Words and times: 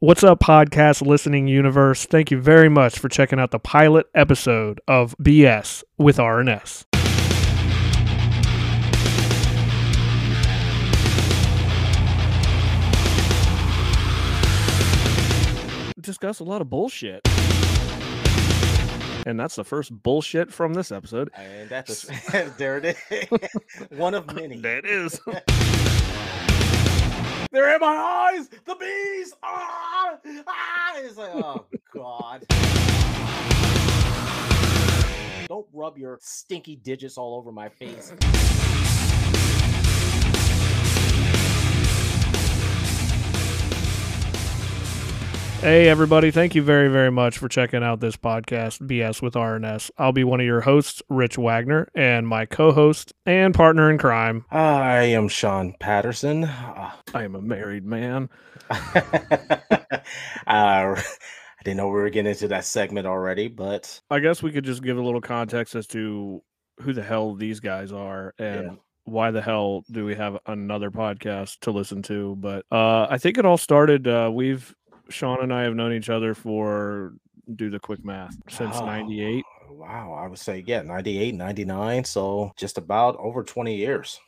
What's 0.00 0.22
up, 0.22 0.40
podcast 0.40 1.00
listening 1.00 1.48
universe? 1.48 2.04
Thank 2.04 2.30
you 2.30 2.38
very 2.38 2.68
much 2.68 2.98
for 2.98 3.08
checking 3.08 3.40
out 3.40 3.50
the 3.50 3.58
pilot 3.58 4.04
episode 4.14 4.78
of 4.86 5.16
BS 5.16 5.84
with 5.96 6.20
R&S. 6.20 6.84
Discuss 15.98 16.40
a 16.40 16.44
lot 16.44 16.60
of 16.60 16.68
bullshit. 16.68 17.26
And 19.24 19.40
that's 19.40 19.56
the 19.56 19.64
first 19.64 19.90
bullshit 20.02 20.52
from 20.52 20.74
this 20.74 20.92
episode. 20.92 21.30
And 21.34 21.70
that's 21.70 22.02
there 22.58 22.76
it 22.76 22.98
is. 23.10 23.88
One 23.98 24.12
of 24.12 24.26
many. 24.34 24.60
That 24.60 24.84
is. 24.84 25.18
They're 27.56 27.74
in 27.74 27.80
my 27.80 27.86
eyes. 28.34 28.48
The 28.66 28.74
bees. 28.74 29.32
Ah, 29.42 30.18
ah. 30.46 30.92
It's 30.96 31.16
like, 31.16 31.30
oh 31.36 31.64
god. 31.90 32.44
Don't 35.48 35.66
rub 35.72 35.96
your 35.96 36.18
stinky 36.20 36.76
digits 36.76 37.16
all 37.16 37.34
over 37.34 37.50
my 37.52 37.70
face. 37.70 38.12
Hey, 45.60 45.88
everybody. 45.88 46.30
Thank 46.30 46.54
you 46.54 46.62
very, 46.62 46.88
very 46.88 47.10
much 47.10 47.38
for 47.38 47.48
checking 47.48 47.82
out 47.82 47.98
this 47.98 48.16
podcast, 48.16 48.80
BS 48.86 49.20
with 49.20 49.34
R&S. 49.34 49.90
I'll 49.98 50.12
be 50.12 50.22
one 50.22 50.38
of 50.38 50.46
your 50.46 50.60
hosts, 50.60 51.02
Rich 51.08 51.38
Wagner, 51.38 51.88
and 51.94 52.28
my 52.28 52.46
co 52.46 52.70
host 52.72 53.12
and 53.24 53.52
partner 53.52 53.90
in 53.90 53.98
crime. 53.98 54.44
I 54.50 55.04
am 55.04 55.26
Shawn 55.28 55.74
Patterson. 55.80 56.44
Uh, 56.44 56.92
I 57.14 57.24
am 57.24 57.34
a 57.34 57.42
married 57.42 57.84
man. 57.84 58.28
uh, 58.70 58.92
I 60.46 61.02
didn't 61.64 61.78
know 61.78 61.86
we 61.88 61.94
were 61.94 62.10
getting 62.10 62.30
into 62.30 62.46
that 62.48 62.64
segment 62.64 63.06
already, 63.08 63.48
but 63.48 64.00
I 64.08 64.20
guess 64.20 64.42
we 64.44 64.52
could 64.52 64.64
just 64.64 64.84
give 64.84 64.98
a 64.98 65.02
little 65.02 65.20
context 65.22 65.74
as 65.74 65.88
to 65.88 66.42
who 66.80 66.92
the 66.92 67.02
hell 67.02 67.34
these 67.34 67.58
guys 67.58 67.90
are 67.90 68.34
and 68.38 68.62
Yeah. 68.66 68.72
why 69.04 69.32
the 69.32 69.42
hell 69.42 69.82
do 69.90 70.04
we 70.04 70.14
have 70.14 70.38
another 70.46 70.92
podcast 70.92 71.58
to 71.60 71.72
listen 71.72 72.02
to. 72.02 72.36
But 72.36 72.66
uh, 72.70 73.08
I 73.10 73.18
think 73.18 73.36
it 73.36 73.44
all 73.46 73.56
started. 73.58 74.06
Uh, 74.06 74.30
we've, 74.32 74.72
Shawn 75.08 75.42
and 75.42 75.52
I 75.52 75.62
have 75.62 75.74
known 75.74 75.92
each 75.92 76.10
other 76.10 76.34
for, 76.34 77.14
do 77.54 77.70
the 77.70 77.78
quick 77.78 78.04
math, 78.04 78.36
since 78.48 78.76
Oh, 78.76 78.86
98. 78.86 79.44
Wow, 79.70 80.12
I 80.12 80.26
would 80.26 80.38
say, 80.38 80.64
yeah, 80.66 80.82
98, 80.82 81.34
99. 81.34 82.04
So 82.04 82.52
just 82.56 82.78
about 82.78 83.16
over 83.18 83.42
20 83.42 83.74
years. 83.74 84.18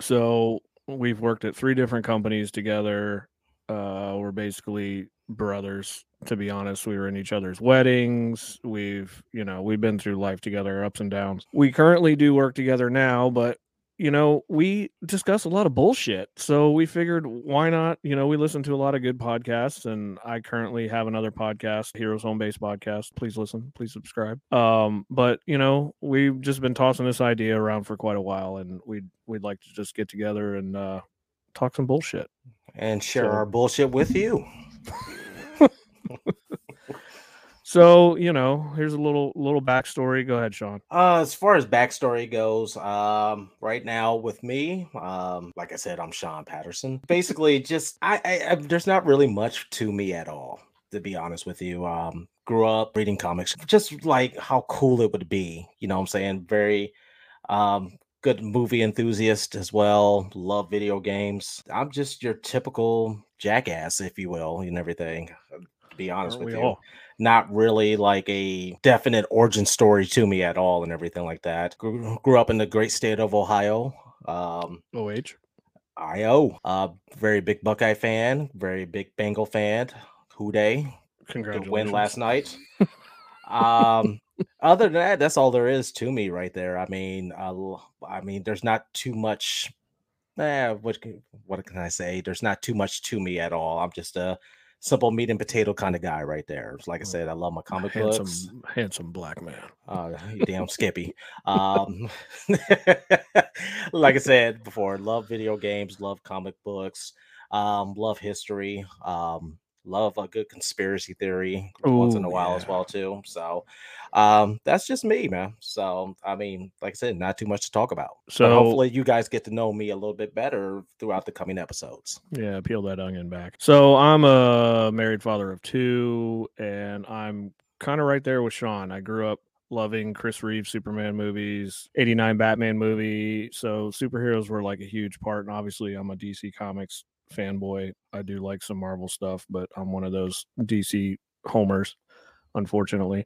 So 0.00 0.60
we've 0.86 1.20
worked 1.20 1.44
at 1.44 1.54
three 1.54 1.74
different 1.74 2.04
companies 2.04 2.50
together. 2.50 3.28
Uh, 3.68 4.14
we're 4.18 4.32
basically 4.32 5.08
brothers, 5.28 6.04
to 6.26 6.36
be 6.36 6.50
honest. 6.50 6.86
We 6.86 6.96
were 6.96 7.08
in 7.08 7.16
each 7.16 7.32
other's 7.32 7.60
weddings. 7.60 8.58
We've, 8.64 9.22
you 9.32 9.44
know, 9.44 9.62
we've 9.62 9.80
been 9.80 9.98
through 9.98 10.16
life 10.16 10.40
together, 10.40 10.84
ups 10.84 11.00
and 11.00 11.10
downs. 11.10 11.46
We 11.52 11.72
currently 11.72 12.16
do 12.16 12.34
work 12.34 12.54
together 12.54 12.90
now, 12.90 13.30
but 13.30 13.58
you 13.96 14.10
know, 14.10 14.42
we 14.48 14.90
discuss 15.06 15.44
a 15.44 15.48
lot 15.48 15.66
of 15.66 15.74
bullshit. 15.74 16.28
So 16.36 16.72
we 16.72 16.84
figured 16.86 17.26
why 17.26 17.70
not? 17.70 17.98
You 18.02 18.16
know, 18.16 18.26
we 18.26 18.36
listen 18.36 18.62
to 18.64 18.74
a 18.74 18.76
lot 18.76 18.94
of 18.94 19.02
good 19.02 19.18
podcasts, 19.18 19.86
and 19.86 20.18
I 20.24 20.40
currently 20.40 20.88
have 20.88 21.06
another 21.06 21.30
podcast, 21.30 21.96
Heroes 21.96 22.22
Home 22.22 22.38
Base 22.38 22.58
Podcast. 22.58 23.14
Please 23.14 23.36
listen, 23.36 23.72
please 23.74 23.92
subscribe. 23.92 24.40
Um, 24.52 25.06
but 25.10 25.40
you 25.46 25.58
know, 25.58 25.94
we've 26.00 26.40
just 26.40 26.60
been 26.60 26.74
tossing 26.74 27.06
this 27.06 27.20
idea 27.20 27.56
around 27.56 27.84
for 27.84 27.96
quite 27.96 28.16
a 28.16 28.20
while, 28.22 28.56
and 28.56 28.80
we'd 28.84 29.08
we'd 29.26 29.42
like 29.44 29.60
to 29.60 29.72
just 29.72 29.94
get 29.94 30.08
together 30.08 30.56
and 30.56 30.76
uh 30.76 31.00
talk 31.54 31.76
some 31.76 31.86
bullshit. 31.86 32.28
And 32.74 33.02
share 33.02 33.24
So- 33.24 33.30
our 33.30 33.46
bullshit 33.46 33.90
with 33.90 34.14
you. 34.16 34.44
So, 37.74 38.14
you 38.14 38.32
know, 38.32 38.70
here's 38.76 38.92
a 38.92 39.00
little 39.00 39.32
little 39.34 39.60
backstory. 39.60 40.24
Go 40.24 40.36
ahead, 40.36 40.54
Shawn. 40.54 40.80
Uh, 40.92 41.16
as 41.16 41.34
far 41.34 41.56
as 41.56 41.66
backstory 41.66 42.30
goes, 42.30 42.76
um, 42.76 43.50
right 43.60 43.84
now 43.84 44.14
with 44.14 44.40
me, 44.44 44.88
um, 44.94 45.50
like 45.56 45.72
I 45.72 45.74
said, 45.74 45.98
I'm 45.98 46.12
Shawn 46.12 46.44
Patterson. 46.44 47.00
Basically, 47.08 47.58
just 47.74 47.98
I, 48.00 48.20
I, 48.24 48.52
I 48.52 48.54
there's 48.54 48.86
not 48.86 49.04
really 49.04 49.26
much 49.26 49.68
to 49.70 49.90
me 49.90 50.12
at 50.12 50.28
all, 50.28 50.60
to 50.92 51.00
be 51.00 51.16
honest 51.16 51.46
with 51.46 51.60
you. 51.60 51.84
Um, 51.84 52.28
grew 52.44 52.64
up 52.64 52.96
reading 52.96 53.16
comics, 53.16 53.56
just 53.66 54.04
like 54.04 54.38
how 54.38 54.64
cool 54.68 55.00
it 55.00 55.10
would 55.10 55.28
be. 55.28 55.66
You 55.80 55.88
know, 55.88 55.96
what 55.96 56.02
I'm 56.02 56.06
saying 56.06 56.46
very, 56.48 56.92
um, 57.48 57.98
good 58.22 58.40
movie 58.40 58.82
enthusiast 58.82 59.56
as 59.56 59.72
well. 59.72 60.30
Love 60.36 60.70
video 60.70 61.00
games. 61.00 61.60
I'm 61.68 61.90
just 61.90 62.22
your 62.22 62.34
typical 62.34 63.20
jackass, 63.40 64.00
if 64.00 64.16
you 64.16 64.30
will, 64.30 64.60
and 64.60 64.78
everything. 64.78 65.34
To 65.50 65.96
be 65.96 66.12
honest 66.12 66.36
Aren't 66.36 66.44
with 66.44 66.54
you 66.54 66.60
all? 66.60 66.78
Not 67.18 67.52
really 67.54 67.96
like 67.96 68.28
a 68.28 68.76
definite 68.82 69.24
origin 69.30 69.66
story 69.66 70.06
to 70.06 70.26
me 70.26 70.42
at 70.42 70.58
all 70.58 70.82
and 70.82 70.92
everything 70.92 71.24
like 71.24 71.42
that. 71.42 71.78
Grew, 71.78 72.18
grew 72.22 72.38
up 72.38 72.50
in 72.50 72.58
the 72.58 72.66
great 72.66 72.90
state 72.92 73.20
of 73.20 73.34
Ohio. 73.34 73.94
Um, 74.26 74.82
OH. 74.94 75.34
IO, 75.96 76.58
uh, 76.64 76.88
very 77.16 77.40
big 77.40 77.62
Buckeye 77.62 77.94
fan, 77.94 78.50
very 78.54 78.84
big 78.84 79.14
Bengal 79.16 79.46
fan. 79.46 79.90
Who 80.36 80.50
Dey, 80.50 80.82
good 80.82 81.32
Congratulations. 81.32 81.70
win 81.70 81.92
last 81.92 82.16
night. 82.18 82.56
um, 83.48 84.18
other 84.60 84.86
than 84.86 84.94
that, 84.94 85.18
that's 85.20 85.36
all 85.36 85.52
there 85.52 85.68
is 85.68 85.92
to 85.92 86.10
me 86.10 86.30
right 86.30 86.52
there. 86.52 86.78
I 86.78 86.86
mean, 86.88 87.32
uh, 87.32 87.76
I 88.04 88.20
mean, 88.22 88.42
there's 88.42 88.64
not 88.64 88.92
too 88.92 89.14
much. 89.14 89.72
Eh, 90.36 90.70
what 90.72 90.98
what 91.46 91.64
can 91.64 91.78
I 91.78 91.88
say? 91.88 92.20
There's 92.20 92.42
not 92.42 92.60
too 92.60 92.74
much 92.74 93.02
to 93.02 93.20
me 93.20 93.38
at 93.38 93.52
all. 93.52 93.78
I'm 93.78 93.92
just 93.92 94.16
a 94.16 94.36
simple 94.84 95.10
meat 95.10 95.30
and 95.30 95.38
potato 95.38 95.72
kind 95.74 95.96
of 95.96 96.02
guy 96.02 96.22
right 96.22 96.46
there. 96.46 96.78
Like 96.86 97.00
I 97.00 97.04
Mm. 97.04 97.06
said, 97.06 97.28
I 97.28 97.32
love 97.32 97.54
my 97.54 97.62
comic 97.62 97.94
handsome, 97.94 97.96
books. 97.96 98.52
handsome 98.74 99.12
black 99.12 99.40
man. 99.42 99.62
Uh, 99.88 100.12
damn 100.44 100.68
Skippy. 100.68 101.14
Um, 101.46 102.10
like 103.92 104.16
I 104.16 104.18
said 104.18 104.62
before, 104.62 104.98
love 104.98 105.28
video 105.28 105.56
games, 105.56 106.00
love 106.00 106.22
comic 106.22 106.54
books, 106.64 107.12
um, 107.50 107.94
love 107.96 108.18
history, 108.18 108.84
um, 109.04 109.58
love 109.84 110.18
a 110.18 110.28
good 110.28 110.48
conspiracy 110.48 111.14
theory 111.14 111.72
once 111.94 112.14
in 112.16 112.24
a 112.24 112.30
while 112.30 112.56
as 112.56 112.66
well 112.66 112.84
too. 112.84 113.22
So 113.24 113.64
um, 114.14 114.60
that's 114.64 114.86
just 114.86 115.04
me, 115.04 115.28
man. 115.28 115.54
So 115.60 116.16
I 116.24 116.36
mean, 116.36 116.70
like 116.80 116.92
I 116.92 116.96
said, 116.96 117.18
not 117.18 117.36
too 117.36 117.46
much 117.46 117.62
to 117.66 117.70
talk 117.70 117.92
about. 117.92 118.10
So- 118.30 118.44
So 118.44 118.54
hopefully, 118.54 118.88
you 118.90 119.04
guys 119.04 119.28
get 119.28 119.44
to 119.44 119.54
know 119.54 119.72
me 119.72 119.90
a 119.90 119.94
little 119.96 120.14
bit 120.14 120.34
better 120.34 120.82
throughout 120.98 121.26
the 121.26 121.32
coming 121.32 121.58
episodes. 121.58 122.20
Yeah, 122.30 122.60
peel 122.62 122.82
that 122.82 123.00
onion 123.00 123.28
back. 123.28 123.56
So 123.58 123.96
I'm 123.96 124.24
a 124.24 124.90
married 124.92 125.22
father 125.22 125.50
of 125.52 125.60
two, 125.62 126.48
and 126.58 127.04
I'm 127.06 127.52
kind 127.80 128.00
of 128.00 128.06
right 128.06 128.22
there 128.24 128.42
with 128.42 128.52
Shawn. 128.54 128.92
I 128.92 129.00
grew 129.00 129.28
up 129.28 129.40
loving 129.70 130.14
Chris 130.14 130.42
Reeve 130.42 130.68
Superman 130.68 131.16
movies, 131.16 131.88
89 131.96 132.36
Batman 132.36 132.78
movie. 132.78 133.50
So 133.52 133.90
superheroes 133.90 134.48
were 134.48 134.62
like 134.62 134.80
a 134.80 134.84
huge 134.86 135.18
part. 135.20 135.46
And 135.46 135.54
obviously, 135.54 135.94
I'm 135.94 136.10
a 136.10 136.16
DC 136.16 136.54
Comics 136.54 137.04
fanboy. 137.32 137.92
I 138.12 138.22
do 138.22 138.38
like 138.38 138.62
some 138.62 138.76
Marvel 138.76 139.08
stuff, 139.08 139.44
but 139.50 139.68
I'm 139.76 139.90
one 139.90 140.04
of 140.04 140.12
those 140.12 140.46
DC 140.60 141.16
homers, 141.46 141.96
unfortunately. 142.54 143.24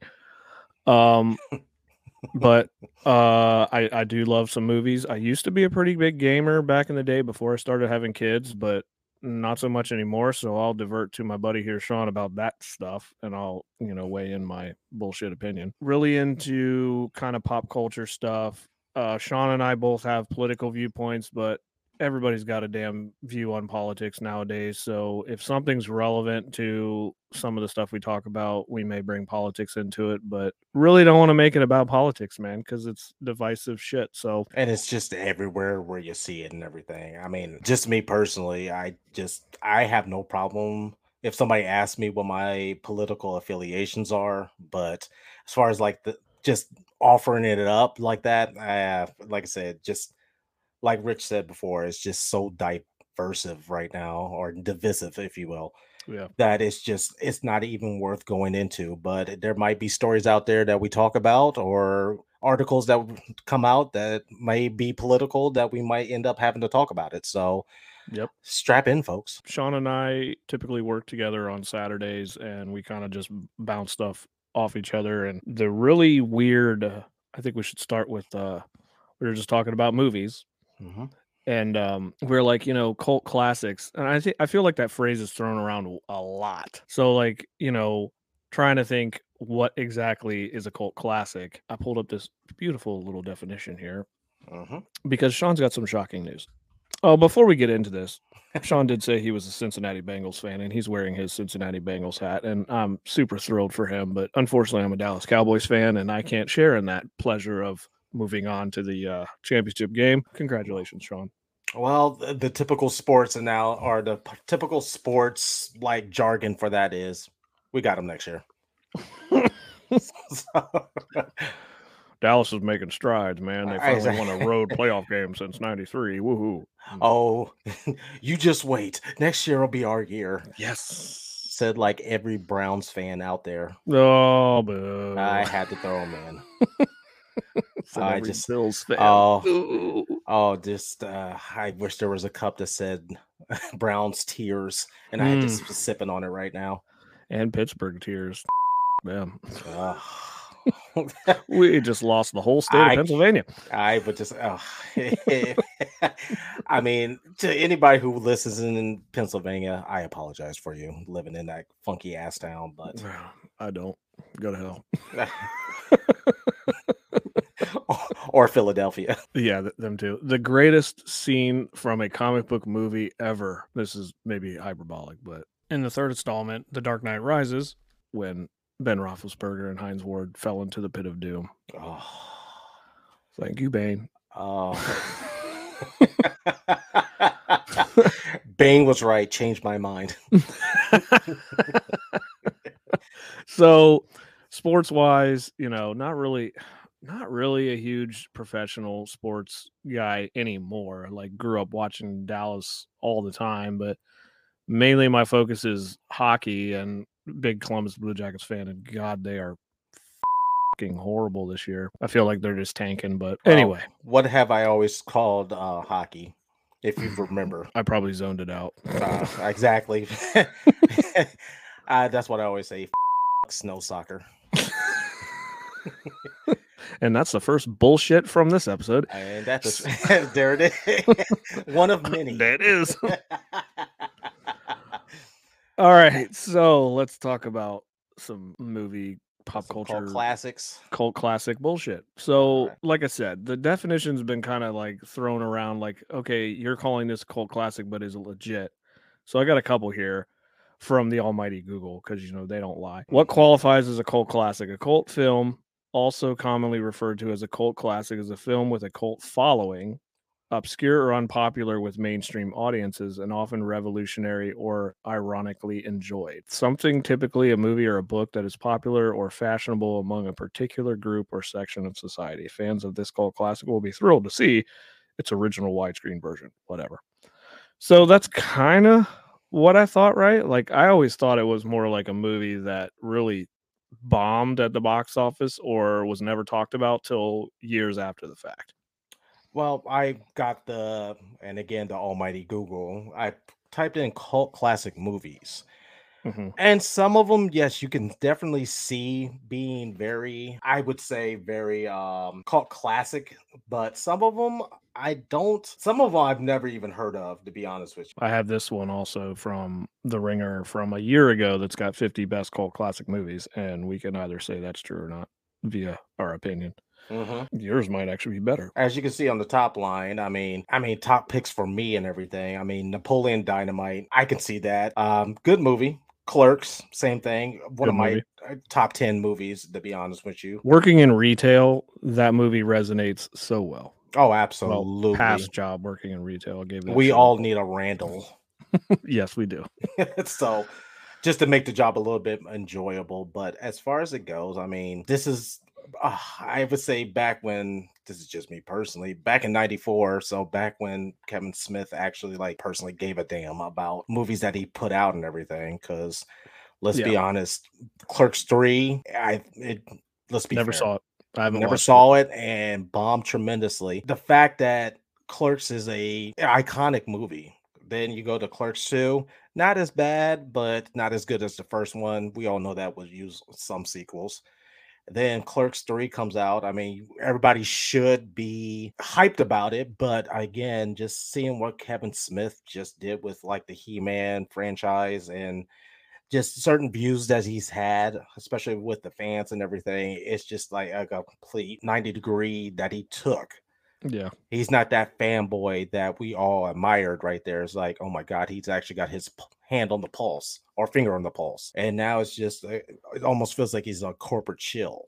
Um, 0.89 1.37
but 2.35 2.69
uh 3.05 3.67
I, 3.71 3.89
I 3.93 4.03
do 4.03 4.25
love 4.25 4.51
some 4.51 4.65
movies. 4.65 5.05
I 5.05 5.15
used 5.15 5.45
to 5.45 5.51
be 5.51 5.63
a 5.63 5.69
pretty 5.69 5.95
big 5.95 6.17
gamer 6.17 6.61
back 6.61 6.89
in 6.89 6.95
the 6.95 7.03
day 7.03 7.21
before 7.21 7.53
I 7.53 7.57
started 7.57 7.89
having 7.89 8.13
kids, 8.13 8.53
but 8.53 8.85
not 9.21 9.59
so 9.59 9.69
much 9.69 9.91
anymore. 9.91 10.33
So 10.33 10.57
I'll 10.57 10.73
divert 10.73 11.13
to 11.13 11.23
my 11.23 11.37
buddy 11.37 11.63
here, 11.63 11.79
Shawn, 11.79 12.07
about 12.07 12.35
that 12.35 12.55
stuff, 12.61 13.13
and 13.21 13.35
I'll, 13.35 13.65
you 13.79 13.93
know, 13.93 14.07
weigh 14.07 14.31
in 14.31 14.45
my 14.45 14.73
bullshit 14.91 15.33
opinion. 15.33 15.73
Really 15.81 16.17
into 16.17 17.11
kind 17.13 17.35
of 17.35 17.43
pop 17.43 17.69
culture 17.69 18.05
stuff. 18.05 18.67
Uh 18.95 19.17
Shawn 19.17 19.51
and 19.51 19.63
I 19.63 19.75
both 19.75 20.03
have 20.03 20.29
political 20.29 20.71
viewpoints, 20.71 21.29
but 21.29 21.61
everybody's 21.99 22.43
got 22.43 22.63
a 22.63 22.67
damn 22.67 23.11
view 23.23 23.53
on 23.53 23.67
politics 23.67 24.21
nowadays. 24.21 24.79
So 24.79 25.25
if 25.27 25.43
something's 25.43 25.89
relevant 25.89 26.53
to 26.55 27.15
some 27.33 27.57
of 27.57 27.61
the 27.61 27.67
stuff 27.67 27.91
we 27.91 27.99
talk 27.99 28.25
about, 28.25 28.69
we 28.69 28.83
may 28.83 29.01
bring 29.01 29.25
politics 29.25 29.75
into 29.75 30.11
it, 30.11 30.21
but 30.23 30.53
really 30.73 31.03
don't 31.03 31.19
want 31.19 31.29
to 31.29 31.35
make 31.35 31.55
it 31.55 31.61
about 31.61 31.87
politics, 31.87 32.39
man, 32.39 32.59
because 32.59 32.85
it's 32.85 33.13
divisive 33.23 33.81
shit. 33.81 34.09
So 34.13 34.47
and 34.53 34.69
it's 34.69 34.87
just 34.87 35.13
everywhere 35.13 35.81
where 35.81 35.99
you 35.99 36.13
see 36.13 36.41
it 36.41 36.53
and 36.53 36.63
everything. 36.63 37.17
I 37.17 37.27
mean, 37.27 37.59
just 37.63 37.87
me 37.87 38.01
personally, 38.01 38.71
I 38.71 38.95
just 39.13 39.57
I 39.61 39.83
have 39.83 40.07
no 40.07 40.23
problem 40.23 40.95
if 41.21 41.35
somebody 41.35 41.65
asks 41.65 41.97
me 41.97 42.09
what 42.09 42.25
my 42.25 42.77
political 42.83 43.35
affiliations 43.35 44.11
are, 44.11 44.49
but 44.71 45.07
as 45.47 45.53
far 45.53 45.69
as 45.69 45.79
like 45.79 46.03
the 46.03 46.17
just 46.43 46.67
offering 47.01 47.45
it 47.45 47.59
up 47.59 47.99
like 47.99 48.23
that, 48.23 48.57
I 48.57 49.07
like 49.27 49.43
I 49.43 49.47
said, 49.47 49.83
just 49.83 50.13
like 50.81 50.99
Rich 51.03 51.25
said 51.25 51.47
before, 51.47 51.85
it's 51.85 51.99
just 51.99 52.29
so 52.29 52.49
diversive 52.49 53.69
right 53.69 53.93
now, 53.93 54.29
or 54.31 54.51
divisive, 54.51 55.17
if 55.19 55.37
you 55.37 55.47
will 55.47 55.73
yeah. 56.09 56.27
that 56.37 56.61
it's 56.61 56.81
just 56.81 57.15
it's 57.21 57.43
not 57.43 57.63
even 57.63 57.99
worth 57.99 58.25
going 58.25 58.55
into 58.55 58.95
but 58.97 59.39
there 59.41 59.55
might 59.55 59.79
be 59.79 59.87
stories 59.87 60.27
out 60.27 60.45
there 60.45 60.65
that 60.65 60.79
we 60.79 60.89
talk 60.89 61.15
about 61.15 61.57
or 61.57 62.19
articles 62.41 62.87
that 62.87 62.99
come 63.45 63.65
out 63.65 63.93
that 63.93 64.23
may 64.39 64.67
be 64.67 64.91
political 64.91 65.51
that 65.51 65.71
we 65.71 65.81
might 65.81 66.09
end 66.09 66.25
up 66.25 66.39
having 66.39 66.61
to 66.61 66.67
talk 66.67 66.91
about 66.91 67.13
it 67.13 67.25
so 67.25 67.65
Yep. 68.11 68.31
Strap 68.41 68.87
in, 68.87 69.03
folks. 69.03 69.39
Shawn 69.45 69.75
and 69.75 69.87
I 69.87 70.33
typically 70.47 70.81
work 70.81 71.05
together 71.05 71.47
on 71.47 71.63
Saturdays 71.63 72.37
and 72.37 72.73
we 72.73 72.81
kind 72.81 73.03
of 73.03 73.11
just 73.11 73.29
bounce 73.59 73.91
stuff 73.91 74.25
off 74.55 74.75
each 74.75 74.95
other. 74.95 75.27
And 75.27 75.39
the 75.45 75.69
really 75.69 76.19
weird, 76.19 76.83
uh, 76.83 77.03
I 77.35 77.41
think 77.41 77.55
we 77.55 77.61
should 77.61 77.79
start 77.79 78.09
with, 78.09 78.33
uh, 78.33 78.61
we 79.19 79.27
were 79.27 79.35
just 79.35 79.47
talking 79.47 79.73
about 79.73 79.93
movies 79.93 80.43
hmm 80.81 81.05
and 81.47 81.75
um, 81.77 82.13
we're 82.21 82.43
like, 82.43 82.67
you 82.67 82.75
know, 82.75 82.93
cult 82.93 83.23
classics. 83.23 83.91
And 83.95 84.07
I 84.07 84.19
think, 84.19 84.35
I 84.39 84.45
feel 84.45 84.61
like 84.61 84.75
that 84.75 84.91
phrase 84.91 85.19
is 85.19 85.31
thrown 85.31 85.57
around 85.57 85.99
a 86.07 86.21
lot. 86.21 86.79
So, 86.85 87.15
like, 87.15 87.47
you 87.57 87.71
know, 87.71 88.11
trying 88.51 88.75
to 88.75 88.85
think 88.85 89.21
what 89.39 89.73
exactly 89.75 90.45
is 90.45 90.67
a 90.67 90.71
cult 90.71 90.93
classic, 90.93 91.63
I 91.67 91.75
pulled 91.75 91.97
up 91.97 92.07
this 92.07 92.29
beautiful 92.57 93.03
little 93.03 93.23
definition 93.23 93.77
here 93.77 94.05
hmm 94.47 94.77
because 95.07 95.33
Shawn's 95.33 95.59
got 95.59 95.73
some 95.73 95.85
shocking 95.85 96.23
news. 96.23 96.47
Oh, 97.01 97.17
before 97.17 97.45
we 97.45 97.55
get 97.55 97.69
into 97.69 97.89
this, 97.89 98.19
Shawn 98.61 98.85
did 98.85 99.01
say 99.01 99.19
he 99.19 99.31
was 99.31 99.47
a 99.47 99.51
Cincinnati 99.51 100.01
Bengals 100.01 100.39
fan 100.39 100.61
and 100.61 100.71
he's 100.71 100.89
wearing 100.89 101.15
his 101.15 101.31
Cincinnati 101.33 101.79
Bengals 101.79 102.19
hat. 102.19 102.43
And 102.43 102.65
I'm 102.69 102.99
super 103.05 103.37
thrilled 103.37 103.73
for 103.73 103.87
him. 103.87 104.13
But 104.13 104.29
unfortunately, 104.35 104.83
I'm 104.83 104.93
a 104.93 104.97
Dallas 104.97 105.25
Cowboys 105.25 105.65
fan 105.65 105.97
and 105.97 106.11
I 106.11 106.21
can't 106.21 106.49
share 106.49 106.75
in 106.75 106.85
that 106.87 107.05
pleasure 107.17 107.61
of 107.61 107.87
moving 108.13 108.47
on 108.47 108.71
to 108.71 108.83
the 108.83 109.07
uh, 109.07 109.25
championship 109.43 109.93
game. 109.93 110.23
Congratulations, 110.33 111.03
Shawn. 111.03 111.29
Well, 111.75 112.11
the, 112.11 112.33
the 112.33 112.49
typical 112.49 112.89
sports 112.89 113.35
and 113.35 113.45
now 113.45 113.75
are 113.75 114.01
the 114.01 114.17
p- 114.17 114.31
typical 114.47 114.81
sports 114.81 115.71
like 115.79 116.09
jargon 116.09 116.55
for 116.55 116.69
that 116.71 116.93
is 116.93 117.29
we 117.71 117.81
got 117.81 117.95
them 117.95 118.07
next 118.07 118.25
year. 118.27 118.43
So- 119.99 120.89
Dallas 122.21 122.51
is 122.51 122.61
making 122.61 122.91
strides, 122.91 123.39
man. 123.39 123.69
They 123.69 123.77
I- 123.77 123.99
finally 123.99 124.19
won 124.27 124.41
a 124.41 124.45
road 124.45 124.69
playoff 124.71 125.07
game 125.07 125.35
since 125.35 125.61
93. 125.61 126.19
Woohoo. 126.19 126.65
oh, 127.01 127.53
you 128.19 128.35
just 128.35 128.65
wait. 128.65 128.99
Next 129.19 129.47
year 129.47 129.61
will 129.61 129.67
be 129.67 129.83
our 129.85 130.01
year. 130.01 130.43
Yes. 130.57 131.25
Said 131.49 131.77
like 131.77 132.01
every 132.01 132.37
Browns 132.37 132.89
fan 132.89 133.21
out 133.21 133.43
there. 133.43 133.75
Oh, 133.89 134.61
boo. 134.63 135.15
I 135.17 135.45
had 135.45 135.69
to 135.69 135.75
throw 135.77 135.99
him 136.03 136.13
in. 136.15 136.87
Said 137.85 138.03
I 138.03 138.19
just- 138.19 138.47
Bills 138.47 138.83
fan. 138.83 138.97
Oh, 138.99 139.41
Ooh. 139.47 140.21
oh, 140.27 140.55
just 140.55 141.03
uh, 141.03 141.37
I 141.55 141.71
wish 141.77 141.97
there 141.97 142.09
was 142.09 142.25
a 142.25 142.29
cup 142.29 142.57
that 142.57 142.67
said 142.67 143.09
Browns 143.77 144.23
tears, 144.25 144.87
and 145.11 145.21
I 145.21 145.29
had 145.29 145.41
just 145.41 145.65
sipping 145.67 146.09
on 146.09 146.23
it 146.23 146.27
right 146.27 146.53
now. 146.53 146.83
And 147.29 147.53
Pittsburgh 147.53 147.99
tears. 148.01 148.45
Yeah. 149.05 149.25
Ugh. 149.67 149.97
We 151.47 151.79
just 151.79 152.03
lost 152.03 152.33
the 152.33 152.41
whole 152.41 152.61
state 152.61 152.77
I- 152.77 152.91
of 152.91 152.97
Pennsylvania. 152.97 153.45
I 153.71 153.99
would 153.99 154.17
just, 154.17 154.33
oh. 154.39 154.61
I 156.67 156.81
mean, 156.81 157.19
to 157.39 157.51
anybody 157.51 157.97
who 157.99 158.17
listens 158.19 158.59
in 158.59 159.01
Pennsylvania, 159.13 159.85
I 159.87 160.01
apologize 160.01 160.57
for 160.57 160.73
you 160.75 160.93
living 161.07 161.35
in 161.35 161.45
that 161.47 161.65
funky 161.85 162.15
ass 162.15 162.37
town, 162.37 162.73
but 162.77 163.01
I 163.59 163.71
don't. 163.71 163.97
Go 164.39 164.51
to 164.51 164.57
hell. 164.57 164.85
or 168.29 168.47
Philadelphia. 168.47 169.17
Yeah, 169.33 169.69
them 169.77 169.97
too. 169.97 170.19
The 170.21 170.39
greatest 170.39 171.07
scene 171.07 171.69
from 171.75 172.01
a 172.01 172.09
comic 172.09 172.47
book 172.47 172.67
movie 172.67 173.11
ever. 173.19 173.67
This 173.75 173.95
is 173.95 174.13
maybe 174.25 174.57
hyperbolic, 174.57 175.19
but 175.23 175.43
in 175.69 175.83
the 175.83 175.89
third 175.89 176.11
installment, 176.11 176.65
The 176.71 176.81
Dark 176.81 177.03
Knight 177.03 177.21
Rises, 177.21 177.75
when 178.11 178.49
Ben 178.79 178.97
Roethlisberger 178.97 179.69
and 179.69 179.79
Hines 179.79 180.03
Ward 180.03 180.37
fell 180.37 180.61
into 180.61 180.81
the 180.81 180.89
pit 180.89 181.05
of 181.05 181.19
doom. 181.19 181.49
Oh. 181.79 182.05
Thank 183.39 183.59
you, 183.59 183.69
Bane. 183.69 184.09
oh. 184.35 184.75
Bane 188.57 188.85
was 188.85 189.01
right. 189.01 189.29
Changed 189.29 189.63
my 189.63 189.77
mind. 189.77 190.15
so, 193.47 194.05
sports 194.49 194.91
wise, 194.91 195.51
you 195.57 195.69
know, 195.69 195.93
not 195.93 196.15
really, 196.15 196.53
not 197.01 197.31
really 197.31 197.71
a 197.71 197.77
huge 197.77 198.27
professional 198.33 199.05
sports 199.07 199.69
guy 199.91 200.29
anymore. 200.35 201.07
Like, 201.11 201.37
grew 201.37 201.61
up 201.61 201.71
watching 201.71 202.25
Dallas 202.25 202.87
all 203.01 203.21
the 203.21 203.31
time, 203.31 203.77
but 203.77 203.97
mainly 204.67 205.07
my 205.07 205.25
focus 205.25 205.65
is 205.65 205.97
hockey 206.11 206.73
and 206.73 207.05
big 207.39 207.61
Columbus 207.61 207.95
Blue 207.95 208.13
Jackets 208.13 208.43
fan. 208.43 208.67
And 208.67 208.83
God, 208.83 209.23
they 209.23 209.37
are 209.39 209.55
fucking 210.75 210.95
horrible 210.95 211.47
this 211.47 211.67
year. 211.67 211.89
I 212.01 212.07
feel 212.07 212.25
like 212.25 212.41
they're 212.41 212.55
just 212.55 212.75
tanking. 212.75 213.17
But 213.17 213.39
anyway, 213.45 213.81
What 214.03 214.25
have 214.25 214.51
I 214.51 214.65
always 214.65 215.01
called 215.01 215.53
uh, 215.53 215.81
hockey? 215.81 216.35
If 216.81 216.97
you 216.97 217.09
remember. 217.17 217.67
I 217.75 217.81
probably 217.81 218.13
zoned 218.13 218.39
it 218.39 218.49
out. 218.49 218.73
Uh, 218.87 219.25
exactly. 219.41 220.07
uh, 221.87 222.07
that's 222.07 222.29
what 222.29 222.39
I 222.39 222.43
always 222.43 222.67
say. 222.67 222.83
F- 222.83 223.51
snow 223.51 223.79
soccer. 223.79 224.23
And 227.01 227.15
that's 227.15 227.31
the 227.31 227.39
first 227.39 227.67
bullshit 227.79 228.27
from 228.27 228.49
this 228.49 228.67
episode. 228.67 229.07
And 229.11 229.45
that's 229.45 229.79
there 230.33 230.53
it 230.59 230.73
is. 230.87 231.05
One 231.67 231.89
of 231.89 232.03
many. 232.03 232.35
That 232.35 232.61
is. 232.61 232.95
All 235.77 235.93
right, 235.93 236.33
so 236.35 236.89
let's 236.89 237.17
talk 237.17 237.45
about 237.45 237.85
some 238.17 238.53
movie 238.59 239.17
pop 239.45 239.63
Some 239.63 239.75
cult 239.75 239.87
culture 239.87 240.05
classics. 240.07 240.81
cult 240.91 241.15
classic 241.15 241.57
bullshit. 241.57 242.03
So, 242.17 242.43
Alright. 242.43 242.77
like 242.83 243.03
I 243.03 243.07
said, 243.07 243.45
the 243.45 243.55
definition's 243.55 244.21
been 244.21 244.41
kind 244.41 244.65
of 244.65 244.75
like 244.75 244.99
thrown 245.07 245.41
around 245.41 245.79
like, 245.79 246.03
okay, 246.11 246.47
you're 246.47 246.75
calling 246.75 247.07
this 247.07 247.23
cult 247.23 247.49
classic, 247.49 247.89
but 247.89 248.03
is 248.03 248.15
it 248.15 248.19
legit? 248.19 248.73
So 249.23 249.39
I 249.39 249.45
got 249.45 249.57
a 249.57 249.61
couple 249.61 249.89
here 249.89 250.27
from 250.79 251.09
the 251.09 251.19
almighty 251.19 251.61
Google 251.61 252.01
because 252.03 252.23
you 252.23 252.31
know 252.31 252.45
they 252.45 252.59
don't 252.59 252.79
lie. 252.79 253.03
What 253.09 253.27
mm-hmm. 253.27 253.33
qualifies 253.33 253.87
as 253.87 253.99
a 253.99 254.03
cult 254.03 254.29
classic? 254.29 254.69
A 254.69 254.77
cult 254.77 255.09
film, 255.09 255.59
also 255.91 256.35
commonly 256.35 256.79
referred 256.79 257.19
to 257.19 257.31
as 257.31 257.43
a 257.43 257.47
cult 257.47 257.75
classic, 257.75 258.19
is 258.19 258.29
a 258.29 258.37
film 258.37 258.69
with 258.69 258.83
a 258.83 258.89
cult 258.89 259.21
following, 259.21 259.99
obscure 260.51 261.03
or 261.03 261.13
unpopular 261.13 261.79
with 261.79 261.99
mainstream 261.99 262.53
audiences, 262.53 263.19
and 263.19 263.31
often 263.31 263.63
revolutionary 263.63 264.51
or 264.53 264.95
ironically 265.05 265.85
enjoyed. 265.85 266.43
Something 266.47 267.01
typically 267.03 267.51
a 267.51 267.57
movie 267.57 267.85
or 267.85 267.97
a 267.97 268.03
book 268.03 268.31
that 268.33 268.45
is 268.45 268.57
popular 268.57 269.13
or 269.13 269.29
fashionable 269.29 269.99
among 269.99 270.27
a 270.27 270.33
particular 270.33 270.95
group 270.95 271.27
or 271.31 271.43
section 271.43 271.85
of 271.85 271.97
society. 271.97 272.47
Fans 272.47 272.83
of 272.83 272.95
this 272.95 273.11
cult 273.11 273.35
classic 273.35 273.67
will 273.67 273.81
be 273.81 273.91
thrilled 273.91 274.23
to 274.23 274.29
see 274.29 274.63
its 275.17 275.31
original 275.31 275.75
widescreen 275.75 276.21
version, 276.21 276.49
whatever. 276.67 276.99
So 277.77 278.05
that's 278.05 278.27
kind 278.27 278.87
of 278.87 279.07
what 279.51 279.75
I 279.75 279.85
thought, 279.85 280.17
right? 280.17 280.45
Like 280.45 280.71
I 280.71 280.87
always 280.87 281.15
thought 281.15 281.39
it 281.39 281.43
was 281.43 281.65
more 281.65 281.87
like 281.89 282.07
a 282.07 282.13
movie 282.13 282.55
that 282.55 282.91
really 283.01 283.47
bombed 284.03 284.59
at 284.59 284.73
the 284.73 284.81
box 284.81 285.17
office 285.17 285.59
or 285.59 286.05
was 286.05 286.21
never 286.21 286.43
talked 286.43 286.73
about 286.73 287.03
till 287.03 287.49
years 287.61 287.97
after 287.97 288.27
the 288.27 288.35
fact. 288.35 288.73
Well, 289.53 289.83
I 289.89 290.19
got 290.35 290.65
the, 290.65 291.15
and 291.41 291.57
again, 291.57 291.87
the 291.87 291.95
almighty 291.95 292.43
Google. 292.45 293.11
I 293.15 293.33
typed 293.71 293.97
in 293.97 294.11
cult 294.11 294.53
classic 294.53 294.97
movies. 294.97 295.63
Mhm. 296.25 296.53
And 296.57 296.83
some 296.83 297.15
of 297.17 297.27
them, 297.27 297.49
yes, 297.51 297.81
you 297.81 297.89
can 297.89 298.11
definitely 298.19 298.65
see 298.65 299.31
being 299.47 299.95
very, 299.95 300.59
I 300.63 300.81
would 300.81 300.99
say, 300.99 301.35
very 301.35 301.87
um 301.87 302.43
cult 302.45 302.69
classic. 302.69 303.37
But 303.69 303.97
some 303.97 304.23
of 304.23 304.35
them, 304.35 304.63
I 304.99 305.15
don't. 305.29 305.65
Some 305.65 306.01
of 306.01 306.11
them 306.11 306.21
I've 306.21 306.41
never 306.41 306.67
even 306.67 306.91
heard 306.91 307.15
of, 307.15 307.43
to 307.45 307.51
be 307.51 307.65
honest 307.65 307.97
with 307.97 308.07
you. 308.07 308.13
I 308.19 308.29
have 308.29 308.47
this 308.47 308.69
one 308.69 308.89
also 308.89 309.33
from 309.35 309.87
The 310.03 310.19
Ringer 310.19 310.63
from 310.65 310.93
a 310.93 310.99
year 310.99 311.29
ago 311.29 311.57
that's 311.57 311.75
got 311.75 311.95
50 311.95 312.25
best 312.25 312.51
cult 312.51 312.73
classic 312.73 313.07
movies, 313.07 313.47
and 313.55 313.87
we 313.87 313.99
can 313.99 314.15
either 314.15 314.39
say 314.39 314.59
that's 314.59 314.81
true 314.81 315.03
or 315.05 315.07
not 315.09 315.29
via 315.63 315.97
our 316.19 316.33
opinion. 316.33 316.73
Mhm. 317.09 317.47
Yours 317.53 317.89
might 317.89 318.07
actually 318.09 318.33
be 318.35 318.45
better. 318.45 318.71
As 318.75 318.95
you 318.95 319.01
can 319.01 319.11
see 319.11 319.29
on 319.29 319.39
the 319.39 319.45
top 319.45 319.77
line, 319.77 320.19
I 320.19 320.29
mean, 320.29 320.63
I 320.69 320.77
mean, 320.79 320.99
top 320.99 321.27
picks 321.29 321.49
for 321.49 321.65
me 321.65 321.95
and 321.95 322.05
everything. 322.05 322.55
I 322.57 322.63
mean, 322.63 322.91
Napoleon 322.91 323.43
Dynamite, 323.43 324.07
I 324.11 324.25
can 324.25 324.37
see 324.39 324.59
that. 324.59 324.95
Um, 324.97 325.35
good 325.43 325.59
movie. 325.59 325.99
Clerks, 326.27 326.83
same 326.91 327.19
thing. 327.19 327.59
One 327.63 327.75
Good 327.75 327.89
of 327.89 327.95
my 327.95 328.09
movie. 328.11 328.23
uh, 328.47 328.55
top 328.69 328.93
ten 328.93 329.19
movies, 329.19 329.67
to 329.67 329.81
be 329.81 329.93
honest 329.95 330.23
with 330.23 330.43
you. 330.43 330.61
Working 330.63 330.99
in 330.99 331.11
retail, 331.13 331.85
that 332.03 332.35
movie 332.35 332.61
resonates 332.61 333.27
so 333.35 333.63
well. 333.63 333.95
Oh, 334.15 334.33
absolutely. 334.33 335.09
Well, 335.09 335.15
past 335.15 335.51
job 335.51 335.83
working 335.83 336.11
in 336.11 336.23
retail 336.23 336.63
gave 336.63 336.83
we 336.85 337.11
all 337.11 337.37
need 337.37 337.57
a 337.57 337.63
Randall. 337.63 338.25
yes, 339.05 339.37
we 339.37 339.45
do. 339.45 339.65
so 340.25 340.65
just 341.21 341.39
to 341.39 341.45
make 341.45 341.65
the 341.65 341.71
job 341.71 341.97
a 341.97 341.99
little 341.99 342.19
bit 342.19 342.39
enjoyable 342.51 343.25
but 343.25 343.55
as 343.57 343.79
far 343.79 344.01
as 344.01 344.13
it 344.13 344.25
goes 344.25 344.57
i 344.57 344.65
mean 344.65 345.03
this 345.07 345.27
is 345.27 345.59
uh, 346.01 346.17
i 346.39 346.63
would 346.63 346.79
say 346.79 347.03
back 347.03 347.39
when 347.41 347.87
this 348.05 348.19
is 348.19 348.27
just 348.27 348.49
me 348.49 348.59
personally 348.59 349.13
back 349.13 349.43
in 349.43 349.51
94 349.51 350.21
so 350.21 350.45
back 350.45 350.75
when 350.79 351.13
kevin 351.27 351.53
smith 351.53 351.93
actually 351.93 352.37
like 352.37 352.57
personally 352.57 352.93
gave 352.93 353.17
a 353.17 353.23
damn 353.23 353.61
about 353.61 354.05
movies 354.07 354.39
that 354.41 354.55
he 354.55 354.65
put 354.65 354.91
out 354.91 355.15
and 355.15 355.25
everything 355.25 355.77
because 355.77 356.25
let's 356.81 356.99
be 356.99 357.17
honest 357.17 357.67
clerks 358.07 358.43
3 358.43 359.01
i 359.13 359.41
it 359.55 359.83
let's 360.31 360.45
be 360.45 360.55
Never 360.55 360.71
fair, 360.71 360.79
saw 360.79 360.95
it. 360.95 361.01
I 361.37 361.43
haven't 361.45 361.59
never 361.61 361.77
saw 361.77 362.13
it 362.13 362.29
and 362.33 362.91
bombed 362.91 363.25
tremendously 363.25 364.03
the 364.05 364.15
fact 364.15 364.57
that 364.59 364.97
clerks 365.27 365.71
is 365.71 365.87
a 365.89 366.33
iconic 366.39 367.07
movie 367.07 367.55
Then 367.89 368.11
you 368.11 368.23
go 368.23 368.37
to 368.37 368.47
Clerks 368.47 368.85
2. 368.85 369.25
Not 369.55 369.77
as 369.77 369.91
bad, 369.91 370.53
but 370.53 370.89
not 370.95 371.11
as 371.11 371.25
good 371.25 371.43
as 371.43 371.55
the 371.55 371.63
first 371.65 371.95
one. 371.95 372.31
We 372.33 372.45
all 372.45 372.59
know 372.59 372.73
that 372.75 372.95
was 372.95 373.09
used 373.09 373.43
some 373.51 373.83
sequels. 373.85 374.43
Then 375.11 375.41
Clerks 375.41 375.81
3 375.81 376.07
comes 376.07 376.35
out. 376.35 376.63
I 376.63 376.71
mean, 376.71 377.07
everybody 377.19 377.63
should 377.63 378.35
be 378.35 378.93
hyped 379.01 379.39
about 379.39 379.73
it, 379.73 379.97
but 379.97 380.27
again, 380.31 380.93
just 380.95 381.31
seeing 381.31 381.59
what 381.59 381.79
Kevin 381.79 382.13
Smith 382.13 382.61
just 382.65 382.99
did 382.99 383.23
with 383.23 383.43
like 383.43 383.65
the 383.65 383.73
He-Man 383.73 384.45
franchise 384.51 385.29
and 385.29 385.65
just 386.31 386.61
certain 386.61 386.91
views 386.91 387.27
that 387.27 387.45
he's 387.45 387.69
had, 387.69 388.19
especially 388.37 388.75
with 388.75 389.01
the 389.01 389.11
fans 389.11 389.51
and 389.51 389.61
everything, 389.61 390.21
it's 390.21 390.45
just 390.45 390.71
like 390.71 390.91
a 390.91 391.05
complete 391.07 391.79
90 391.83 392.11
degree 392.11 392.69
that 392.71 392.91
he 392.91 393.03
took. 393.03 393.53
Yeah. 394.03 394.29
He's 394.49 394.71
not 394.71 394.91
that 394.91 395.17
fanboy 395.17 395.91
that 395.91 396.19
we 396.19 396.33
all 396.33 396.67
admired 396.67 397.23
right 397.23 397.43
there. 397.43 397.63
It's 397.63 397.75
like, 397.75 397.97
oh 397.99 398.09
my 398.09 398.23
God, 398.23 398.47
he's 398.49 398.69
actually 398.69 398.95
got 398.95 399.09
his 399.09 399.29
hand 399.67 399.91
on 399.91 400.01
the 400.01 400.07
pulse 400.07 400.61
or 400.77 400.87
finger 400.87 401.15
on 401.15 401.23
the 401.23 401.31
pulse. 401.31 401.71
And 401.75 401.97
now 401.97 402.19
it's 402.19 402.35
just, 402.35 402.63
uh, 402.63 402.79
it 403.13 403.23
almost 403.23 403.55
feels 403.55 403.73
like 403.73 403.85
he's 403.85 404.03
a 404.03 404.13
corporate 404.13 404.59
chill. 404.59 405.05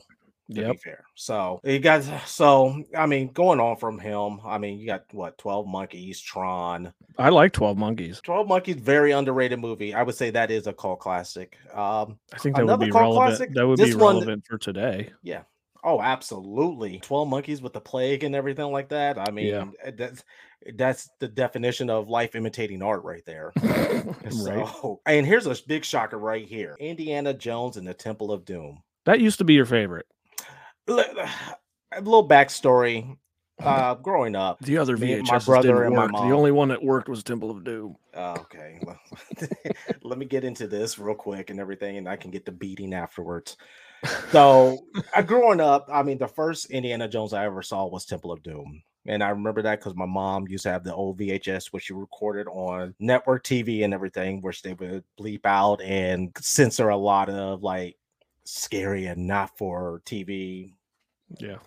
To 0.55 0.61
Yep. 0.61 0.71
be 0.71 0.77
fair. 0.77 1.05
So 1.15 1.59
you 1.63 1.79
got, 1.79 2.03
so 2.27 2.83
I 2.97 3.05
mean, 3.05 3.31
going 3.31 3.59
on 3.59 3.77
from 3.77 3.99
him, 3.99 4.39
I 4.45 4.57
mean, 4.57 4.79
you 4.79 4.85
got 4.87 5.05
what, 5.11 5.37
12 5.37 5.67
Monkeys, 5.67 6.19
Tron, 6.19 6.93
I 7.17 7.29
like 7.29 7.51
12 7.53 7.77
Monkeys. 7.77 8.21
12 8.23 8.47
Monkeys, 8.47 8.75
very 8.77 9.11
underrated 9.11 9.59
movie. 9.59 9.93
I 9.93 10.03
would 10.03 10.15
say 10.15 10.29
that 10.31 10.49
is 10.51 10.67
a 10.67 10.73
cult 10.73 10.99
classic. 10.99 11.57
Um, 11.73 12.17
I 12.33 12.37
think 12.37 12.55
that 12.55 12.65
would 12.65 12.79
be 12.79 12.91
relevant. 12.91 13.15
classic, 13.15 13.53
That 13.53 13.67
would 13.67 13.77
be 13.79 13.93
one- 13.95 14.15
relevant 14.15 14.45
for 14.47 14.57
today. 14.57 15.11
yeah. 15.23 15.43
Oh, 15.83 15.99
absolutely. 15.99 16.99
12 16.99 17.27
monkeys 17.27 17.59
with 17.59 17.73
the 17.73 17.81
plague 17.81 18.23
and 18.23 18.35
everything 18.35 18.71
like 18.71 18.89
that. 18.89 19.17
I 19.17 19.31
mean, 19.31 19.47
Yeah. 19.47 19.65
that's 19.97 20.23
that's 20.75 21.09
the 21.19 21.27
definition 21.27 21.89
of 21.89 22.07
life 22.07 22.35
imitating 22.35 22.83
art 22.83 23.03
right 23.03 23.23
there. 23.25 23.51
right. 23.63 24.31
So, 24.31 25.01
and 25.07 25.25
here's 25.25 25.47
a 25.47 25.55
big 25.67 25.83
shocker 25.83 26.19
right 26.19 26.47
here. 26.47 26.75
Indiana 26.79 27.33
Jones 27.33 27.77
and 27.77 27.87
the 27.87 27.95
Temple 27.95 28.31
of 28.31 28.45
Doom. 28.45 28.83
That 29.05 29.19
used 29.21 29.39
to 29.39 29.43
be 29.43 29.55
your 29.55 29.65
favorite. 29.65 30.05
A 31.93 31.99
little 31.99 32.27
backstory. 32.27 33.17
Uh 33.61 33.95
growing 34.03 34.35
up. 34.35 34.59
The 34.61 34.77
other 34.77 34.97
VHS 34.97 35.27
my 35.27 35.39
brother 35.39 35.67
didn't 35.69 35.85
and 35.87 35.95
my 35.95 36.03
work. 36.05 36.11
The 36.13 36.35
only 36.35 36.51
one 36.51 36.69
that 36.69 36.81
worked 36.81 37.09
was 37.09 37.23
Temple 37.23 37.51
of 37.51 37.63
Doom. 37.63 37.95
Uh, 38.13 38.37
okay. 38.39 38.79
well, 38.83 38.99
Let 40.03 40.17
me 40.17 40.25
get 40.25 40.43
into 40.43 40.67
this 40.67 40.97
real 40.97 41.15
quick 41.15 41.49
and 41.49 41.59
everything, 41.59 41.97
and 41.97 42.09
I 42.09 42.15
can 42.15 42.31
get 42.31 42.45
the 42.45 42.51
beating 42.51 42.93
afterwards. 42.93 43.57
So, 44.31 44.79
I 45.15 45.21
growing 45.21 45.59
up, 45.59 45.87
I 45.91 46.03
mean, 46.03 46.17
the 46.17 46.27
first 46.27 46.71
Indiana 46.71 47.07
Jones 47.07 47.33
I 47.33 47.45
ever 47.45 47.61
saw 47.61 47.85
was 47.85 48.05
Temple 48.05 48.31
of 48.31 48.41
Doom. 48.43 48.81
And 49.07 49.23
I 49.23 49.29
remember 49.29 49.63
that 49.63 49.79
because 49.79 49.95
my 49.95 50.05
mom 50.05 50.47
used 50.47 50.63
to 50.63 50.71
have 50.71 50.83
the 50.83 50.93
old 50.93 51.19
VHS, 51.19 51.67
which 51.71 51.85
she 51.85 51.93
recorded 51.93 52.47
on 52.47 52.93
network 52.99 53.43
TV 53.43 53.83
and 53.83 53.93
everything, 53.93 54.41
which 54.41 54.61
they 54.61 54.73
would 54.73 55.03
bleep 55.19 55.45
out 55.45 55.81
and 55.81 56.31
censor 56.39 56.89
a 56.89 56.97
lot 56.97 57.27
of 57.27 57.63
like 57.63 57.95
scary 58.53 59.05
and 59.05 59.27
not 59.27 59.57
for 59.57 60.01
TV 60.05 60.73
Yeah. 61.39 61.57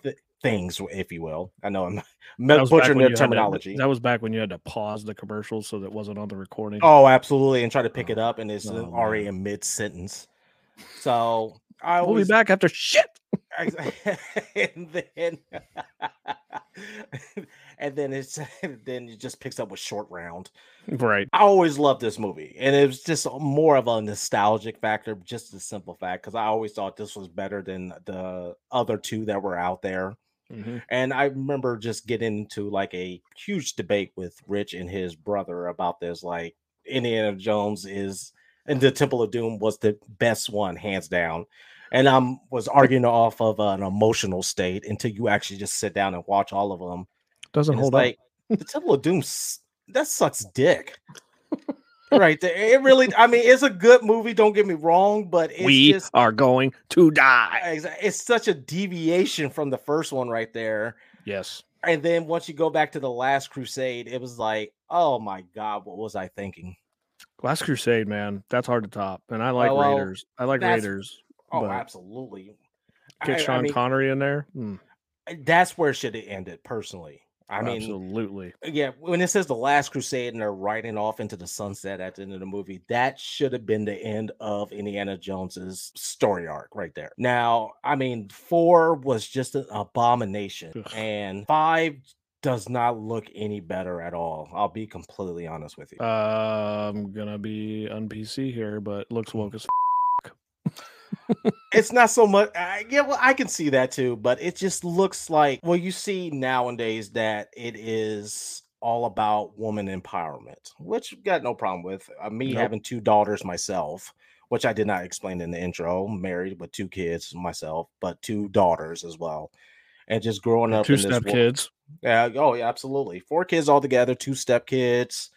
things, 0.42 0.78
if 0.92 1.10
you 1.10 1.22
will. 1.22 1.50
I 1.62 1.70
know 1.70 1.86
I'm 1.86 2.02
butchering 2.68 2.98
their 2.98 3.08
had 3.08 3.16
to- 3.16 3.22
terminology. 3.22 3.76
that 3.76 3.88
was 3.88 4.00
back 4.00 4.20
when 4.20 4.32
you 4.34 4.40
had 4.40 4.50
to 4.50 4.58
pause 4.58 5.02
the 5.04 5.14
commercials 5.14 5.66
so 5.66 5.80
that 5.80 5.90
wasn't 5.92 6.18
on 6.18 6.28
the 6.28 6.36
recording. 6.36 6.80
Oh, 6.82 7.06
absolutely, 7.06 7.62
and 7.62 7.72
try 7.72 7.80
to 7.82 7.88
pick 7.90 8.10
it 8.10 8.18
Oh, 8.18 8.22
up, 8.24 8.38
and 8.38 8.50
it's 8.50 8.68
uh, 8.68 8.74
oh, 8.74 8.92
already 8.94 9.26
in 9.26 9.42
mid 9.42 9.64
sentence. 9.64 10.28
So 11.00 11.56
I 11.82 12.02
we'll 12.02 12.16
be 12.16 12.24
back 12.24 12.50
after 12.50 12.68
shit. 12.68 13.06
and 13.58 14.88
then 15.14 15.38
and 17.78 17.96
then 17.96 18.12
it's 18.12 18.38
then 18.84 19.08
it 19.08 19.18
just 19.20 19.40
picks 19.40 19.60
up 19.60 19.70
with 19.70 19.80
short 19.80 20.06
round. 20.10 20.50
Right. 20.86 21.28
I 21.32 21.40
always 21.40 21.78
loved 21.78 22.00
this 22.00 22.18
movie, 22.18 22.56
and 22.58 22.74
it 22.74 22.86
was 22.86 23.02
just 23.02 23.26
more 23.40 23.76
of 23.76 23.88
a 23.88 24.02
nostalgic 24.02 24.78
factor, 24.78 25.14
just 25.16 25.54
a 25.54 25.60
simple 25.60 25.94
fact, 25.94 26.22
because 26.22 26.34
I 26.34 26.44
always 26.44 26.72
thought 26.72 26.96
this 26.96 27.16
was 27.16 27.28
better 27.28 27.62
than 27.62 27.94
the 28.04 28.56
other 28.70 28.98
two 28.98 29.24
that 29.26 29.42
were 29.42 29.58
out 29.58 29.82
there. 29.82 30.16
Mhm. 30.52 30.82
And 30.90 31.12
I 31.12 31.24
remember 31.24 31.78
just 31.78 32.06
getting 32.06 32.40
into 32.40 32.68
like 32.70 32.92
a 32.94 33.22
huge 33.36 33.74
debate 33.74 34.12
with 34.16 34.40
Rich 34.46 34.74
and 34.74 34.90
his 34.90 35.16
brother 35.16 35.68
about 35.68 36.00
this. 36.00 36.22
Like 36.22 36.54
Indiana 36.84 37.34
Jones 37.36 37.86
is 37.86 38.32
and 38.66 38.80
the 38.80 38.90
Temple 38.90 39.22
of 39.22 39.30
Doom 39.30 39.58
was 39.58 39.78
the 39.78 39.98
best 40.18 40.50
one, 40.50 40.76
hands 40.76 41.08
down. 41.08 41.46
And 41.92 42.08
I 42.08 42.36
was 42.50 42.66
arguing 42.66 43.04
off 43.04 43.40
of 43.40 43.60
an 43.60 43.82
emotional 43.82 44.42
state 44.42 44.84
until 44.86 45.10
you 45.10 45.28
actually 45.28 45.58
just 45.58 45.74
sit 45.74 45.94
down 45.94 46.14
and 46.14 46.24
watch 46.26 46.52
all 46.52 46.72
of 46.72 46.80
them. 46.80 47.06
Doesn't 47.54 47.74
it's 47.74 47.80
hold 47.80 47.94
like 47.94 48.18
the 48.50 48.56
Temple 48.64 48.92
of 48.92 49.00
Doom 49.00 49.22
that 49.88 50.06
sucks 50.06 50.44
dick. 50.54 50.98
right 52.12 52.40
there. 52.40 52.54
It 52.54 52.82
really, 52.82 53.14
I 53.16 53.26
mean, 53.26 53.42
it's 53.44 53.62
a 53.62 53.70
good 53.70 54.02
movie, 54.02 54.34
don't 54.34 54.52
get 54.52 54.66
me 54.66 54.74
wrong, 54.74 55.28
but 55.28 55.50
it's 55.52 55.64
We 55.64 55.92
just 55.92 56.10
are 56.14 56.32
going 56.32 56.74
to 56.90 57.10
die. 57.10 57.80
It's 58.02 58.22
such 58.22 58.48
a 58.48 58.54
deviation 58.54 59.50
from 59.50 59.70
the 59.70 59.78
first 59.78 60.12
one 60.12 60.28
right 60.28 60.52
there. 60.52 60.96
Yes. 61.24 61.62
And 61.82 62.02
then 62.02 62.26
once 62.26 62.48
you 62.48 62.54
go 62.54 62.70
back 62.70 62.92
to 62.92 63.00
the 63.00 63.10
last 63.10 63.50
crusade, 63.50 64.08
it 64.08 64.20
was 64.20 64.38
like, 64.38 64.72
oh 64.90 65.18
my 65.18 65.42
god, 65.54 65.84
what 65.84 65.96
was 65.96 66.16
I 66.16 66.28
thinking? 66.28 66.76
Last 67.42 67.62
Crusade, 67.64 68.08
man, 68.08 68.42
that's 68.48 68.66
hard 68.66 68.84
to 68.84 68.90
top. 68.90 69.22
And 69.28 69.42
I 69.42 69.50
like 69.50 69.70
Oh, 69.70 69.74
well, 69.74 69.96
Raiders. 69.98 70.24
I 70.38 70.44
like 70.44 70.62
Raiders. 70.62 71.22
Oh, 71.52 71.66
absolutely. 71.66 72.56
Get 73.24 73.36
I- 73.36 73.38
I 73.38 73.42
Sean 73.42 73.62
mean, 73.64 73.72
Connery 73.72 74.10
in 74.10 74.18
there. 74.18 74.46
Hmm, 74.54 74.76
that's 75.40 75.76
where 75.76 75.90
it 75.90 75.94
should 75.94 76.14
have 76.14 76.24
ended, 76.26 76.62
personally. 76.64 77.23
I 77.48 77.62
mean, 77.62 77.82
absolutely. 77.82 78.54
yeah, 78.64 78.92
when 78.98 79.20
it 79.20 79.28
says 79.28 79.46
the 79.46 79.54
last 79.54 79.90
crusade 79.90 80.32
and 80.32 80.40
they're 80.40 80.52
riding 80.52 80.96
off 80.96 81.20
into 81.20 81.36
the 81.36 81.46
sunset 81.46 82.00
at 82.00 82.14
the 82.14 82.22
end 82.22 82.32
of 82.32 82.40
the 82.40 82.46
movie, 82.46 82.80
that 82.88 83.20
should 83.20 83.52
have 83.52 83.66
been 83.66 83.84
the 83.84 83.94
end 83.94 84.32
of 84.40 84.72
Indiana 84.72 85.18
Jones's 85.18 85.92
story 85.94 86.46
arc 86.48 86.70
right 86.74 86.94
there. 86.94 87.12
Now, 87.18 87.72
I 87.84 87.96
mean, 87.96 88.30
four 88.30 88.94
was 88.94 89.26
just 89.28 89.54
an 89.54 89.66
abomination, 89.70 90.72
Ugh. 90.74 90.92
and 90.94 91.46
five 91.46 91.96
does 92.42 92.68
not 92.68 92.98
look 92.98 93.26
any 93.34 93.60
better 93.60 94.00
at 94.00 94.14
all. 94.14 94.48
I'll 94.54 94.68
be 94.68 94.86
completely 94.86 95.46
honest 95.46 95.76
with 95.78 95.92
you. 95.92 95.98
Uh, 95.98 96.90
I'm 96.92 97.12
gonna 97.12 97.38
be 97.38 97.88
on 97.90 98.08
PC 98.08 98.52
here, 98.52 98.80
but 98.80 99.10
looks 99.12 99.34
woke 99.34 99.54
as 99.54 99.66
it's 101.74 101.92
not 101.92 102.10
so 102.10 102.26
much 102.26 102.50
I, 102.54 102.84
yeah 102.88 103.02
well 103.02 103.18
i 103.20 103.34
can 103.34 103.48
see 103.48 103.68
that 103.70 103.92
too 103.92 104.16
but 104.16 104.40
it 104.40 104.56
just 104.56 104.84
looks 104.84 105.30
like 105.30 105.60
well 105.62 105.76
you 105.76 105.90
see 105.90 106.30
nowadays 106.30 107.10
that 107.10 107.48
it 107.56 107.76
is 107.76 108.62
all 108.80 109.06
about 109.06 109.58
woman 109.58 109.88
empowerment 109.88 110.72
which 110.78 111.14
got 111.24 111.42
no 111.42 111.54
problem 111.54 111.82
with 111.82 112.08
uh, 112.22 112.30
me 112.30 112.52
Nope. 112.52 112.62
having 112.62 112.80
two 112.80 113.00
daughters 113.00 113.44
myself 113.44 114.12
which 114.48 114.66
i 114.66 114.72
did 114.72 114.86
not 114.86 115.04
explain 115.04 115.40
in 115.40 115.50
the 115.50 115.60
intro 115.60 116.06
married 116.06 116.60
with 116.60 116.72
two 116.72 116.88
kids 116.88 117.34
myself 117.34 117.88
but 118.00 118.20
two 118.22 118.48
daughters 118.48 119.04
as 119.04 119.18
well 119.18 119.50
and 120.08 120.22
just 120.22 120.42
growing 120.42 120.72
up 120.74 120.86
two 120.86 120.96
step 120.98 121.24
kids. 121.24 121.70
yeah 122.02 122.28
oh 122.36 122.54
yeah 122.54 122.68
absolutely 122.68 123.20
four 123.20 123.44
kids 123.44 123.68
all 123.68 123.80
together 123.80 124.14
two 124.14 124.34
step 124.34 124.66
kids 124.66 125.30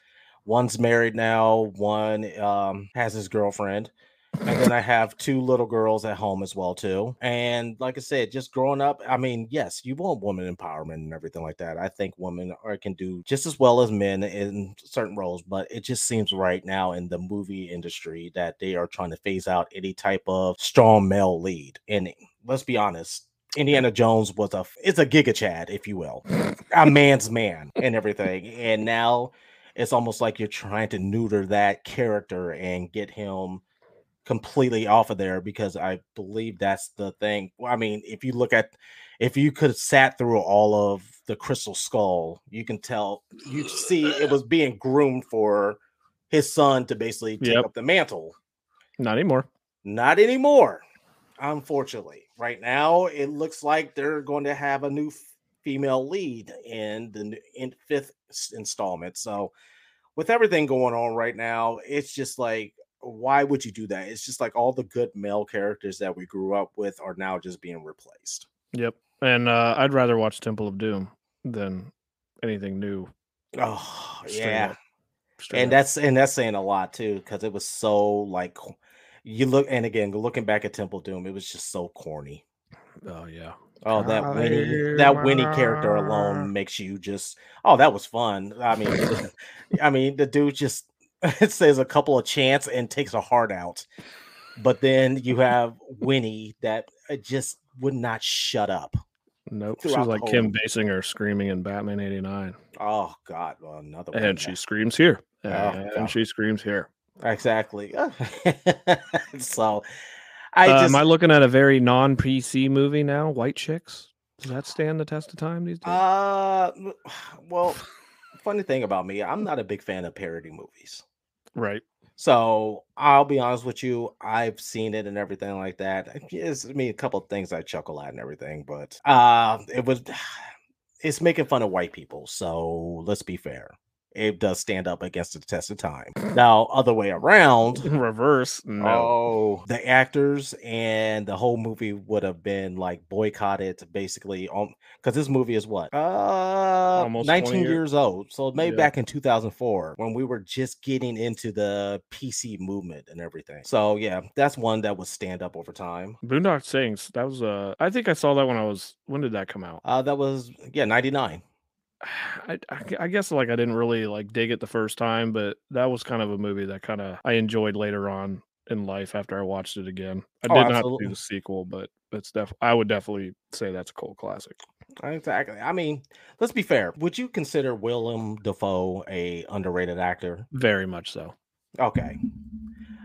one's 0.46 0.80
married 0.80 1.16
now 1.16 1.72
one 1.76 2.40
um 2.40 2.90
has 2.96 3.14
his 3.14 3.28
girlfriend 3.28 3.92
and 4.40 4.60
then 4.60 4.72
I 4.72 4.80
have 4.80 5.18
two 5.18 5.42
little 5.42 5.66
girls 5.66 6.06
at 6.06 6.18
home 6.18 6.44
as 6.44 6.56
well 6.56 6.76
too. 6.76 7.16
And 7.22 7.76
like 7.80 7.98
I 7.98 8.02
said, 8.02 8.32
just 8.32 8.52
growing 8.52 8.82
up, 8.82 9.02
I 9.08 9.18
mean, 9.18 9.48
yes, 9.50 9.82
you 9.84 9.96
want 9.96 10.22
woman 10.22 10.54
empowerment 10.54 10.96
and 10.96 11.14
everything 11.14 11.44
like 11.44 11.58
that. 11.58 11.78
I 11.78 11.88
think 11.88 12.14
women 12.18 12.54
are 12.64 12.78
can 12.78 12.94
do 12.94 13.24
just 13.24 13.46
as 13.46 13.60
well 13.60 13.82
as 13.82 13.92
men 13.92 14.24
in 14.24 14.76
certain 14.84 15.16
roles, 15.16 15.42
but 15.42 15.68
it 15.72 15.82
just 15.82 16.06
seems 16.06 16.32
right 16.34 16.64
now 16.66 16.94
in 16.94 17.08
the 17.10 17.18
movie 17.18 17.70
industry 17.70 18.32
that 18.36 18.60
they 18.60 18.76
are 18.76 18.88
trying 18.88 19.12
to 19.12 19.18
phase 19.18 19.48
out 19.48 19.72
any 19.74 19.94
type 19.94 20.24
of 20.28 20.56
strong 20.60 21.08
male 21.08 21.42
lead. 21.42 21.80
And 21.88 22.10
let's 22.46 22.64
be 22.64 22.78
honest, 22.78 23.28
Indiana 23.56 23.92
Jones 23.92 24.34
was 24.34 24.54
a 24.54 24.66
it's 24.84 25.00
a 25.00 25.06
giga 25.06 25.34
chad, 25.34 25.70
if 25.70 25.88
you 25.88 25.98
will, 25.98 26.24
a 26.76 26.86
man's 26.90 27.30
man 27.30 27.72
and 27.76 27.96
everything. 27.96 28.48
And 28.48 28.86
now 28.86 29.32
it's 29.76 29.94
almost 29.94 30.22
like 30.22 30.40
you're 30.40 30.48
trying 30.48 30.90
to 30.90 31.00
neuter 31.00 31.46
that 31.48 31.84
character 31.84 32.52
and 32.52 32.92
get 32.92 33.12
him 33.12 33.62
completely 34.28 34.88
off 34.88 35.10
of 35.10 35.18
there 35.18 35.40
because 35.40 35.78
I 35.78 36.02
believe 36.14 36.60
that's 36.60 36.90
the 36.98 37.14
thing. 37.14 37.50
Well, 37.58 37.72
I 37.72 37.78
mean, 37.78 38.02
if 38.06 38.26
you 38.26 38.34
look 38.34 38.52
at 38.52 38.76
if 39.22 39.38
you 39.38 39.54
could 39.54 39.70
have 39.70 39.78
sat 39.78 40.18
through 40.18 40.40
all 40.40 40.94
of 40.94 41.02
the 41.28 41.36
Crystal 41.36 41.74
Skull, 41.74 42.42
you 42.50 42.66
can 42.66 42.78
tell 42.78 43.24
you 43.50 43.68
see 43.70 44.06
it 44.06 44.30
was 44.30 44.44
being 44.44 44.78
groomed 44.78 45.24
for 45.26 45.78
his 46.28 46.52
son 46.52 46.86
to 46.88 46.96
basically 46.96 47.38
take 47.38 47.56
Yep. 47.56 47.66
up 47.66 47.74
the 47.74 47.82
mantle. 47.82 48.36
Not 49.00 49.14
anymore. 49.18 49.48
Not 49.86 50.20
anymore, 50.20 50.82
unfortunately. 51.40 52.24
Right 52.38 52.60
now, 52.60 53.06
it 53.06 53.28
looks 53.28 53.64
like 53.64 53.96
they're 53.96 54.22
going 54.22 54.44
to 54.44 54.54
have 54.54 54.84
a 54.84 54.90
new 54.90 55.10
female 55.64 56.08
lead 56.08 56.52
in 56.66 57.12
the 57.14 57.40
in 57.56 57.74
fifth 57.88 58.12
installment. 58.54 59.16
So, 59.18 59.54
with 60.18 60.30
everything 60.30 60.66
going 60.66 60.94
on 60.94 61.16
right 61.16 61.36
now, 61.36 61.80
it's 61.88 62.14
just 62.14 62.38
like, 62.38 62.74
why 63.02 63.44
would 63.44 63.64
you 63.64 63.72
do 63.72 63.88
that? 63.88 64.08
It's 64.08 64.26
just 64.26 64.42
like 64.42 64.56
all 64.56 64.74
the 64.74 64.84
good 64.84 65.10
male 65.16 65.46
characters 65.46 65.98
that 66.00 66.16
we 66.16 66.26
grew 66.26 66.56
up 66.56 66.72
with 66.76 67.00
are 67.02 67.16
now 67.18 67.40
just 67.40 67.62
being 67.62 67.84
replaced. 67.84 68.48
Yep. 68.74 68.96
And 69.22 69.48
uh, 69.50 69.76
I'd 69.78 69.94
rather 69.94 70.18
watch 70.18 70.40
Temple 70.40 70.68
of 70.68 70.78
Doom 70.78 71.10
than 71.44 71.92
anything 72.44 72.80
new. 72.80 73.08
Oh, 73.58 74.22
Straight 74.28 74.40
yeah. 74.40 74.74
and 75.54 75.68
up. 75.68 75.70
that's 75.70 75.98
and 75.98 76.18
that's 76.18 76.34
saying 76.34 76.56
a 76.56 76.62
lot 76.62 76.94
too 76.94 77.16
because 77.16 77.44
it 77.44 77.54
was 77.54 77.66
so 77.66 78.08
like 78.08 78.58
you 79.24 79.46
look 79.46 79.66
and 79.70 79.86
again 79.86 80.12
looking 80.12 80.46
back 80.46 80.66
at 80.66 80.74
Temple 80.74 81.00
Doom, 81.00 81.26
it 81.26 81.34
was 81.34 81.50
just 81.50 81.72
so 81.72 81.90
corny. 81.90 82.46
oh 83.08 83.26
yeah. 83.26 83.54
Oh, 83.86 84.02
that 84.04 84.34
Winnie, 84.34 84.96
that 84.98 85.24
Winnie 85.24 85.44
character 85.44 85.96
alone 85.96 86.52
makes 86.52 86.80
you 86.80 86.98
just 86.98 87.38
oh, 87.64 87.78
that 87.78 87.94
was 87.94 88.06
fun. 88.06 88.54
I 88.62 88.76
mean, 88.76 89.30
I 89.82 89.90
mean, 89.90 90.18
the 90.18 90.26
dude 90.26 90.56
just 90.56 90.86
it 91.42 91.52
says 91.52 91.80
a 91.80 91.86
couple 91.86 92.18
of 92.18 92.26
chants 92.26 92.68
and 92.68 92.90
takes 92.90 93.14
a 93.14 93.22
heart 93.22 93.52
out, 93.52 93.86
but 94.62 94.82
then 94.82 95.18
you 95.18 95.38
have 95.38 95.74
Winnie 96.00 96.56
that 96.62 96.86
uh, 97.10 97.16
just 97.16 97.60
would 97.80 97.94
not 97.94 98.24
shut 98.24 98.70
up. 98.70 98.96
Nope. 99.50 99.80
She's 99.82 99.96
like 99.96 100.22
Kim 100.28 100.52
Basinger 100.52 101.04
screaming 101.04 101.48
in 101.48 101.64
Batman 101.64 102.00
89. 102.00 102.54
Oh 102.80 103.14
God, 103.26 103.56
well, 103.62 103.78
another 103.80 104.12
one. 104.12 104.24
And 104.24 104.40
she 104.40 104.56
screams 104.56 104.96
here. 104.96 105.22
Oh, 105.44 105.50
and 105.50 105.92
God. 105.96 106.10
she 106.10 106.26
screams 106.26 106.62
here. 106.62 106.90
exactly. 107.24 107.94
so, 109.40 109.84
I 110.54 110.70
Uh, 110.70 110.82
just 110.82 110.94
am 110.94 110.96
I 110.96 111.04
looking 111.04 111.32
at 111.32 111.44
a 111.44 111.48
very 111.48 111.80
non 111.80 112.18
PC 112.18 112.70
movie 112.70 113.04
now? 113.04 113.30
White 113.30 113.56
Chicks? 113.56 114.10
Does 114.40 114.52
that 114.52 114.68
stand 114.68 115.00
the 115.00 115.06
test 115.06 115.32
of 115.32 115.40
time 115.40 115.64
these 115.66 115.80
days? 115.80 115.88
uh, 115.88 116.72
well, 117.50 117.76
funny 118.44 118.64
thing 118.64 118.84
about 118.84 119.06
me, 119.06 119.24
I'm 119.24 119.44
not 119.44 119.60
a 119.60 119.64
big 119.64 119.82
fan 119.82 120.06
of 120.06 120.14
parody 120.14 120.52
movies. 120.52 121.04
Right. 121.58 121.82
So 122.16 122.84
I'll 122.96 123.26
be 123.26 123.38
honest 123.38 123.64
with 123.64 123.84
you, 123.84 124.16
I've 124.20 124.60
seen 124.60 124.96
it 124.96 125.06
and 125.06 125.18
everything 125.18 125.56
like 125.58 125.78
that. 125.78 126.10
It's, 126.32 126.66
I 126.66 126.74
mean, 126.74 126.90
a 126.90 126.94
couple 126.94 127.20
things 127.22 127.54
I 127.54 127.62
chuckle 127.62 128.02
at 128.02 128.10
and 128.10 128.20
everything, 128.20 128.64
but 128.68 129.00
uh, 129.06 129.60
it 129.74 129.86
was 129.86 130.02
it's 131.02 131.22
making 131.22 131.46
fun 131.46 131.62
of 131.62 131.70
white 131.70 131.94
people. 131.94 132.26
So 132.26 133.04
let's 133.06 133.22
be 133.22 133.38
fair, 133.38 133.70
it 134.18 134.40
does 134.40 134.60
stand 134.60 134.88
up 134.88 135.04
against 135.04 135.34
the 135.34 135.40
test 135.40 135.70
of 135.72 135.78
time. 135.78 136.12
Now, 136.34 136.64
other 136.74 136.94
way 136.94 137.12
around. 137.12 137.84
Reverse. 137.86 138.62
No. 138.66 138.88
Oh, 138.88 139.64
the 139.68 139.86
actors 139.88 140.54
and 140.64 141.26
the 141.28 141.36
whole 141.38 141.58
movie 141.58 141.94
would 141.94 142.24
have 142.24 142.42
been 142.44 142.76
like 142.76 143.08
boycotted 143.10 143.82
basically 143.92 144.48
on 144.50 144.74
because 144.98 145.16
this 145.16 145.30
movie 145.30 145.56
is 145.56 145.68
what 145.68 145.94
uh 145.94 147.04
Almost 147.04 147.28
19 147.28 147.54
years. 147.62 147.70
years 147.70 147.94
old. 147.94 148.32
So 148.32 148.52
made 148.52 148.72
Yeah. 148.74 148.78
back 148.78 148.98
in 148.98 149.06
2004 149.06 149.94
when 149.98 150.14
we 150.14 150.24
were 150.24 150.40
just 150.40 150.82
getting 150.82 151.18
into 151.18 151.52
the 151.52 152.02
PC 152.12 152.60
movement 152.60 153.08
and 153.10 153.22
everything. 153.22 153.62
So 153.64 153.98
yeah, 153.98 154.22
that's 154.36 154.58
one 154.58 154.82
that 154.82 154.98
would 154.98 155.08
stand 155.08 155.42
up 155.42 155.56
over 155.56 155.72
time. 155.72 156.18
Boondock 156.26 156.64
Saints. 156.66 157.10
That 157.10 157.28
was 157.28 157.42
uh 157.44 157.76
I 157.80 157.90
think 157.90 158.08
I 158.08 158.14
saw 158.14 158.34
that 158.36 158.46
when 158.48 158.58
I 158.58 158.64
was 158.66 158.96
when 159.06 159.22
did 159.22 159.34
that 159.34 159.48
come 159.48 159.64
out? 159.64 159.82
Uh 159.86 160.02
that 160.02 160.18
was 160.18 160.52
yeah, 160.74 160.86
99. 160.86 161.42
I, 162.48 162.60
I 163.00 163.08
guess 163.08 163.32
like 163.32 163.50
I 163.50 163.56
didn't 163.56 163.76
really 163.76 164.08
like 164.08 164.32
dig 164.34 164.52
it 164.52 164.60
the 164.60 164.68
first 164.68 164.98
time, 164.98 165.32
but 165.32 165.58
that 165.72 165.86
was 165.86 166.04
kind 166.04 166.22
of 166.22 166.32
a 166.32 166.38
movie 166.38 166.66
that 166.66 166.82
kind 166.82 167.02
of 167.02 167.18
I 167.26 167.34
enjoyed 167.34 167.76
later 167.76 168.10
on 168.10 168.42
in 168.70 168.86
life 168.86 169.16
after 169.16 169.38
I 169.38 169.42
watched 169.42 169.78
it 169.78 169.88
again. 169.88 170.24
I 170.44 170.48
Oh, 170.50 170.64
did 170.64 170.70
not 170.70 170.84
do 171.00 171.10
the 171.10 171.16
sequel, 171.16 171.66
but 171.66 171.90
it's 172.12 172.32
def 172.32 172.54
I 172.62 172.74
would 172.74 172.88
definitely 172.88 173.34
say 173.52 173.72
that's 173.72 173.92
a 173.92 173.94
cult 173.94 174.18
classic. 174.18 174.58
Exactly. 175.04 175.58
I 175.60 175.74
mean, 175.74 176.02
let's 176.40 176.54
be 176.54 176.62
fair. 176.64 176.94
Would 176.98 177.18
you 177.18 177.28
consider 177.28 177.76
Willem 177.76 178.38
Dafoe 178.38 179.04
a 179.10 179.46
underrated 179.50 180.00
actor? 180.00 180.48
Very 180.54 180.86
much 180.88 181.12
so. 181.12 181.34
Okay. 181.80 182.18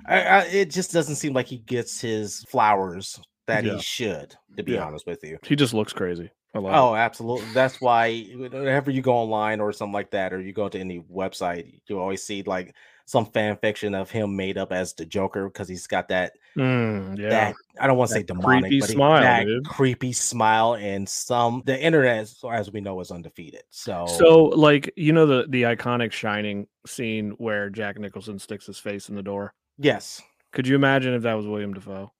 I, 0.06 0.20
I, 0.22 0.40
it 0.46 0.70
just 0.70 0.92
doesn't 0.92 1.16
seem 1.16 1.32
like 1.32 1.46
he 1.46 1.58
gets 1.58 2.00
his 2.00 2.44
flowers 2.48 3.20
that 3.46 3.64
Yeah. 3.64 3.74
he 3.76 3.82
should, 3.82 4.34
to 4.56 4.62
be 4.62 4.72
Yeah. 4.72 4.84
honest 4.84 5.06
with 5.06 5.22
you. 5.22 5.38
He 5.44 5.54
just 5.56 5.74
looks 5.74 5.92
crazy. 5.92 6.30
I 6.54 6.58
love 6.58 6.72
it. 6.72 6.76
Oh, 6.76 6.94
absolutely. 6.94 7.52
That's 7.52 7.80
why 7.80 8.22
whenever 8.36 8.90
you 8.90 9.02
go 9.02 9.14
online 9.14 9.60
or 9.60 9.72
something 9.72 9.92
like 9.92 10.10
that, 10.10 10.32
or 10.32 10.40
you 10.40 10.52
go 10.52 10.68
to 10.68 10.78
any 10.78 11.00
website, 11.00 11.80
you 11.86 11.98
always 11.98 12.22
see 12.22 12.42
like 12.42 12.74
some 13.06 13.26
fan 13.26 13.56
fiction 13.56 13.94
of 13.94 14.10
him 14.10 14.36
made 14.36 14.58
up 14.58 14.72
as 14.72 14.94
the 14.94 15.06
Joker 15.06 15.48
because 15.48 15.68
he's 15.68 15.86
got 15.86 16.08
that 16.08 16.32
Mm, 16.56 17.18
yeah. 17.18 17.30
that 17.30 17.54
I 17.80 17.86
don't 17.86 17.96
want 17.96 18.10
to 18.10 18.14
say 18.14 18.22
demonic, 18.22 18.62
creepy 18.64 18.80
but 18.80 18.90
smile, 18.90 19.22
that 19.22 19.44
dude. 19.46 19.64
creepy 19.64 20.12
smile, 20.12 20.74
and 20.74 21.08
some 21.08 21.62
the 21.64 21.80
internet, 21.80 22.28
so 22.28 22.50
as 22.50 22.70
we 22.70 22.80
know, 22.82 23.00
is 23.00 23.10
undefeated. 23.10 23.62
So, 23.70 24.06
So 24.06 24.44
like 24.44 24.92
you 24.96 25.12
know 25.12 25.24
the 25.26 25.46
the 25.48 25.62
iconic 25.62 26.12
Shining 26.12 26.66
scene 26.86 27.30
where 27.38 27.70
Jack 27.70 27.98
Nicholson 27.98 28.38
sticks 28.38 28.66
his 28.66 28.78
face 28.78 29.08
in 29.08 29.14
the 29.16 29.22
door. 29.22 29.54
yes, 29.78 30.20
Could 30.52 30.66
you 30.66 30.74
imagine 30.74 31.14
if 31.14 31.22
that 31.22 31.34
was 31.34 31.46
William 31.46 31.72
Dafoe? 31.72 32.12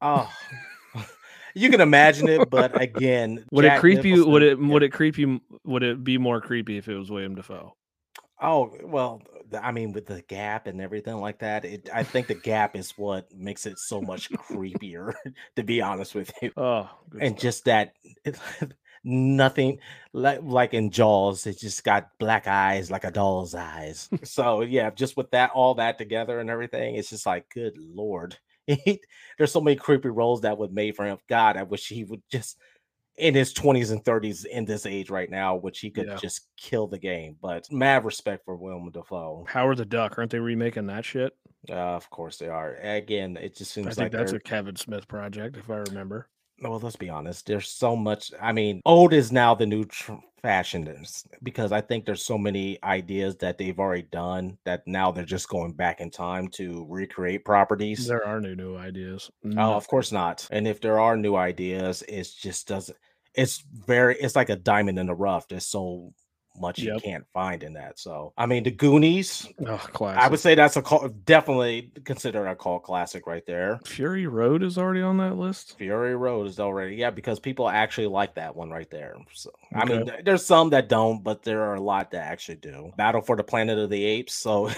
oh, 0.00 0.30
you 1.54 1.70
can 1.70 1.80
imagine 1.80 2.28
it, 2.28 2.50
but 2.50 2.80
again, 2.80 3.44
Would 3.52 3.64
it 3.64 3.68
Jack 3.68 3.80
creep 3.80 4.04
you? 4.04 4.26
Would 4.26 4.42
it 4.42 4.46
Nicholson- 4.50 4.68
would 4.68 4.82
it 4.82 4.92
creep 4.92 5.18
you? 5.18 5.40
Would 5.64 5.82
it 5.82 6.04
be 6.04 6.18
more 6.18 6.40
creepy 6.40 6.76
if 6.78 6.88
it 6.88 6.96
was 6.96 7.10
William 7.10 7.34
Dafoe? 7.34 7.74
Oh 8.42 8.76
well, 8.82 9.22
I 9.62 9.70
mean, 9.70 9.92
with 9.92 10.06
the 10.06 10.20
gap 10.22 10.66
and 10.66 10.80
everything 10.80 11.16
like 11.16 11.38
that, 11.38 11.64
it, 11.64 11.88
I 11.94 12.02
think 12.02 12.26
the 12.26 12.34
gap 12.34 12.74
is 12.76 12.90
what 12.98 13.32
makes 13.32 13.64
it 13.64 13.78
so 13.78 14.00
much 14.00 14.30
creepier. 14.30 15.14
To 15.56 15.62
be 15.62 15.80
honest 15.80 16.14
with 16.14 16.32
you, 16.42 16.50
Oh, 16.56 16.90
and 17.20 17.34
stuff. 17.38 17.42
just 17.42 17.64
that 17.66 17.92
nothing 19.04 19.78
like 20.12 20.40
like 20.42 20.74
in 20.74 20.90
Jaws, 20.90 21.46
it 21.46 21.58
just 21.58 21.84
got 21.84 22.10
black 22.18 22.46
eyes 22.46 22.90
like 22.90 23.04
a 23.04 23.10
doll's 23.10 23.54
eyes. 23.54 24.08
so 24.24 24.62
yeah, 24.62 24.90
just 24.90 25.16
with 25.16 25.30
that 25.32 25.50
all 25.50 25.74
that 25.76 25.98
together 25.98 26.40
and 26.40 26.50
everything, 26.50 26.96
it's 26.96 27.10
just 27.10 27.26
like, 27.26 27.48
good 27.50 27.76
lord, 27.78 28.36
there's 28.66 29.52
so 29.52 29.60
many 29.60 29.76
creepy 29.76 30.08
roles 30.08 30.42
that 30.42 30.58
would 30.58 30.72
made 30.72 30.96
for 30.96 31.04
him. 31.06 31.18
God, 31.28 31.56
I 31.56 31.62
wish 31.64 31.88
he 31.88 32.04
would 32.04 32.22
just 32.30 32.58
in 33.16 33.34
his 33.34 33.54
20s 33.54 33.92
and 33.92 34.02
30s 34.04 34.44
in 34.44 34.64
this 34.64 34.86
age 34.86 35.08
right 35.08 35.30
now, 35.30 35.54
which 35.54 35.78
he 35.78 35.90
could 35.90 36.06
Yeah. 36.08 36.16
just 36.16 36.48
kill 36.56 36.88
the 36.88 36.98
game. 36.98 37.36
But 37.40 37.70
mad 37.70 38.04
respect 38.04 38.44
for 38.44 38.56
Willem 38.56 38.90
Dafoe. 38.90 39.44
Howard 39.48 39.76
the 39.76 39.84
Duck, 39.84 40.18
aren't 40.18 40.32
they 40.32 40.40
remaking 40.40 40.86
that 40.88 41.04
shit? 41.04 41.32
Uh, 41.70 41.74
of 41.74 42.10
course 42.10 42.38
they 42.38 42.48
are. 42.48 42.74
Again, 42.74 43.36
it 43.36 43.56
just 43.56 43.72
seems 43.72 43.98
I 43.98 44.02
like 44.04 44.12
that's 44.12 44.32
a 44.32 44.40
Kevin 44.40 44.76
Smith 44.76 45.06
project, 45.06 45.56
if 45.56 45.70
I 45.70 45.76
remember. 45.76 46.28
Well, 46.60 46.78
let's 46.78 46.96
be 46.96 47.10
honest. 47.10 47.46
There's 47.46 47.68
so 47.68 47.96
much. 47.96 48.32
I 48.40 48.52
mean, 48.52 48.80
old 48.84 49.12
is 49.12 49.32
now 49.32 49.54
the 49.54 49.66
new 49.66 49.84
tr- 49.84 50.14
fashion 50.44 51.04
because 51.42 51.72
I 51.72 51.80
think 51.80 52.04
there's 52.04 52.24
so 52.24 52.36
many 52.36 52.78
ideas 52.84 53.36
that 53.38 53.56
they've 53.56 53.78
already 53.78 54.02
done 54.02 54.58
that 54.64 54.82
now 54.86 55.10
they're 55.10 55.24
just 55.24 55.48
going 55.48 55.72
back 55.72 56.00
in 56.00 56.10
time 56.10 56.48
to 56.48 56.86
recreate 56.88 57.46
properties. 57.46 58.06
There 58.06 58.26
are 58.26 58.40
new 58.40 58.54
new 58.54 58.76
ideas. 58.76 59.30
Oh, 59.56 59.72
of 59.74 59.88
course 59.88 60.12
not. 60.12 60.46
And 60.50 60.68
if 60.68 60.80
there 60.80 61.00
are 61.00 61.16
new 61.16 61.34
ideas, 61.34 62.02
it 62.06 62.28
just 62.38 62.68
doesn't. 62.68 62.98
It's 63.34 63.64
very. 63.72 64.16
It's 64.20 64.36
like 64.36 64.50
a 64.50 64.56
diamond 64.56 64.98
in 64.98 65.06
the 65.06 65.14
rough. 65.14 65.48
There's 65.48 65.66
so 65.66 66.12
much 66.58 66.78
you 66.78 66.96
can't 67.02 67.24
find 67.32 67.62
in 67.62 67.72
that. 67.74 67.98
So, 67.98 68.32
I 68.36 68.46
mean, 68.46 68.62
the 68.62 68.70
Goonies. 68.70 69.46
Oh, 69.66 69.76
classic. 69.76 70.22
I 70.22 70.28
would 70.28 70.40
say 70.40 70.54
that's 70.54 70.76
a 70.76 70.82
call, 70.82 71.08
definitely 71.08 71.90
considered 72.04 72.46
a 72.46 72.54
cult 72.56 72.82
classic 72.84 73.26
right 73.26 73.44
there. 73.46 73.80
Fury 73.84 74.26
Road 74.26 74.62
is 74.62 74.78
already 74.78 75.02
on 75.02 75.16
that 75.18 75.36
list. 75.36 75.76
Fury 75.78 76.16
Road 76.16 76.46
is 76.46 76.60
already 76.60 76.96
yeah 76.96 77.10
because 77.10 77.40
people 77.40 77.68
actually 77.68 78.06
like 78.06 78.34
that 78.34 78.54
one 78.54 78.70
right 78.70 78.90
there. 78.90 79.16
So 79.32 79.50
I 79.74 79.84
mean, 79.84 80.06
th- 80.06 80.24
there's 80.24 80.44
some 80.44 80.70
that 80.70 80.88
don't, 80.88 81.22
but 81.22 81.42
there 81.42 81.62
are 81.62 81.74
a 81.74 81.80
lot 81.80 82.10
that 82.12 82.26
actually 82.26 82.56
do. 82.56 82.92
Battle 82.96 83.20
for 83.22 83.36
the 83.36 83.44
Planet 83.44 83.78
of 83.78 83.90
the 83.90 84.04
Apes, 84.04 84.34
so 84.34 84.70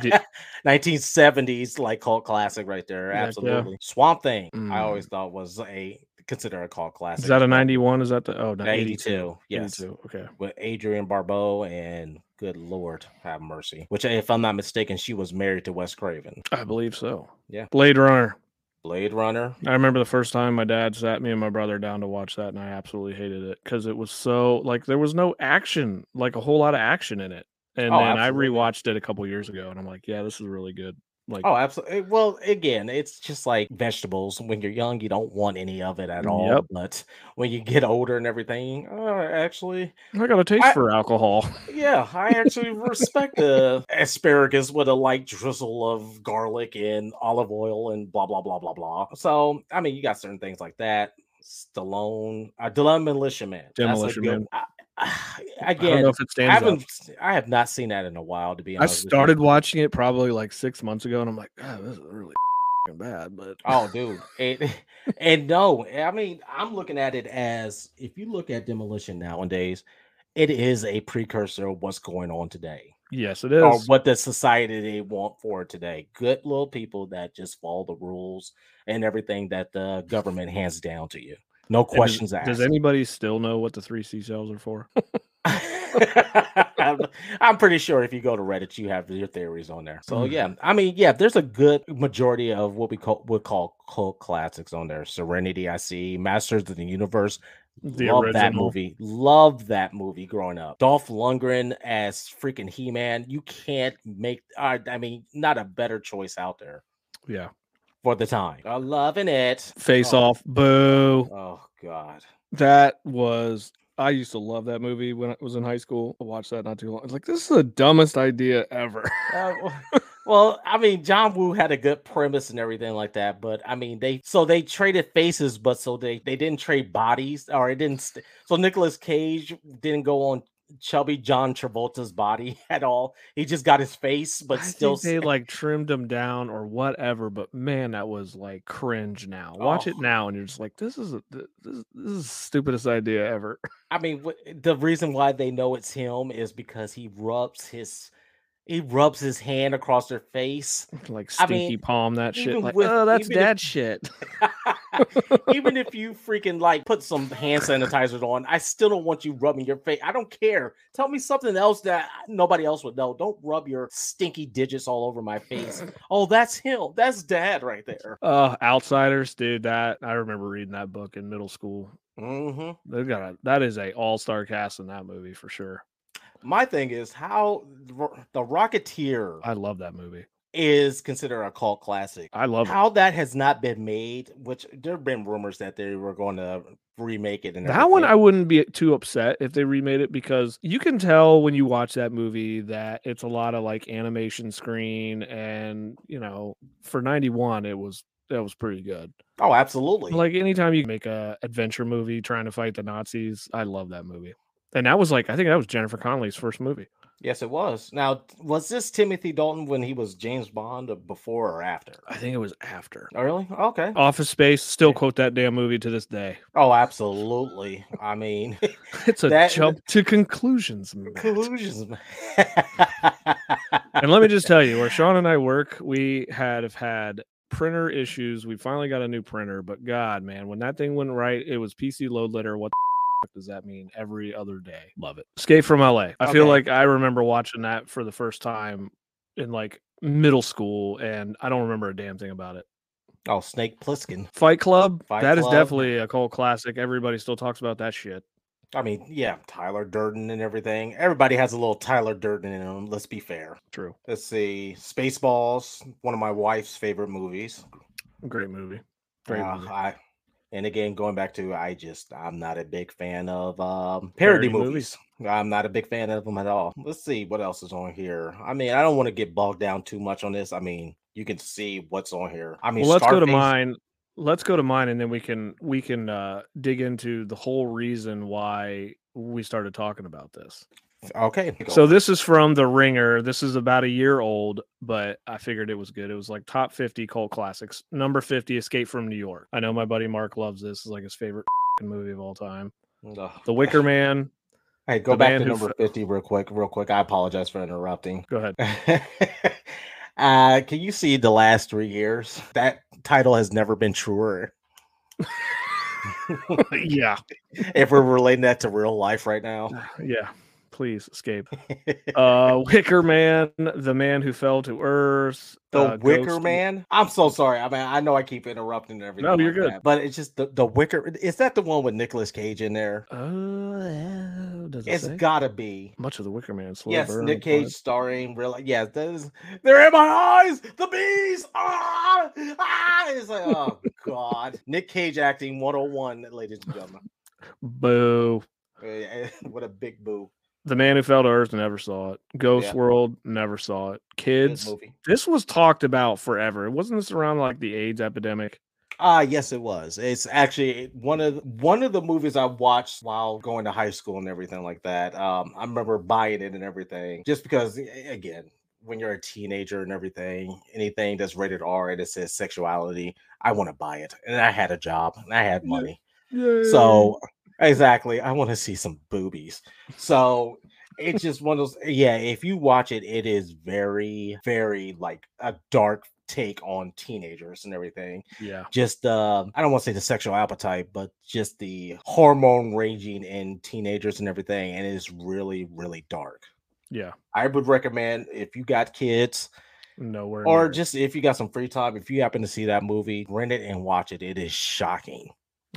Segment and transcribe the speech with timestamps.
[0.00, 0.20] Di-
[0.66, 3.06] 1970s like cult classic right there.
[3.12, 3.26] Heck yeah.
[3.26, 3.76] Absolutely.
[3.80, 4.72] Swamp Thing, I Mm.
[4.72, 7.24] always thought was a consider a cult classic.
[7.24, 8.02] Is that a 91?
[8.02, 9.80] Is that the oh no, 82, yes.
[9.80, 9.98] 82.
[10.04, 10.26] Okay.
[10.38, 13.86] With Adrienne Barbeau and good lord have mercy.
[13.88, 16.42] Which if I'm not mistaken, she was married to Wes Craven.
[16.52, 17.28] I believe so.
[17.48, 17.66] Yeah.
[17.72, 18.36] Blade Runner.
[18.84, 19.56] Blade Runner.
[19.66, 22.36] I remember the first time my dad sat me and my brother down to watch
[22.36, 26.04] that, and I absolutely hated it because it was so like there was no action,
[26.14, 27.44] like a whole lot of action in it.
[27.76, 28.46] And Oh, then absolutely.
[28.46, 30.96] I rewatched it a couple years ago, and I'm like, yeah, this is really good.
[31.30, 32.00] Like, Oh, absolutely.
[32.00, 34.40] Well, again, it's just like vegetables.
[34.40, 36.46] When you're young, you don't want any of it at all.
[36.54, 36.64] Yep.
[36.70, 40.90] But when you get older and everything, uh, actually, I got a taste I- for
[40.90, 41.46] alcohol.
[41.72, 47.90] yeah, I actually respect the asparagus with a light drizzle of garlic and olive oil
[47.92, 49.08] and blah blah blah blah blah.
[49.14, 51.12] So, I mean, you got certain things like that.
[51.42, 53.64] Stallone, uh, Demolition Man.
[53.76, 54.46] That's a Demolition good- Man.
[54.52, 54.64] I-
[54.98, 55.12] I-
[55.62, 56.62] I don't again, know if it I stands up.
[56.62, 57.10] haven't.
[57.20, 58.56] I have not seen that in a while.
[58.56, 61.50] To be honest, I started watching it probably like six months ago, and I'm like,
[61.62, 62.34] oh, this is really
[62.94, 63.36] bad.
[63.36, 64.20] But Oh, dude.
[64.38, 64.74] And,
[65.18, 69.18] and no, eh, I mean, I'm looking at it as if you look at demolition
[69.18, 69.84] nowadays,
[70.34, 72.94] it is a precursor of what's going on today.
[73.10, 73.62] Yes, it is.
[73.62, 76.06] or what the society they want for today.
[76.14, 78.52] Good little people that just follow the rules
[78.86, 81.36] and everything that the government hands down to you.
[81.68, 82.46] No And does- questions asked.
[82.46, 84.88] Does anybody still know what the three seashells are for?
[86.78, 87.00] I'm,
[87.40, 90.00] I'm pretty sure if you go to Reddit, you have your theories on there.
[90.04, 90.30] So Mhm.
[90.30, 94.18] yeah, I mean, yeah, there's a good majority of what we call would call cult
[94.18, 95.04] classics on there.
[95.04, 97.38] Serenity, I see, Masters of the Universe.
[97.82, 98.96] The Love that movie.
[98.98, 100.78] Love that movie growing up.
[100.80, 103.24] Dolph Lundgren as freaking He Man.
[103.28, 104.42] You can't make.
[104.56, 106.82] Uh, I mean, not a better choice out there
[107.28, 107.48] Yeah.
[108.08, 108.60] For the time.
[108.64, 109.60] I'm loving it.
[109.78, 110.18] Face Oh.
[110.30, 110.42] off.
[110.44, 111.28] Boo.
[111.30, 112.24] Oh God.
[112.52, 116.16] That was I used to love that movie when I was in high school.
[116.20, 117.00] I watched that not too long.
[117.00, 119.10] I was like, this is the dumbest idea ever.
[119.34, 119.52] Uh,
[120.26, 123.74] well, I mean, John Woo had a good premise and everything like that, but I
[123.74, 127.76] mean, they so they traded faces, but so they they didn't trade bodies, or it
[127.76, 128.00] didn't.
[128.00, 130.42] St- so Nicolas Cage didn't go on
[130.80, 133.14] chubby John Travolta's body at all.
[133.34, 134.96] He just got his face, but I still.
[134.96, 139.54] they like trimmed him down or whatever, but man, that was like cringe now.
[139.56, 140.00] Watch it Oh.
[140.02, 143.26] now and you're just like, this is a, this, is- this is the stupidest idea
[143.26, 143.58] ever.
[143.90, 144.24] I mean,
[144.60, 148.10] the reason why they know it's him is because he rubs his
[148.68, 150.86] he rubs his hand across their face.
[151.08, 152.60] like I stinky mean, palm that shit.
[152.62, 154.08] Like, with- oh, that's even if- dad shit.
[155.54, 159.34] Even if you freaking like put some hand sanitizer on, I still don't want you
[159.34, 160.00] rubbing your face.
[160.02, 160.74] I don't care.
[160.94, 163.14] Tell me something else that nobody else would know.
[163.16, 165.84] Don't rub your stinky digits all over my face.
[166.10, 166.88] Oh, that's him.
[166.96, 168.18] That's dad right there.
[168.22, 169.64] Uh, Outsiders, dude.
[169.64, 171.90] That I remember reading that book in middle school.
[172.18, 175.84] hmm They got a that is a all star cast in that movie for sure.
[176.42, 180.24] My thing is how the Rocketeer I love that movie.
[180.54, 182.30] is considered a cult classic.
[182.32, 182.72] I love it.
[182.72, 186.36] How that has not been made, which there have been rumors that they were going
[186.36, 186.62] to
[186.98, 187.56] remake it.
[187.56, 190.98] And That one I wouldn't be too upset if they remade it because you can
[190.98, 195.96] tell when you watch that movie that it's a lot of like animation screen and
[196.08, 199.12] you know for 91 it was that was pretty good.
[199.40, 200.12] oh, absolutely.
[200.12, 204.04] Like anytime you make a adventure movie trying to fight the Nazis, I love that
[204.04, 204.34] movie.
[204.74, 206.86] And that was like I think that was Jennifer Connelly's first movie.
[207.20, 207.90] yes, it was.
[207.92, 211.92] Now, was this Timothy Dalton when he was James Bond, uh, before or after?
[212.06, 213.08] I think it was after.
[213.14, 213.48] Oh, really?
[213.50, 213.92] Okay.
[213.96, 216.38] Office Space still quote that damn movie to this day.
[216.54, 217.84] Oh, absolutely.
[218.00, 218.56] I mean,
[219.06, 220.94] It's a That- jump to conclusions.
[220.94, 221.16] Matt.
[221.16, 221.86] conclusions.
[223.94, 227.22] and let me just tell you, where Shawn and I work, we had have had
[227.50, 228.46] printer issues.
[228.46, 231.58] We finally got a new printer, but God, man, when that thing went right, it
[231.58, 232.56] was PC load letter.
[232.56, 232.87] What the fuck
[233.34, 233.90] does that mean?
[233.96, 235.26] Every other day, love it.
[235.36, 236.10] Escape from LA.
[236.20, 238.90] I feel like I remember watching that for the first time
[239.36, 242.64] in like middle school, and I don't remember a damn thing about it.
[243.28, 244.28] oh, Snake Plissken.
[244.34, 245.04] Fight Club.
[245.06, 245.52] Fight that is Club.
[245.54, 246.78] definitely a cult classic.
[246.78, 248.22] Everybody still talks about that shit.
[248.74, 250.94] I mean, yeah, Tyler Durden and everything.
[250.96, 252.86] Everybody has a little Tyler Durden in them.
[252.86, 253.56] Let's be fair.
[253.72, 253.94] True.
[254.06, 254.76] Let's see.
[254.78, 257.64] Spaceballs, one of my wife's favorite movies.
[258.28, 258.80] Great movie.
[259.26, 259.68] Great Uh, movie.
[259.70, 259.94] I,
[260.52, 264.48] and again, going back to, I just, I'm not a big fan of um, parody,
[264.48, 264.96] Parody movies.
[265.26, 266.72] I'm not a big fan of them at all.
[266.76, 268.34] Let's see what else is on here.
[268.42, 270.52] I mean, I don't want to get bogged down too much on this.
[270.52, 272.56] I mean, you can see what's on here.
[272.62, 273.74] I mean, well, let's go to mine.
[274.16, 277.66] Let's go to mine, and then we can we can uh, dig into the whole
[277.66, 280.66] reason why we started talking about this.
[281.14, 281.52] Okay.
[281.52, 283.22] go So this is from The Ringer.
[283.22, 286.10] This is about a year old, but I figured it was good.
[286.10, 287.84] It was like top 50 cult classics.
[287.92, 289.48] Number 50, Escape from New York.
[289.52, 290.78] I know my buddy Mark loves this.
[290.78, 291.46] It's like his favorite
[291.80, 292.72] movie of all time.
[293.16, 293.30] Ugh.
[293.46, 294.30] The Wicker Man.
[294.88, 296.90] Hey, go back to number f- 50 real quick, real quick.
[296.90, 298.24] I apologize for interrupting.
[298.30, 299.02] Go ahead.
[300.16, 302.40] uh, can you see the last three years?
[302.54, 304.54] That title has never been truer.
[306.72, 307.18] yeah.
[307.52, 309.68] if we're relating that to real life right now.
[310.02, 310.28] Yeah.
[310.78, 311.48] Please escape.
[312.14, 315.56] Uh Wicker Man, The Man Who Fell to Earth.
[315.72, 316.86] The uh, Wicker Ghost- Man.
[316.90, 317.58] I'm so sorry.
[317.58, 319.24] I mean, I know I keep interrupting everything.
[319.28, 319.70] No, you're like good.
[319.72, 321.08] that, but it's just the, the Wicker.
[321.20, 323.06] Is that the one with Nicolas Cage in there?
[323.10, 325.16] Uh, does it It's say?
[325.16, 325.94] gotta be.
[325.98, 326.74] much of the Wicker Man.
[326.76, 328.36] Slow Yes, burn, Nick but- Cage starring.
[328.36, 329.30] Real, is.
[329.64, 330.60] They're in my eyes.
[330.60, 331.44] The bees.
[331.56, 333.04] Ah, ah.
[333.10, 334.60] It's like, oh god.
[334.68, 337.00] Nick Cage acting 101, ladies and gentlemen.
[337.62, 338.42] Boo.
[338.84, 340.30] Eh, what a big boo.
[340.68, 342.20] The Man Who Fell to Earth never saw it.
[342.36, 342.74] Ghost Yeah.
[342.74, 344.02] World never saw it.
[344.16, 344.72] Kids,
[345.06, 346.66] this was talked about forever.
[346.66, 348.60] It wasn't this around like the AIDS epidemic.
[349.00, 349.96] Ah, yes, it was.
[349.98, 354.18] It's actually one of one of the movies I watched while going to high school
[354.18, 355.14] and everything like that.
[355.14, 358.50] Um, I remember buying it and everything, just because, again,
[358.80, 363.52] when you're a teenager and everything, anything that's rated R and it says sexuality, I
[363.52, 364.14] want to buy it.
[364.26, 366.00] And I had a job and I had money.
[366.30, 366.44] Yeah.
[366.44, 367.20] money, so
[367.58, 369.62] exactly, I want to see some boobies.
[369.96, 370.58] So
[370.98, 371.76] it's just one of those.
[371.84, 377.64] Yeah, if you watch it, it is very, very like a dark take on teenagers
[377.64, 378.22] and everything.
[378.40, 378.64] Yeah.
[378.70, 383.24] Just uh, I don't want to say the sexual appetite, but just the hormone raging
[383.24, 386.44] in teenagers and everything, and it is really, really dark.
[386.90, 387.12] Yeah.
[387.34, 389.50] I would recommend if you got kids
[389.96, 390.46] Nowhere.
[390.46, 390.70] or near.
[390.70, 393.52] just if you got some free time, if you happen to see that movie, rent
[393.52, 394.22] it and watch it.
[394.22, 395.28] It is shocking.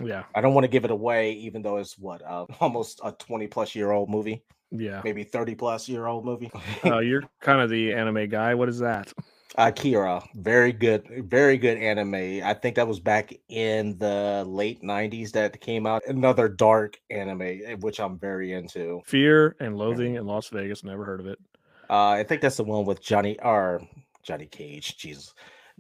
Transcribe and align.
Yeah. 0.04 0.24
I 0.36 0.42
don't 0.42 0.54
want 0.54 0.66
to 0.66 0.70
give 0.70 0.86
it 0.86 0.92
away, 0.92 1.34
even 1.34 1.62
though 1.62 1.78
it's 1.78 1.98
what 1.98 2.22
uh, 2.22 2.46
almost 2.60 3.02
a 3.04 3.12
20 3.12 3.48
plus 3.48 3.76
year 3.76 3.92
old 3.92 4.10
movie, 4.10 4.44
Yeah. 4.72 5.02
maybe 5.04 5.24
30 5.24 5.56
plus 5.56 5.90
year 5.90 6.06
old 6.08 6.26
movie. 6.26 6.52
Uh, 6.86 7.00
you're 7.00 7.24
kind 7.40 7.62
of 7.62 7.70
the 7.70 7.94
anime 7.94 8.30
guy. 8.30 8.56
What 8.56 8.70
is 8.70 8.80
that? 8.80 9.12
Akira, 9.58 10.24
very 10.36 10.72
good, 10.72 11.06
very 11.28 11.58
good 11.58 11.78
anime. 11.78 12.42
I 12.42 12.54
think 12.54 12.78
that 12.78 12.88
was 12.88 13.02
back 13.02 13.34
in 13.50 13.98
the 13.98 14.46
late 14.48 14.82
90s 14.82 15.34
that 15.34 15.60
came 15.60 15.86
out. 15.86 16.04
Another 16.08 16.48
dark 16.48 16.98
anime, 17.10 17.42
eh, 17.42 17.76
which 17.82 18.00
I'm 18.00 18.18
very 18.18 18.54
into. 18.54 19.02
Fear 19.06 19.58
and 19.60 19.78
Loathing 19.78 20.16
in 20.16 20.26
Las 20.26 20.48
Vegas. 20.48 20.86
Never 20.86 21.04
heard 21.04 21.20
of 21.20 21.28
it. 21.28 21.38
Uh, 21.90 22.12
I 22.12 22.24
think 22.24 22.42
that's 22.42 22.56
the 22.56 22.64
one 22.64 22.86
with 22.86 23.02
Johnny 23.02 23.38
or 23.42 23.82
Johnny 24.24 24.46
Cage, 24.46 24.96
Jesus. 24.98 25.34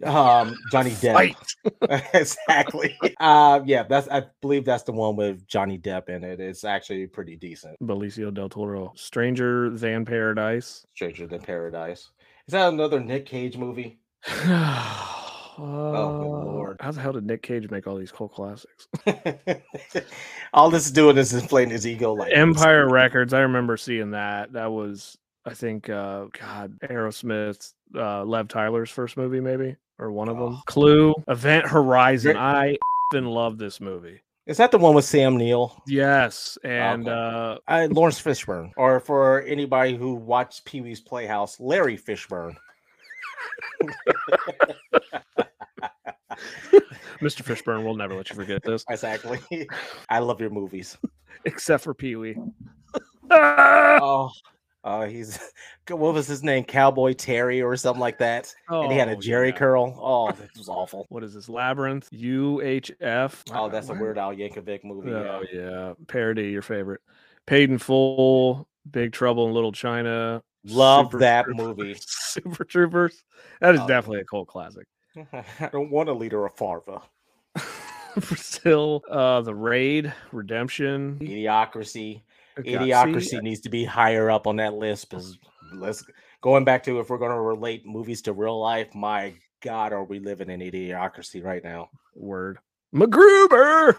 Um, 0.03 0.55
Johnny 0.71 0.91
Depp. 0.91 1.35
Exactly. 2.13 2.97
Uh, 3.19 3.61
yeah, 3.65 3.83
that's 3.83 4.07
I 4.07 4.23
believe 4.41 4.65
that's 4.65 4.83
the 4.83 4.91
one 4.91 5.15
with 5.15 5.47
Johnny 5.47 5.77
Depp 5.77 6.09
in 6.09 6.23
it. 6.23 6.39
It's 6.39 6.63
actually 6.63 7.05
pretty 7.07 7.35
decent. 7.35 7.77
Benicio 7.79 8.33
del 8.33 8.49
Toro. 8.49 8.93
Stranger 8.95 9.69
Than 9.69 10.05
Paradise. 10.05 10.85
Stranger 10.95 11.27
Than 11.27 11.41
Paradise. 11.41 12.11
Is 12.47 12.53
that 12.53 12.73
another 12.73 12.99
Nick 12.99 13.25
Cage 13.25 13.57
movie? 13.57 13.99
oh, 14.27 15.21
Lord. 15.57 16.77
How 16.79 16.91
the 16.91 17.01
hell 17.01 17.13
did 17.13 17.25
Nick 17.25 17.43
Cage 17.43 17.69
make 17.69 17.87
all 17.87 17.97
these 17.97 18.11
cult 18.11 18.33
classics? 18.33 18.87
All 20.53 20.69
this 20.69 20.85
is 20.85 20.91
doing 20.91 21.17
is 21.17 21.33
inflating 21.33 21.71
his 21.71 21.87
ego. 21.87 22.13
Like 22.13 22.31
Empire 22.33 22.89
Records. 22.89 23.33
I 23.33 23.41
remember 23.41 23.77
seeing 23.77 24.11
that. 24.11 24.53
That 24.53 24.71
was, 24.71 25.17
I 25.45 25.53
think, 25.53 25.89
uh, 25.89 26.25
God, 26.37 26.77
Aerosmith, 26.83 27.73
uh, 27.95 28.23
Liv 28.23 28.47
Tyler's 28.47 28.89
first 28.89 29.17
movie, 29.17 29.39
maybe, 29.39 29.75
or 30.01 30.11
one 30.11 30.27
of 30.27 30.35
them. 30.37 30.55
Oh. 30.59 30.61
Clue, 30.65 31.13
Event 31.29 31.65
Horizon. 31.67 32.31
You're- 32.31 32.39
I 32.43 32.69
f***ing 33.13 33.25
love 33.25 33.57
this 33.57 33.79
movie. 33.79 34.19
Is 34.47 34.57
that 34.57 34.71
the 34.71 34.77
one 34.79 34.95
with 34.95 35.05
Sam 35.05 35.37
Neill? 35.37 35.81
Yes, 35.87 36.57
and 36.63 37.07
Okay. 37.07 37.15
uh, 37.15 37.57
Uh, 37.67 37.87
Laurence 37.91 38.19
Fishburne, 38.21 38.71
or 38.75 38.99
for 38.99 39.43
anybody 39.43 39.95
who 39.95 40.15
watched 40.15 40.65
Pee 40.65 40.81
Wee's 40.81 40.99
Playhouse, 40.99 41.59
Larry 41.59 41.95
Fishburne. 41.97 42.55
Mr. 47.21 47.43
Fishburne 47.43 47.83
will 47.83 47.95
never 47.95 48.15
let 48.15 48.29
you 48.29 48.35
forget 48.35 48.63
this, 48.63 48.83
Exactly. 48.89 49.39
I 50.09 50.19
love 50.19 50.41
your 50.41 50.49
movies. 50.49 50.97
except 51.45 51.83
for 51.83 51.93
Pee 51.93 52.15
Wee. 52.15 52.35
Oh, 53.29 54.31
uh, 54.83 55.05
he's 55.05 55.39
what 55.89 56.13
was 56.13 56.27
his 56.27 56.43
name? 56.43 56.63
Cowboy 56.63 57.13
Terry 57.13 57.61
or 57.61 57.75
something 57.75 57.99
like 58.01 58.17
that. 58.19 58.53
and 58.69 58.91
he 58.91 58.97
had 58.97 59.09
a 59.09 59.15
Oh, 59.15 59.19
Jerry 59.19 59.49
yeah. 59.49 59.55
curl. 59.55 59.97
Oh, 60.01 60.31
this 60.31 60.49
was 60.57 60.69
awful. 60.69 61.05
What 61.09 61.23
is 61.23 61.33
this? 61.33 61.49
Labyrinth, 61.49 62.09
UHF. 62.11 63.41
Oh, 63.53 63.69
that's 63.69 63.89
a 63.89 63.93
Weird 63.93 64.17
Al 64.17 64.33
Yankovic 64.33 64.83
movie. 64.83 65.11
Oh 65.11 65.43
yeah. 65.51 65.59
yeah, 65.61 65.93
parody 66.07 66.49
your 66.51 66.61
favorite. 66.61 67.01
Paid 67.45 67.69
in 67.69 67.77
full. 67.77 68.67
Big 68.89 69.11
Trouble 69.11 69.47
in 69.47 69.53
Little 69.53 69.71
China. 69.71 70.41
Love 70.65 71.07
Super 71.07 71.19
that 71.19 71.45
Troopers- 71.45 71.65
movie. 71.77 71.95
Super 71.99 72.63
Troopers. 72.63 73.23
That 73.59 73.75
is 73.75 73.81
Oh, 73.81 73.87
definitely 73.87 74.21
a 74.21 74.25
cult 74.25 74.47
classic. 74.47 74.87
I 75.33 75.69
don't 75.71 75.91
want 75.91 76.09
a 76.09 76.13
leader 76.13 76.45
of 76.45 76.53
Farva. 76.55 77.01
Still, 78.35 79.03
uh, 79.09 79.41
the 79.41 79.55
Raid, 79.55 80.11
Redemption, 80.31 81.17
Idiocracy. 81.21 82.21
Idiocracy 82.57 83.23
see, 83.23 83.37
uh 83.37 83.41
needs 83.41 83.61
to 83.61 83.69
be 83.69 83.83
higher 83.85 84.29
up 84.29 84.47
on 84.47 84.57
that 84.57 84.73
list 84.73 85.09
because 85.09 85.37
let's 85.73 86.03
going 86.41 86.63
back 86.63 86.83
to 86.83 86.99
if 86.99 87.09
we're 87.09 87.17
going 87.17 87.31
to 87.31 87.39
relate 87.39 87.85
movies 87.85 88.21
to 88.23 88.33
real 88.33 88.59
life. 88.59 88.93
My 88.93 89.33
God, 89.61 89.93
are 89.93 90.03
we 90.03 90.19
living 90.19 90.49
in 90.49 90.59
idiocracy 90.59 91.43
right 91.43 91.63
now? 91.63 91.89
Word. 92.15 92.57
MacGruber. 92.93 93.95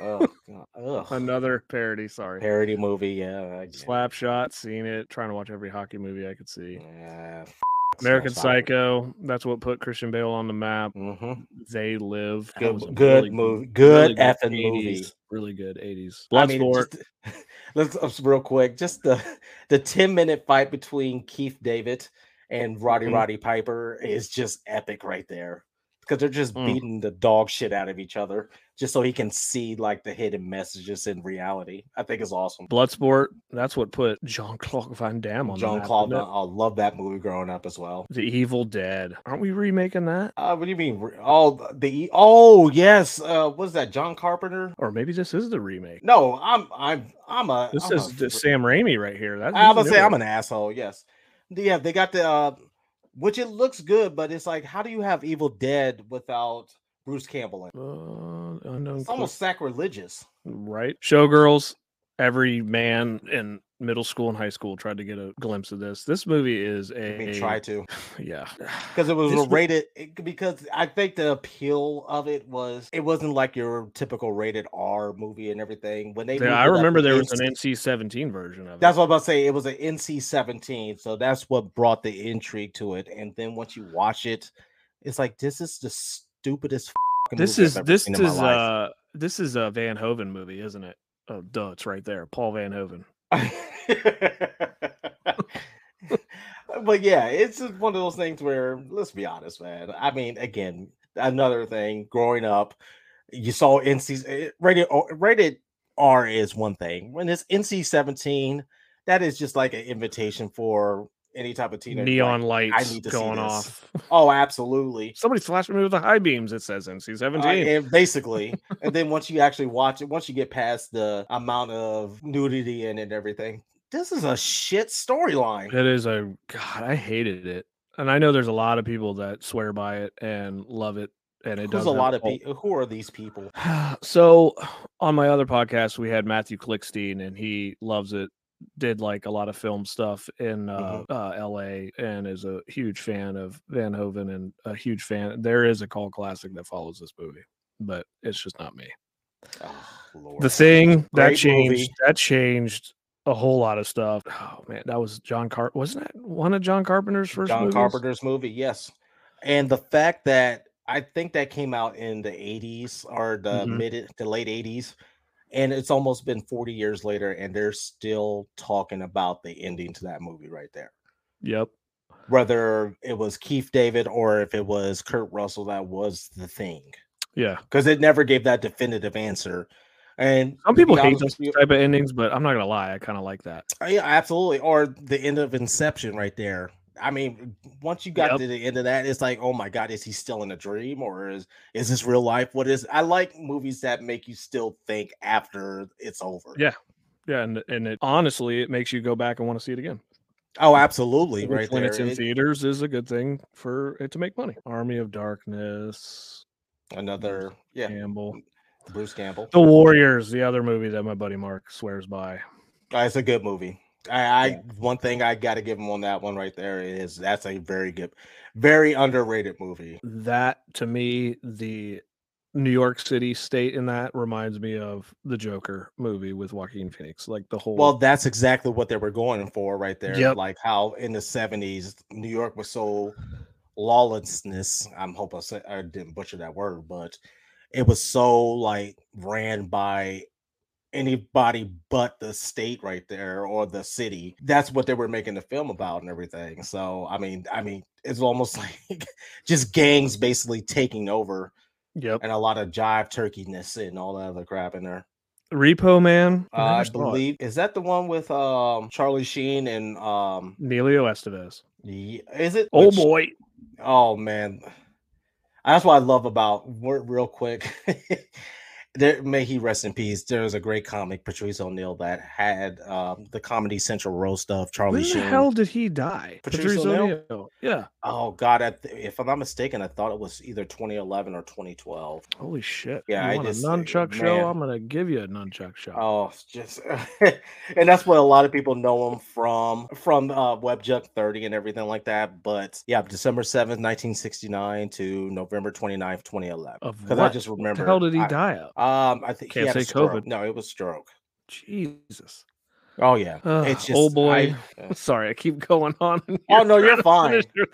Oh, 0.00 0.28
Another 1.10 1.64
parody. 1.68 2.06
Sorry. 2.08 2.40
Parody 2.40 2.76
movie, 2.76 3.14
yeah. 3.14 3.64
Slapshot. 3.66 4.52
Seen 4.52 4.86
it. 4.86 5.10
Trying 5.10 5.30
to 5.30 5.34
watch 5.34 5.50
every 5.50 5.70
hockey 5.70 5.98
movie 5.98 6.28
I 6.28 6.34
could 6.34 6.48
see. 6.48 6.78
Yeah, 6.80 7.44
f- 7.46 7.60
American 8.00 8.30
Snowstorm. 8.30 8.54
Psycho. 8.54 9.14
That's 9.22 9.44
what 9.46 9.60
put 9.60 9.80
Christian 9.80 10.10
Bale 10.10 10.28
on 10.30 10.46
the 10.46 10.52
map. 10.52 10.94
Mhm. 10.94 11.46
They 11.70 11.96
live. 11.98 12.52
Good, 12.58 12.74
was 12.74 12.84
good 12.94 13.24
really 13.24 13.30
movie. 13.30 13.66
Good 13.66 14.10
really 14.10 14.14
effing 14.16 14.52
80s, 14.52 14.72
movie. 14.72 15.04
Really 15.30 15.52
good 15.52 15.78
80s. 15.78 16.26
I 16.32 16.46
mean, 16.46 16.72
just- 16.72 16.96
let's 17.74 17.96
let's 18.02 18.20
real 18.20 18.40
quick. 18.40 18.76
Just 18.76 19.02
the 19.02 19.22
the 19.68 19.78
ten 19.78 20.14
minute 20.14 20.44
fight 20.46 20.70
between 20.70 21.24
Keith 21.24 21.58
David 21.62 22.06
and 22.50 22.80
Roddy 22.80 23.06
Mhm. 23.06 23.14
Roddy 23.14 23.36
Piper 23.36 23.98
is 24.02 24.28
just 24.28 24.60
epic 24.66 25.04
right 25.04 25.26
there 25.28 25.64
because 26.00 26.18
they're 26.18 26.28
just 26.28 26.54
Mm. 26.54 26.66
beating 26.66 27.00
the 27.00 27.10
dog 27.10 27.50
shit 27.50 27.72
out 27.72 27.88
of 27.88 27.98
each 27.98 28.16
other 28.16 28.50
just 28.78 28.92
so 28.92 29.02
he 29.02 29.12
can 29.12 29.30
see 29.30 29.74
like 29.74 30.04
the 30.04 30.14
hidden 30.14 30.48
messages 30.48 31.08
in 31.08 31.20
reality. 31.22 31.82
I 31.96 32.04
think 32.04 32.22
it's 32.22 32.32
awesome. 32.32 32.68
Bloodsport. 32.68 33.26
That's 33.50 33.76
what 33.76 33.90
put 33.90 34.22
Jean 34.24 34.56
Claude 34.56 34.96
Van 34.96 35.20
Damme 35.20 35.50
on 35.50 35.58
John 35.58 35.80
the 35.80 35.84
Claude, 35.84 36.12
I 36.12 36.40
love 36.40 36.76
that 36.76 36.96
movie 36.96 37.18
growing 37.18 37.50
up 37.50 37.66
as 37.66 37.78
well. 37.78 38.06
The 38.10 38.22
Evil 38.22 38.64
Dead. 38.64 39.14
Aren't 39.26 39.42
we 39.42 39.50
remaking 39.50 40.06
that? 40.06 40.32
Uh, 40.36 40.54
what 40.54 40.66
do 40.66 40.70
you 40.70 40.76
mean? 40.76 41.12
Oh, 41.20 41.68
the 41.74 42.08
oh 42.12 42.70
yes. 42.70 43.20
Uh, 43.20 43.50
what 43.50 43.66
is 43.66 43.72
that? 43.72 43.90
John 43.90 44.14
Carpenter? 44.14 44.72
Or 44.78 44.92
maybe 44.92 45.12
this 45.12 45.34
is 45.34 45.50
the 45.50 45.60
remake. 45.60 46.04
No, 46.04 46.38
I'm 46.40 46.68
I'm 46.76 47.12
I'm 47.26 47.50
a. 47.50 47.70
This 47.72 47.90
I'm 47.90 47.96
is 47.96 48.10
a 48.12 48.14
the 48.14 48.30
Sam 48.30 48.62
Raimi 48.62 48.98
right 48.98 49.16
here. 49.16 49.40
That, 49.40 49.56
I'm 49.56 49.74
gonna 49.74 49.88
say. 49.88 50.00
I'm 50.00 50.14
an 50.14 50.22
asshole. 50.22 50.70
Yes, 50.72 51.04
yeah. 51.50 51.78
They 51.78 51.92
got 51.92 52.12
the 52.12 52.28
uh, 52.28 52.54
which 53.18 53.38
it 53.38 53.48
looks 53.48 53.80
good, 53.80 54.14
but 54.14 54.30
it's 54.30 54.46
like, 54.46 54.64
how 54.64 54.82
do 54.82 54.90
you 54.90 55.00
have 55.00 55.24
Evil 55.24 55.48
Dead 55.48 56.04
without 56.08 56.68
Bruce 57.08 57.26
Campbell? 57.26 57.70
In? 57.72 57.80
Uh, 57.80 58.74
unknown 58.74 58.98
It's 58.98 59.08
almost 59.08 59.38
sacrilegious. 59.38 60.26
right. 60.44 60.94
Showgirls. 61.00 61.74
Every 62.18 62.60
man 62.60 63.18
in 63.32 63.60
middle 63.80 64.04
school 64.04 64.28
and 64.28 64.36
high 64.36 64.50
school 64.50 64.76
tried 64.76 64.98
to 64.98 65.04
get 65.04 65.16
a 65.16 65.32
glimpse 65.40 65.72
of 65.72 65.78
this. 65.78 66.04
This 66.04 66.26
movie 66.26 66.62
is 66.62 66.90
a 66.90 67.14
I 67.14 67.18
mean, 67.18 67.34
try 67.34 67.60
to 67.60 67.86
yeah. 68.18 68.46
because 68.58 69.08
it 69.08 69.14
was 69.14 69.32
This 69.32 69.48
rated. 69.48 69.84
It, 69.96 70.22
because 70.22 70.66
I 70.74 70.84
think 70.84 71.16
the 71.16 71.32
appeal 71.32 72.04
of 72.08 72.28
it 72.28 72.46
was 72.46 72.90
it 72.92 73.00
wasn't 73.00 73.32
like 73.32 73.56
your 73.56 73.90
typical 73.94 74.34
rated 74.34 74.66
R 74.74 75.14
movie 75.14 75.50
and 75.50 75.62
everything. 75.62 76.12
When 76.12 76.26
they, 76.26 76.38
Yeah, 76.38 76.60
I 76.60 76.66
remember 76.66 77.00
there 77.00 77.14
was 77.14 77.32
an 77.32 77.38
NC 77.38 77.72
NC-17 77.72 78.30
version 78.30 78.66
of 78.66 78.74
it. 78.74 78.80
That's 78.80 78.98
what 78.98 79.04
I'm 79.04 79.08
about 79.08 79.20
to 79.20 79.24
say. 79.24 79.46
It 79.46 79.54
was 79.54 79.64
an 79.64 79.76
NC-17, 79.76 81.00
so 81.00 81.16
that's 81.16 81.44
what 81.44 81.74
brought 81.74 82.02
the 82.02 82.28
intrigue 82.30 82.74
to 82.74 82.96
it. 82.96 83.08
And 83.08 83.34
then 83.36 83.54
once 83.54 83.76
you 83.76 83.86
watch 83.94 84.26
it, 84.26 84.50
it's 85.00 85.18
like 85.18 85.38
this 85.38 85.62
is 85.62 85.78
the 85.78 85.88
stupidest. 86.48 86.92
this 87.32 87.58
is 87.58 87.74
this 87.74 88.04
seen 88.04 88.14
in 88.14 88.22
my 88.22 88.28
is 88.28 88.38
uh 88.38 88.88
this 89.14 89.40
is 89.40 89.56
a 89.56 89.70
Van 89.70 89.96
Hoven 89.96 90.30
movie, 90.30 90.60
isn't 90.60 90.84
it? 90.84 90.96
Oh, 91.28 91.42
duh, 91.42 91.70
it's 91.70 91.86
right 91.86 92.04
there. 92.04 92.26
Paul 92.26 92.52
Van 92.52 92.72
Hoven. 92.72 93.04
but 96.84 97.02
yeah, 97.02 97.26
it's 97.26 97.58
just 97.58 97.74
one 97.74 97.94
of 97.94 98.00
those 98.00 98.16
things 98.16 98.42
where 98.42 98.82
let's 98.88 99.10
be 99.10 99.26
honest, 99.26 99.60
man. 99.60 99.92
I 99.96 100.10
mean, 100.10 100.38
again, 100.38 100.88
another 101.16 101.66
thing. 101.66 102.06
Growing 102.10 102.44
up, 102.44 102.74
you 103.32 103.52
saw 103.52 103.80
NC 103.80 104.24
eh, 104.26 104.50
rated 104.60 104.86
rated 105.10 105.58
R 105.96 106.26
is 106.26 106.54
one 106.54 106.76
thing. 106.76 107.12
When 107.12 107.28
it's 107.28 107.44
NC 107.44 107.84
seventeen, 107.84 108.64
that 109.06 109.22
is 109.22 109.38
just 109.38 109.56
like 109.56 109.74
an 109.74 109.80
invitation 109.80 110.48
for 110.48 111.08
any 111.34 111.54
type 111.54 111.72
of 111.72 111.80
teenager. 111.80 112.02
like, 112.02 112.08
Neon 112.08 112.42
lights 112.42 112.92
need 112.92 113.04
to 113.04 113.10
going 113.10 113.38
off. 113.38 113.88
oh, 114.10 114.30
absolutely. 114.30 115.14
Somebody 115.16 115.40
flashed 115.40 115.70
me 115.70 115.82
with 115.82 115.90
the 115.90 116.00
high 116.00 116.18
beams. 116.18 116.52
It 116.52 116.62
says 116.62 116.88
NC-17. 116.88 117.44
Uh, 117.44 117.48
and 117.48 117.90
basically, 117.90 118.54
and 118.82 118.92
then 118.92 119.08
once 119.10 119.30
you 119.30 119.40
actually 119.40 119.66
watch 119.66 120.02
it, 120.02 120.08
once 120.08 120.28
you 120.28 120.34
get 120.34 120.50
past 120.50 120.92
the 120.92 121.26
amount 121.30 121.70
of 121.70 122.22
nudity 122.22 122.86
in 122.86 122.98
it 122.98 123.02
and 123.02 123.12
everything, 123.12 123.62
this 123.90 124.12
is 124.12 124.24
a 124.24 124.36
shit 124.36 124.88
storyline. 124.88 125.72
It 125.72 125.86
is 125.86 126.06
a 126.06 126.34
God. 126.48 126.82
I 126.82 126.94
hated 126.94 127.46
it, 127.46 127.66
and 127.96 128.10
I 128.10 128.18
know 128.18 128.32
there's 128.32 128.48
a 128.48 128.52
lot 128.52 128.78
of 128.78 128.84
people 128.84 129.14
that 129.14 129.42
swear 129.42 129.72
by 129.72 129.98
it 129.98 130.12
and 130.20 130.64
love 130.66 130.98
it, 130.98 131.10
and 131.44 131.58
it 131.58 131.64
Who's 131.64 131.70
does 131.70 131.86
a 131.86 131.90
lot 131.90 132.14
of 132.14 132.22
people? 132.22 132.54
Who 132.54 132.74
are 132.74 132.86
these 132.86 133.10
people? 133.10 133.50
so 134.02 134.54
on 135.00 135.14
my 135.14 135.28
other 135.28 135.46
podcast, 135.46 135.98
we 135.98 136.10
had 136.10 136.26
Matthew 136.26 136.58
Klickstein, 136.58 137.26
and 137.26 137.36
he 137.36 137.76
loves 137.80 138.12
it. 138.12 138.30
Did 138.76 139.00
like 139.00 139.26
a 139.26 139.30
lot 139.30 139.48
of 139.48 139.56
film 139.56 139.84
stuff 139.84 140.28
in 140.40 140.68
uh, 140.68 141.04
uh, 141.08 141.32
L.A. 141.36 141.92
and 141.98 142.26
is 142.26 142.44
a 142.44 142.60
huge 142.66 143.00
fan 143.00 143.36
of 143.36 143.60
Van 143.68 143.92
Hoven 143.92 144.30
and 144.30 144.52
a 144.64 144.74
huge 144.74 145.02
fan. 145.02 145.40
There 145.40 145.64
is 145.64 145.82
a 145.82 145.86
cult 145.86 146.12
classic 146.12 146.54
that 146.54 146.66
follows 146.66 146.98
this 146.98 147.12
movie, 147.18 147.44
but 147.78 148.06
it's 148.22 148.42
just 148.42 148.58
not 148.58 148.74
me. 148.74 148.88
Oh, 149.62 149.74
Lord. 150.14 150.42
The 150.42 150.50
thing 150.50 151.06
that 151.12 151.36
changed 151.36 151.70
movie. 151.70 151.94
that 152.04 152.16
changed 152.16 152.94
a 153.26 153.34
whole 153.34 153.58
lot 153.60 153.78
of 153.78 153.86
stuff. 153.86 154.22
Oh 154.28 154.64
man, 154.66 154.82
that 154.86 154.98
was 155.00 155.20
John 155.20 155.48
Car 155.48 155.70
wasn't 155.74 156.04
that 156.04 156.20
one 156.20 156.54
of 156.54 156.62
John 156.62 156.82
Carpenter's 156.82 157.30
first 157.30 157.48
John 157.50 157.60
movies? 157.64 157.74
Carpenter's 157.74 158.22
movie, 158.22 158.50
yes. 158.50 158.90
And 159.42 159.68
the 159.68 159.76
fact 159.78 160.24
that 160.24 160.64
I 160.88 161.02
think 161.02 161.34
that 161.34 161.50
came 161.50 161.74
out 161.74 161.96
in 161.96 162.22
the 162.22 162.30
80s 162.30 163.04
or 163.08 163.36
the 163.36 163.66
Mhm. 163.66 163.76
mid 163.76 164.08
the 164.16 164.24
late 164.24 164.48
80s 164.48 164.96
and 165.52 165.72
it's 165.72 165.90
almost 165.90 166.24
been 166.24 166.40
40 166.40 166.72
years 166.72 167.04
later 167.04 167.32
and 167.32 167.54
they're 167.54 167.72
still 167.72 168.48
talking 168.56 169.02
about 169.02 169.42
the 169.42 169.62
ending 169.62 169.92
to 169.94 170.04
that 170.04 170.22
movie 170.22 170.48
right 170.48 170.68
there. 170.74 170.92
Yep. 171.42 171.68
Whether 172.28 172.96
it 173.02 173.16
was 173.16 173.36
Keith 173.36 173.70
David 173.72 174.06
or 174.06 174.40
if 174.40 174.54
it 174.54 174.64
was 174.64 175.02
Kurt 175.02 175.32
Russell 175.32 175.66
that 175.66 175.86
was 175.86 176.30
the 176.36 176.48
thing. 176.48 176.82
Yeah. 177.34 177.56
Because 177.60 177.86
it 177.86 178.00
never 178.00 178.24
gave 178.24 178.44
that 178.44 178.62
definitive 178.62 179.16
answer. 179.16 179.68
And 180.18 180.58
Some 180.66 180.74
people 180.74 180.96
hate 180.96 181.18
those 181.20 181.36
type 181.36 181.70
of 181.70 181.72
endings, 181.72 182.12
but 182.12 182.32
I'm 182.34 182.42
not 182.42 182.52
gonna 182.52 182.66
lie, 182.66 182.92
I 182.92 182.98
kind 182.98 183.16
of 183.16 183.24
like 183.24 183.42
that. 183.44 183.64
Uh, 183.80 183.86
Yeah, 183.86 184.04
absolutely. 184.04 184.58
Or 184.58 184.86
the 184.86 185.18
end 185.18 185.38
of 185.38 185.54
Inception 185.54 186.16
right 186.16 186.36
there. 186.36 186.70
I 187.00 187.10
mean, 187.10 187.54
once 187.82 188.04
you 188.06 188.12
got 188.12 188.32
Yep. 188.32 188.40
to 188.40 188.46
the 188.46 188.64
end 188.64 188.76
of 188.76 188.84
that, 188.84 189.06
it's 189.06 189.20
like, 189.20 189.38
oh 189.40 189.52
my 189.52 189.68
god, 189.68 189.90
is 189.90 190.02
he 190.02 190.12
still 190.12 190.42
in 190.42 190.50
a 190.52 190.56
dream 190.56 191.02
or 191.02 191.28
is 191.30 191.46
is 191.74 191.88
this 191.88 192.04
real 192.04 192.22
life? 192.22 192.54
What 192.54 192.66
is? 192.68 192.86
I 192.92 193.00
like 193.02 193.38
movies 193.38 193.80
that 193.82 194.02
make 194.02 194.28
you 194.28 194.34
still 194.34 194.76
think 194.86 195.12
after 195.22 195.88
it's 195.98 196.20
over. 196.22 196.54
Yeah. 196.58 196.72
Yeah, 197.26 197.42
and 197.42 197.62
and 197.68 197.86
it 197.86 197.98
honestly 198.00 198.62
it 198.62 198.70
makes 198.70 198.92
you 198.92 199.00
go 199.02 199.14
back 199.14 199.38
and 199.38 199.46
want 199.46 199.58
to 199.58 199.64
see 199.64 199.72
it 199.72 199.78
again. 199.78 200.00
Oh, 200.60 200.74
absolutely. 200.74 201.46
Which 201.46 201.56
right 201.58 201.70
when 201.70 201.82
there. 201.82 201.90
it's 201.90 201.98
in 201.98 202.08
It- 202.08 202.16
theaters 202.16 202.64
is 202.64 202.82
a 202.82 202.88
good 202.88 203.06
thing 203.06 203.38
for 203.54 203.96
it 204.00 204.10
to 204.12 204.18
make 204.18 204.36
money. 204.38 204.56
Army 204.66 204.96
of 204.96 205.10
Darkness, 205.10 206.46
another, 206.96 207.52
yeah, 207.74 207.88
Campbell. 207.88 208.40
Bruce 208.92 209.12
Campbell. 209.12 209.48
The 209.52 209.60
Warriors, 209.60 210.30
the 210.30 210.42
other 210.42 210.62
movie 210.62 210.88
that 210.88 211.02
my 211.02 211.14
buddy 211.14 211.36
Mark 211.36 211.70
swears 211.70 212.06
by. 212.06 212.36
Uh, 212.94 212.98
it's 213.00 213.16
a 213.16 213.22
good 213.22 213.44
movie. 213.44 213.78
I, 214.10 214.22
I 214.22 214.46
Yeah. 214.46 214.60
one 214.78 214.98
thing 214.98 215.22
I 215.22 215.34
got 215.34 215.54
to 215.54 215.62
give 215.62 215.78
him 215.78 215.90
on 215.90 216.00
that 216.02 216.22
one 216.22 216.36
right 216.36 216.54
there 216.54 216.80
is 216.80 217.16
that's 217.16 217.46
a 217.46 217.58
very 217.58 217.92
good, 217.92 218.12
very 218.54 218.92
underrated 218.94 219.56
movie. 219.60 220.00
That 220.02 220.62
to 220.74 220.86
me, 220.86 221.36
the 221.42 222.00
New 222.54 222.70
York 222.70 222.98
City 222.98 223.34
state 223.34 223.74
in 223.74 223.86
that 223.86 224.10
reminds 224.14 224.58
me 224.58 224.78
of 224.78 225.12
the 225.24 225.36
Joker 225.36 225.92
movie 225.98 226.32
with 226.32 226.52
Joaquin 226.52 226.90
Phoenix. 226.90 227.28
Like 227.28 227.48
the 227.50 227.58
whole 227.58 227.76
Well, 227.76 227.98
that's 227.98 228.26
exactly 228.26 228.70
what 228.70 228.88
they 228.88 228.96
were 228.96 229.10
going 229.10 229.50
for 229.50 229.76
right 229.78 230.00
there. 230.00 230.18
Yep. 230.18 230.36
Like 230.36 230.56
how 230.62 230.92
in 230.94 231.12
the 231.12 231.18
70s, 231.18 231.94
New 232.10 232.28
York 232.28 232.56
was 232.56 232.70
so 232.70 233.14
lawlessness. 233.76 234.88
I'm 234.96 235.14
hope 235.14 235.34
I, 235.34 235.40
said, 235.40 235.62
I 235.68 235.82
didn't 235.82 236.14
butcher 236.14 236.38
that 236.38 236.54
word, 236.54 236.88
but 236.88 237.16
it 237.72 237.86
was 237.86 238.02
so 238.02 238.44
like 238.44 238.98
ran 239.14 239.66
by 239.66 240.24
anybody 240.92 241.70
but 241.90 242.18
the 242.20 242.32
state 242.32 242.82
right 242.82 243.06
there 243.08 243.46
or 243.46 243.66
the 243.66 243.82
city. 243.84 244.36
That's 244.42 244.70
what 244.72 244.86
they 244.86 244.94
were 244.94 245.08
making 245.08 245.34
the 245.34 245.42
film 245.42 245.70
about 245.70 246.02
and 246.02 246.10
everything. 246.10 246.62
So 246.62 247.06
I 247.10 247.18
mean, 247.18 247.44
I 247.52 247.62
mean, 247.62 247.82
it's 248.04 248.20
almost 248.20 248.56
like 248.88 249.06
just 249.46 249.72
gangs 249.72 250.16
basically 250.16 250.62
taking 250.62 251.08
over 251.08 251.52
Yep. 251.94 252.20
and 252.22 252.30
a 252.30 252.38
lot 252.38 252.58
of 252.58 252.68
jive 252.68 253.10
turkeyness 253.10 253.76
and 253.76 253.98
all 253.98 254.14
that 254.18 254.28
other 254.28 254.44
crap 254.44 254.74
in 254.76 254.84
there. 254.84 255.04
Repo 255.52 256.00
Man. 256.00 256.46
Uh, 256.52 256.56
I 256.62 256.70
never 256.78 256.84
saw 256.84 256.90
it. 256.90 256.92
believe 257.04 257.36
is 257.40 257.54
that 257.56 257.74
the 257.74 257.80
one 257.80 258.06
with 258.06 258.30
um 258.30 258.88
Charlie 258.90 259.24
Sheen 259.24 259.66
and 259.66 259.96
um 259.98 260.56
Emilio 260.60 261.06
Estevez. 261.06 261.62
ye- 261.82 262.22
is 262.36 262.54
it 262.54 262.68
Oh 262.72 262.86
which- 262.86 262.96
boy. 262.96 263.26
oh 263.82 264.16
man 264.16 264.60
that's 265.64 265.84
what 265.84 265.94
I 265.94 265.98
love 265.98 266.24
about 266.24 266.64
real 266.80 267.26
quick 267.26 267.68
there 268.94 269.22
may 269.22 269.44
he 269.44 269.58
rest 269.58 269.84
in 269.84 269.92
peace 269.92 270.24
there's 270.24 270.54
a 270.54 270.60
great 270.60 270.84
comic 270.84 271.22
Patrice 271.24 271.60
O'Neal 271.60 271.94
that 271.96 272.20
had 272.20 272.80
um 272.80 273.26
the 273.30 273.38
Comedy 273.38 273.78
Central 273.78 274.14
roast 274.14 274.50
of 274.50 274.72
Charlie 274.72 274.94
When 274.94 275.02
the 275.02 275.08
Sheen 275.08 275.22
hell 275.22 275.50
did 275.50 275.68
he 275.68 275.88
die? 275.88 276.40
Patrice 276.42 276.78
O'Neill. 276.78 277.22
O'Neal. 277.30 277.50
Yeah. 277.60 277.84
oh 278.02 278.32
god 278.32 278.62
I 278.62 278.70
th- 278.70 278.94
if 278.94 279.20
I'm 279.20 279.26
not 279.26 279.38
mistaken 279.38 279.82
I 279.82 279.88
thought 279.88 280.10
it 280.12 280.18
was 280.18 280.42
either 280.42 280.64
2011 280.64 281.34
or 281.34 281.42
2012 281.42 282.24
Holy 282.38 282.60
shit. 282.62 283.04
Yeah, 283.08 283.26
You 283.26 283.32
I 283.32 283.36
want 283.36 283.48
just- 283.48 283.64
a 283.64 283.68
nunchuck 283.68 284.12
show? 284.14 284.48
I'm 284.48 284.58
gonna 284.58 284.78
give 284.78 285.10
you 285.10 285.20
a 285.22 285.28
nunchuck 285.28 285.76
show. 285.76 285.92
Oh, 285.92 286.32
just 286.50 286.80
and 287.20 287.88
that's 287.88 288.06
what 288.06 288.16
a 288.18 288.22
lot 288.22 288.44
of 288.46 288.52
people 288.52 288.74
know 288.74 289.12
him 289.12 289.18
from 289.18 289.86
from 289.88 290.30
uh 290.30 290.56
Web 290.56 290.82
Junk 290.82 291.08
30 291.14 291.44
and 291.44 291.54
everything 291.54 291.86
like 291.86 292.04
that. 292.04 292.42
But 292.42 292.82
yeah, 292.86 293.02
December 293.02 293.42
7th, 293.42 293.78
1969 293.78 294.88
to 294.90 295.30
November 295.30 295.70
29th, 295.70 296.22
2011. 296.24 296.78
Of 296.82 297.00
Because 297.02 297.18
I 297.18 297.28
just 297.28 297.48
remember 297.48 297.82
the 297.82 297.86
hell 297.86 298.00
did 298.00 298.14
he 298.14 298.20
I- 298.20 298.28
die 298.28 298.54
of? 298.54 298.72
Um, 298.78 299.22
I 299.26 299.32
think 299.32 299.52
he 299.52 299.60
Can't 299.60 299.68
had 299.68 299.76
a 299.76 299.84
say. 299.84 299.92
COVID. 299.94 300.26
No, 300.26 300.44
it 300.44 300.54
was 300.54 300.68
stroke. 300.70 301.08
Jesus. 301.48 302.44
Oh 303.00 303.14
yeah. 303.14 303.38
Ugh, 303.44 303.66
it's 303.66 303.86
just 303.86 303.96
oh 303.96 304.10
boy. 304.10 304.54
I- 304.78 304.82
uh, 304.82 304.94
Sorry, 304.94 305.30
I 305.30 305.34
keep 305.34 305.58
going 305.58 305.94
on. 306.00 306.22
Oh, 306.50 306.62
no, 306.62 306.78
you're 306.78 307.02
fine. 307.02 307.42
your. 307.54 307.66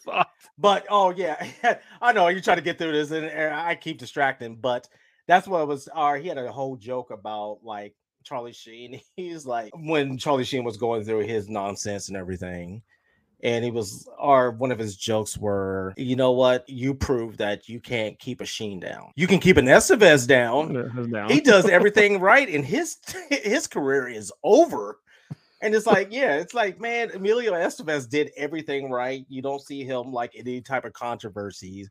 But 0.58 0.86
oh 0.88 1.10
yeah, 1.10 1.46
I 2.02 2.12
know 2.12 2.28
you're 2.28 2.40
trying 2.40 2.58
to 2.58 2.62
get 2.62 2.78
through 2.78 2.92
this, 2.92 3.10
and 3.10 3.26
uh, 3.26 3.54
I 3.54 3.74
keep 3.74 3.98
distracting. 3.98 4.56
But 4.56 4.88
that's 5.26 5.46
what 5.46 5.62
it 5.62 5.68
was. 5.68 5.88
Or 5.94 6.16
he 6.16 6.28
had 6.28 6.38
a 6.38 6.52
whole 6.52 6.76
joke 6.76 7.10
about 7.10 7.58
like 7.62 7.94
Charlie 8.24 8.52
Sheen. 8.52 9.00
He's 9.16 9.46
like 9.46 9.72
when 9.74 10.18
Charlie 10.18 10.44
Sheen 10.44 10.64
was 10.64 10.76
going 10.76 11.04
through 11.04 11.20
his 11.26 11.48
nonsense 11.48 12.08
and 12.08 12.16
everything, 12.16 12.82
and 13.44 13.62
he 13.62 13.70
was, 13.70 14.08
or 14.18 14.52
one 14.52 14.72
of 14.72 14.78
his 14.78 14.96
jokes 14.96 15.36
were, 15.36 15.92
you 15.98 16.16
know 16.16 16.32
what? 16.32 16.66
You 16.66 16.94
prove 16.94 17.36
that 17.36 17.68
you 17.68 17.78
can't 17.78 18.18
keep 18.18 18.40
a 18.40 18.46
Sheen 18.46 18.80
down. 18.80 19.12
You 19.16 19.26
can 19.26 19.38
keep 19.38 19.58
an 19.58 19.66
Estevez 19.66 20.26
down. 20.26 21.10
Down. 21.12 21.28
He 21.28 21.42
does 21.42 21.68
everything 21.68 22.20
right, 22.20 22.48
and 22.48 22.64
his 22.64 22.96
his 23.30 23.66
career 23.66 24.08
is 24.08 24.32
over. 24.42 24.98
And 25.60 25.74
it's 25.74 25.86
like, 25.86 26.08
yeah, 26.10 26.36
it's 26.36 26.52
like, 26.52 26.80
man, 26.80 27.10
Emilio 27.14 27.52
Estevez 27.52 28.08
did 28.08 28.30
everything 28.36 28.90
right. 28.90 29.24
You 29.28 29.40
don't 29.40 29.62
see 29.62 29.84
him 29.84 30.12
like 30.12 30.32
any 30.34 30.60
type 30.60 30.84
of 30.84 30.94
controversies, 30.94 31.90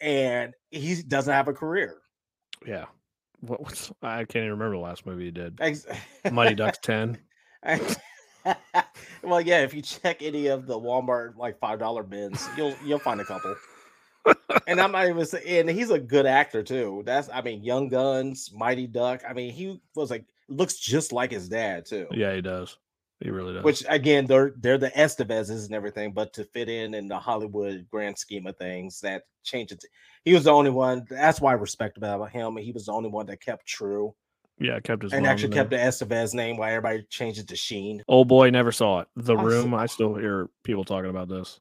and 0.00 0.54
he 0.70 1.02
doesn't 1.02 1.32
have 1.32 1.48
a 1.48 1.52
career. 1.52 1.98
Yeah. 2.66 2.86
What, 3.40 3.62
what's 3.62 3.90
I 4.02 4.18
can't 4.18 4.44
even 4.44 4.50
remember 4.50 4.76
the 4.76 4.82
last 4.82 5.06
movie 5.06 5.26
he 5.26 5.30
did. 5.30 5.58
Ex- 5.60 5.86
Mighty 6.30 6.54
Ducks 6.54 6.78
10. 6.82 7.18
well, 9.22 9.40
yeah, 9.40 9.62
if 9.62 9.74
you 9.74 9.82
check 9.82 10.22
any 10.22 10.46
of 10.48 10.66
the 10.66 10.78
Walmart 10.78 11.36
like 11.36 11.58
five 11.58 11.78
dollar 11.78 12.02
bins, 12.02 12.46
you'll 12.56 12.74
you'll 12.84 12.98
find 12.98 13.20
a 13.20 13.24
couple. 13.24 13.54
and 14.66 14.80
I'm 14.80 14.92
not 14.92 15.08
even 15.08 15.24
saying, 15.24 15.68
and 15.68 15.70
he's 15.70 15.90
a 15.90 15.98
good 15.98 16.26
actor 16.26 16.62
too. 16.62 17.02
That's, 17.06 17.28
I 17.32 17.40
mean, 17.42 17.62
Young 17.62 17.88
Guns, 17.88 18.50
Mighty 18.54 18.86
Duck. 18.86 19.22
I 19.28 19.32
mean, 19.32 19.52
he 19.52 19.80
was 19.94 20.10
like 20.10 20.24
looks 20.48 20.76
just 20.78 21.12
like 21.12 21.30
his 21.30 21.48
dad 21.48 21.86
too. 21.86 22.06
Yeah, 22.10 22.34
he 22.34 22.40
does. 22.40 22.76
He 23.20 23.30
really 23.30 23.54
does. 23.54 23.64
Which 23.64 23.84
again, 23.88 24.26
they're 24.26 24.54
they're 24.56 24.78
the 24.78 24.90
Estevezes 24.90 25.66
and 25.66 25.74
everything, 25.74 26.12
but 26.12 26.32
to 26.34 26.44
fit 26.44 26.68
in 26.68 26.94
in 26.94 27.08
the 27.08 27.18
Hollywood 27.18 27.86
grand 27.90 28.18
scheme 28.18 28.46
of 28.46 28.56
things, 28.56 29.00
that 29.00 29.24
changes. 29.42 29.78
He 30.24 30.34
was 30.34 30.44
the 30.44 30.52
only 30.52 30.70
one. 30.70 31.06
That's 31.08 31.40
why 31.40 31.52
I 31.52 31.54
respect 31.54 31.96
about 31.96 32.30
him. 32.30 32.56
He 32.56 32.72
was 32.72 32.86
the 32.86 32.92
only 32.92 33.10
one 33.10 33.26
that 33.26 33.40
kept 33.42 33.66
true 33.66 34.14
yeah, 34.60 34.78
kept 34.80 35.02
his 35.02 35.12
and 35.12 35.22
mom 35.22 35.30
actually 35.32 35.46
in 35.48 35.52
kept 35.54 35.70
there. 35.70 35.84
the 35.84 35.90
Estevez 35.90 36.34
name. 36.34 36.56
While 36.56 36.68
everybody 36.68 37.02
changed 37.08 37.40
it 37.40 37.48
to 37.48 37.56
Sheen. 37.56 38.02
Old 38.08 38.28
boy 38.28 38.50
never 38.50 38.70
saw 38.72 39.00
it. 39.00 39.08
The 39.16 39.36
I 39.36 39.42
room. 39.42 39.70
saw- 39.70 39.76
I 39.78 39.86
still 39.86 40.14
hear 40.14 40.48
people 40.64 40.84
talking 40.84 41.10
about 41.10 41.28
this. 41.28 41.58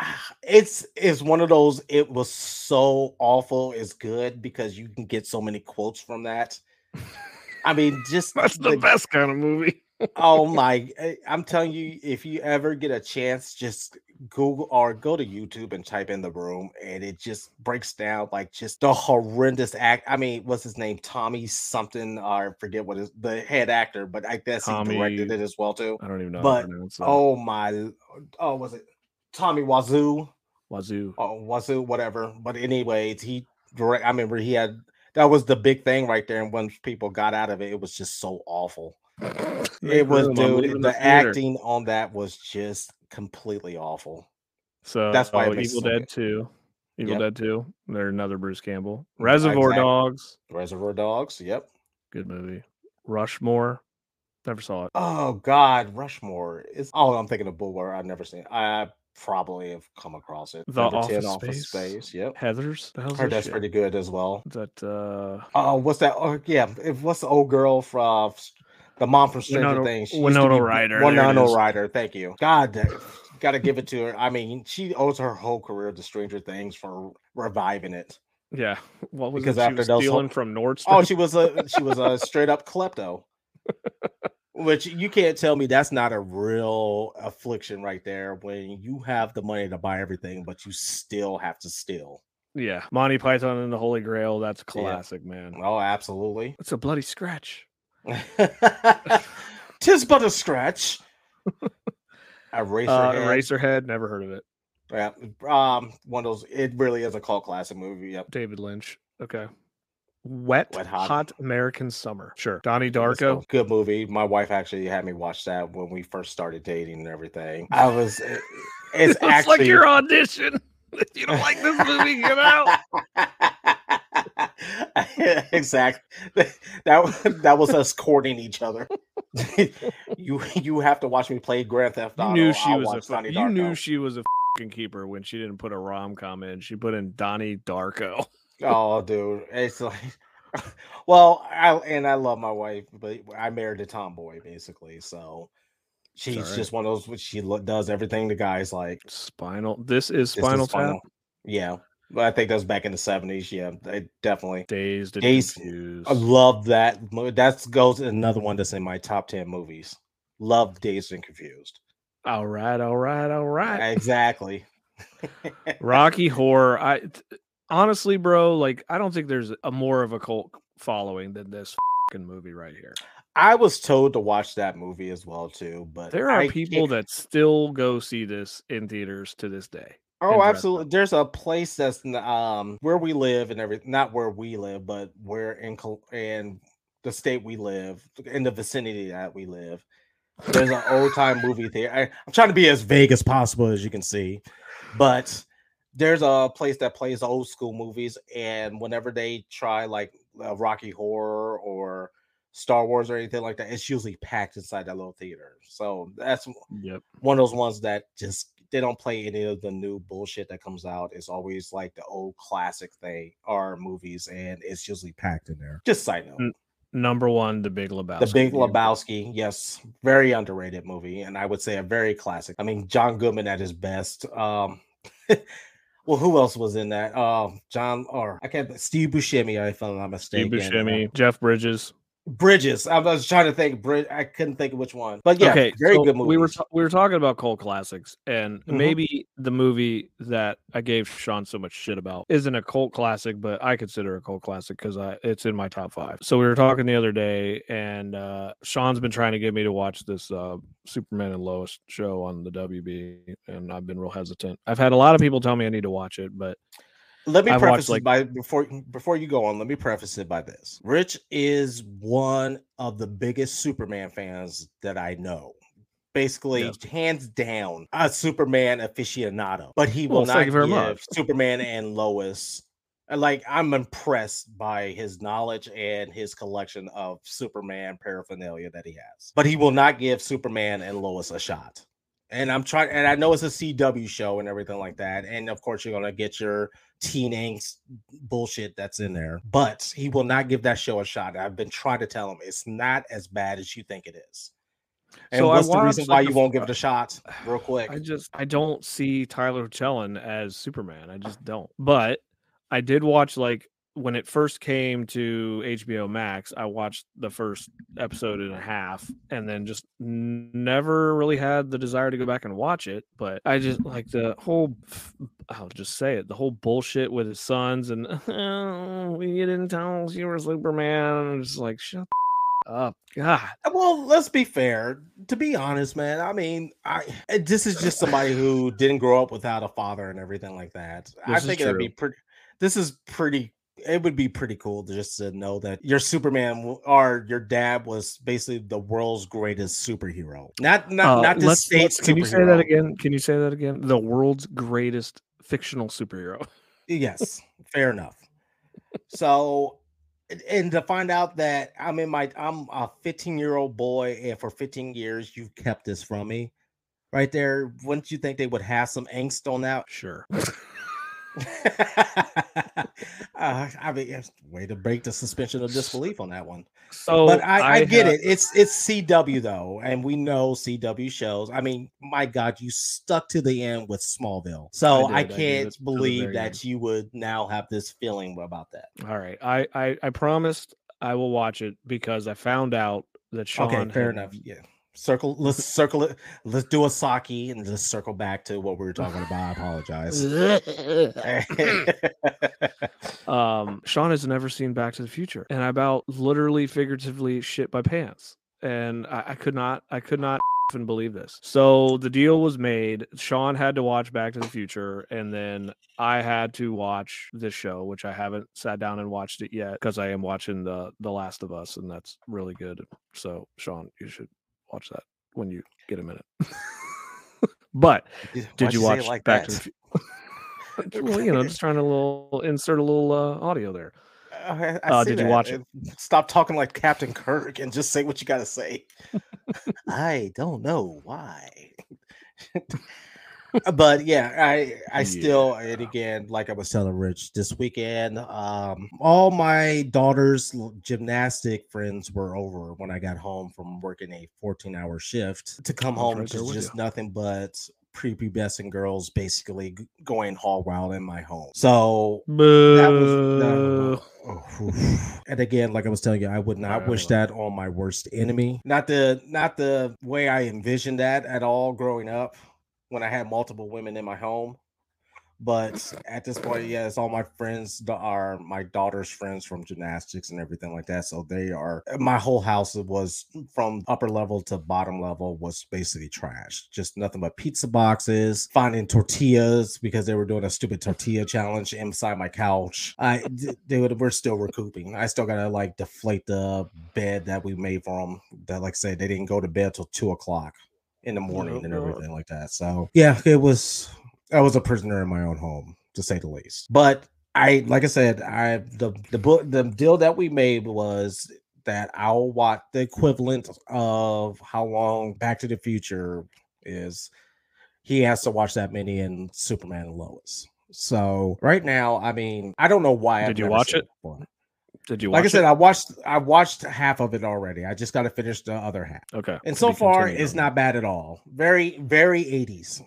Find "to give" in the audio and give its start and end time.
73.52-73.78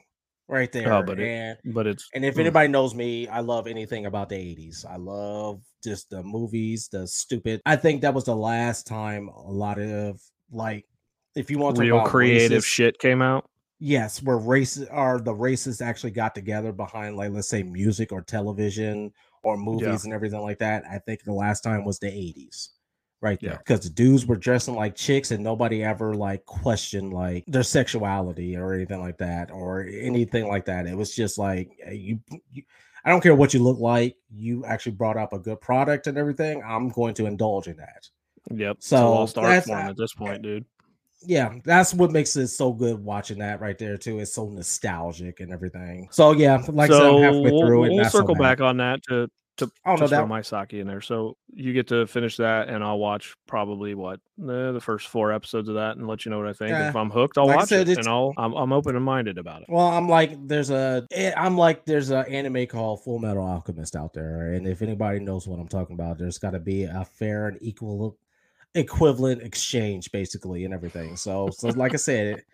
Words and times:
right 0.49 0.71
there. 0.71 0.91
Oh, 0.91 1.03
but 1.03 1.19
it- 1.19 1.59
But 1.63 1.87
it's 1.87 2.09
and 2.13 2.25
if 2.25 2.35
Mm. 2.35 2.39
anybody 2.41 2.67
knows 2.69 2.93
me, 2.95 3.27
I 3.27 3.39
love 3.39 3.67
anything 3.67 4.05
about 4.07 4.29
the 4.29 4.35
80s. 4.35 4.83
I 4.85 4.97
love 4.97 5.61
just 5.83 6.09
the 6.09 6.21
movies, 6.23 6.89
the 6.91 7.07
stupid. 7.07 7.61
I 7.65 7.75
think 7.77 8.01
that 8.01 8.13
was 8.13 8.25
the 8.25 8.35
last 8.35 8.85
time 8.87 9.29
a 9.29 9.51
lot 9.51 9.79
of 9.79 10.19
like 10.51 10.85
if 11.35 11.49
you 11.49 11.57
want 11.59 11.75
to 11.77 11.81
real 11.83 12.01
creative 12.01 12.63
racist- 12.63 12.65
shit 12.65 12.99
came 12.99 13.21
out. 13.21 13.47
Yes, 13.79 14.21
where 14.21 14.37
races 14.37 14.87
are 14.89 15.19
the 15.19 15.33
races 15.33 15.81
actually 15.81 16.11
got 16.11 16.35
together 16.35 16.71
behind 16.71 17.15
like 17.15 17.31
let's 17.31 17.47
say 17.49 17.63
music 17.63 18.11
or 18.11 18.21
television 18.21 19.11
or 19.43 19.57
movies 19.57 20.05
and 20.05 20.13
everything 20.13 20.41
like 20.41 20.59
that. 20.59 20.83
I 20.89 20.99
think 20.99 21.23
the 21.23 21.33
last 21.33 21.61
time 21.61 21.85
was 21.85 21.99
the 21.99 22.07
80s. 22.07 22.69
Right 23.21 23.39
there. 23.39 23.51
Yeah. 23.51 23.57
Because 23.57 23.81
the 23.81 23.89
dudes 23.89 24.25
were 24.25 24.35
dressing 24.35 24.75
like 24.75 24.95
chicks 24.95 25.29
and 25.29 25.43
nobody 25.43 25.83
ever 25.83 26.15
like 26.15 26.43
questioned 26.45 27.13
like 27.13 27.43
their 27.45 27.61
sexuality 27.61 28.57
or 28.57 28.73
anything 28.73 28.99
like 28.99 29.19
that 29.19 29.51
or 29.51 29.85
anything 29.85 30.47
like 30.47 30.65
that. 30.65 30.87
It 30.87 30.97
was 30.97 31.13
just 31.15 31.37
like 31.37 31.69
eh, 31.85 31.91
you, 31.91 32.19
you 32.51 32.63
I 33.03 33.09
don't 33.09 33.21
care 33.21 33.35
what 33.35 33.53
you 33.53 33.61
look 33.61 33.79
like. 33.79 34.15
You 34.31 34.65
actually 34.65 34.93
brought 34.93 35.17
up 35.17 35.33
a 35.33 35.39
good 35.39 35.61
product 35.61 36.07
and 36.07 36.17
everything. 36.17 36.63
I'm 36.65 36.89
going 36.89 37.13
to 37.15 37.25
indulge 37.25 37.67
in 37.67 37.77
that. 37.77 38.07
Yep. 38.49 38.77
it's 38.77 38.85
a 38.87 38.89
So, 38.89 39.11
lost 39.11 39.37
art 39.37 39.65
form 39.65 39.79
at 39.79 39.97
this 39.97 40.13
point, 40.13 40.41
dude. 40.41 40.65
Yeah, 41.23 41.53
that's 41.63 41.93
what 41.93 42.11
makes 42.11 42.35
it 42.35 42.47
so 42.47 42.73
good 42.73 43.03
watching 43.03 43.39
that 43.39 43.61
right 43.61 43.77
there 43.77 43.97
too. 43.97 44.19
It's 44.19 44.33
so 44.33 44.47
nostalgic 44.49 45.39
and 45.39 45.51
everything. 45.51 46.07
So 46.11 46.31
yeah, 46.33 46.63
like 46.67 46.89
I 46.91 46.93
said, 46.93 46.99
so 46.99 47.17
I'm 47.17 47.23
halfway 47.23 47.51
we'll, 47.51 47.61
through 47.61 47.83
it. 47.85 47.89
we'll 47.93 48.03
so 48.05 48.19
circle 48.19 48.35
back 48.35 48.61
on 48.61 48.77
that 48.77 49.03
to 49.03 49.29
to 49.57 49.71
Oh 49.85 49.91
no, 49.91 49.97
throw 49.97 50.07
that 50.07 50.27
my 50.27 50.41
sake 50.41 50.73
in 50.73 50.87
there. 50.87 51.01
So 51.01 51.37
you 51.53 51.73
get 51.73 51.87
to 51.89 52.07
finish 52.07 52.37
that, 52.37 52.69
and 52.69 52.83
I'll 52.83 52.97
watch 52.97 53.35
probably 53.47 53.93
what 53.93 54.19
the, 54.37 54.71
the 54.71 54.79
first 54.81 55.07
four 55.07 55.31
episodes 55.31 55.69
of 55.69 55.75
that, 55.75 55.97
and 55.97 56.07
let 56.07 56.25
you 56.25 56.31
know 56.31 56.39
what 56.39 56.47
I 56.47 56.53
think. 56.53 56.71
Yeah. 56.71 56.89
If 56.89 56.95
I'm 56.95 57.09
hooked, 57.11 57.37
I'll 57.37 57.45
Like 57.47 57.57
watch 57.57 57.69
said, 57.69 57.87
it, 57.89 57.97
and 57.97 58.07
I'll 58.07 58.33
I'm, 58.37 58.53
I'm 58.53 58.73
open 58.73 58.95
and 58.95 59.05
minded 59.05 59.37
about 59.37 59.61
it. 59.61 59.67
well, 59.69 59.87
I'm 59.87 60.07
like 60.09 60.47
there's 60.47 60.71
a 60.71 61.05
eh, 61.11 61.33
I'm 61.35 61.57
like 61.57 61.85
there's 61.85 62.09
an 62.09 62.25
anime 62.27 62.65
called 62.67 63.03
Full 63.03 63.19
Metal 63.19 63.45
Alchemist 63.45 63.95
out 63.95 64.13
there, 64.13 64.53
and 64.53 64.65
if 64.65 64.81
anybody 64.81 65.19
knows 65.19 65.47
what 65.47 65.59
I'm 65.59 65.67
talking 65.67 65.93
about, 65.93 66.17
there's 66.17 66.37
got 66.37 66.51
to 66.51 66.59
be 66.59 66.83
a 66.85 67.05
fair 67.13 67.47
and 67.47 67.57
equal 67.61 68.17
equivalent 68.75 69.41
exchange 69.41 70.11
basically 70.11 70.65
and 70.65 70.73
everything. 70.73 71.15
So 71.17 71.49
so 71.51 71.69
like 71.69 71.93
I 71.93 71.97
said, 71.97 72.27
it, 72.27 72.45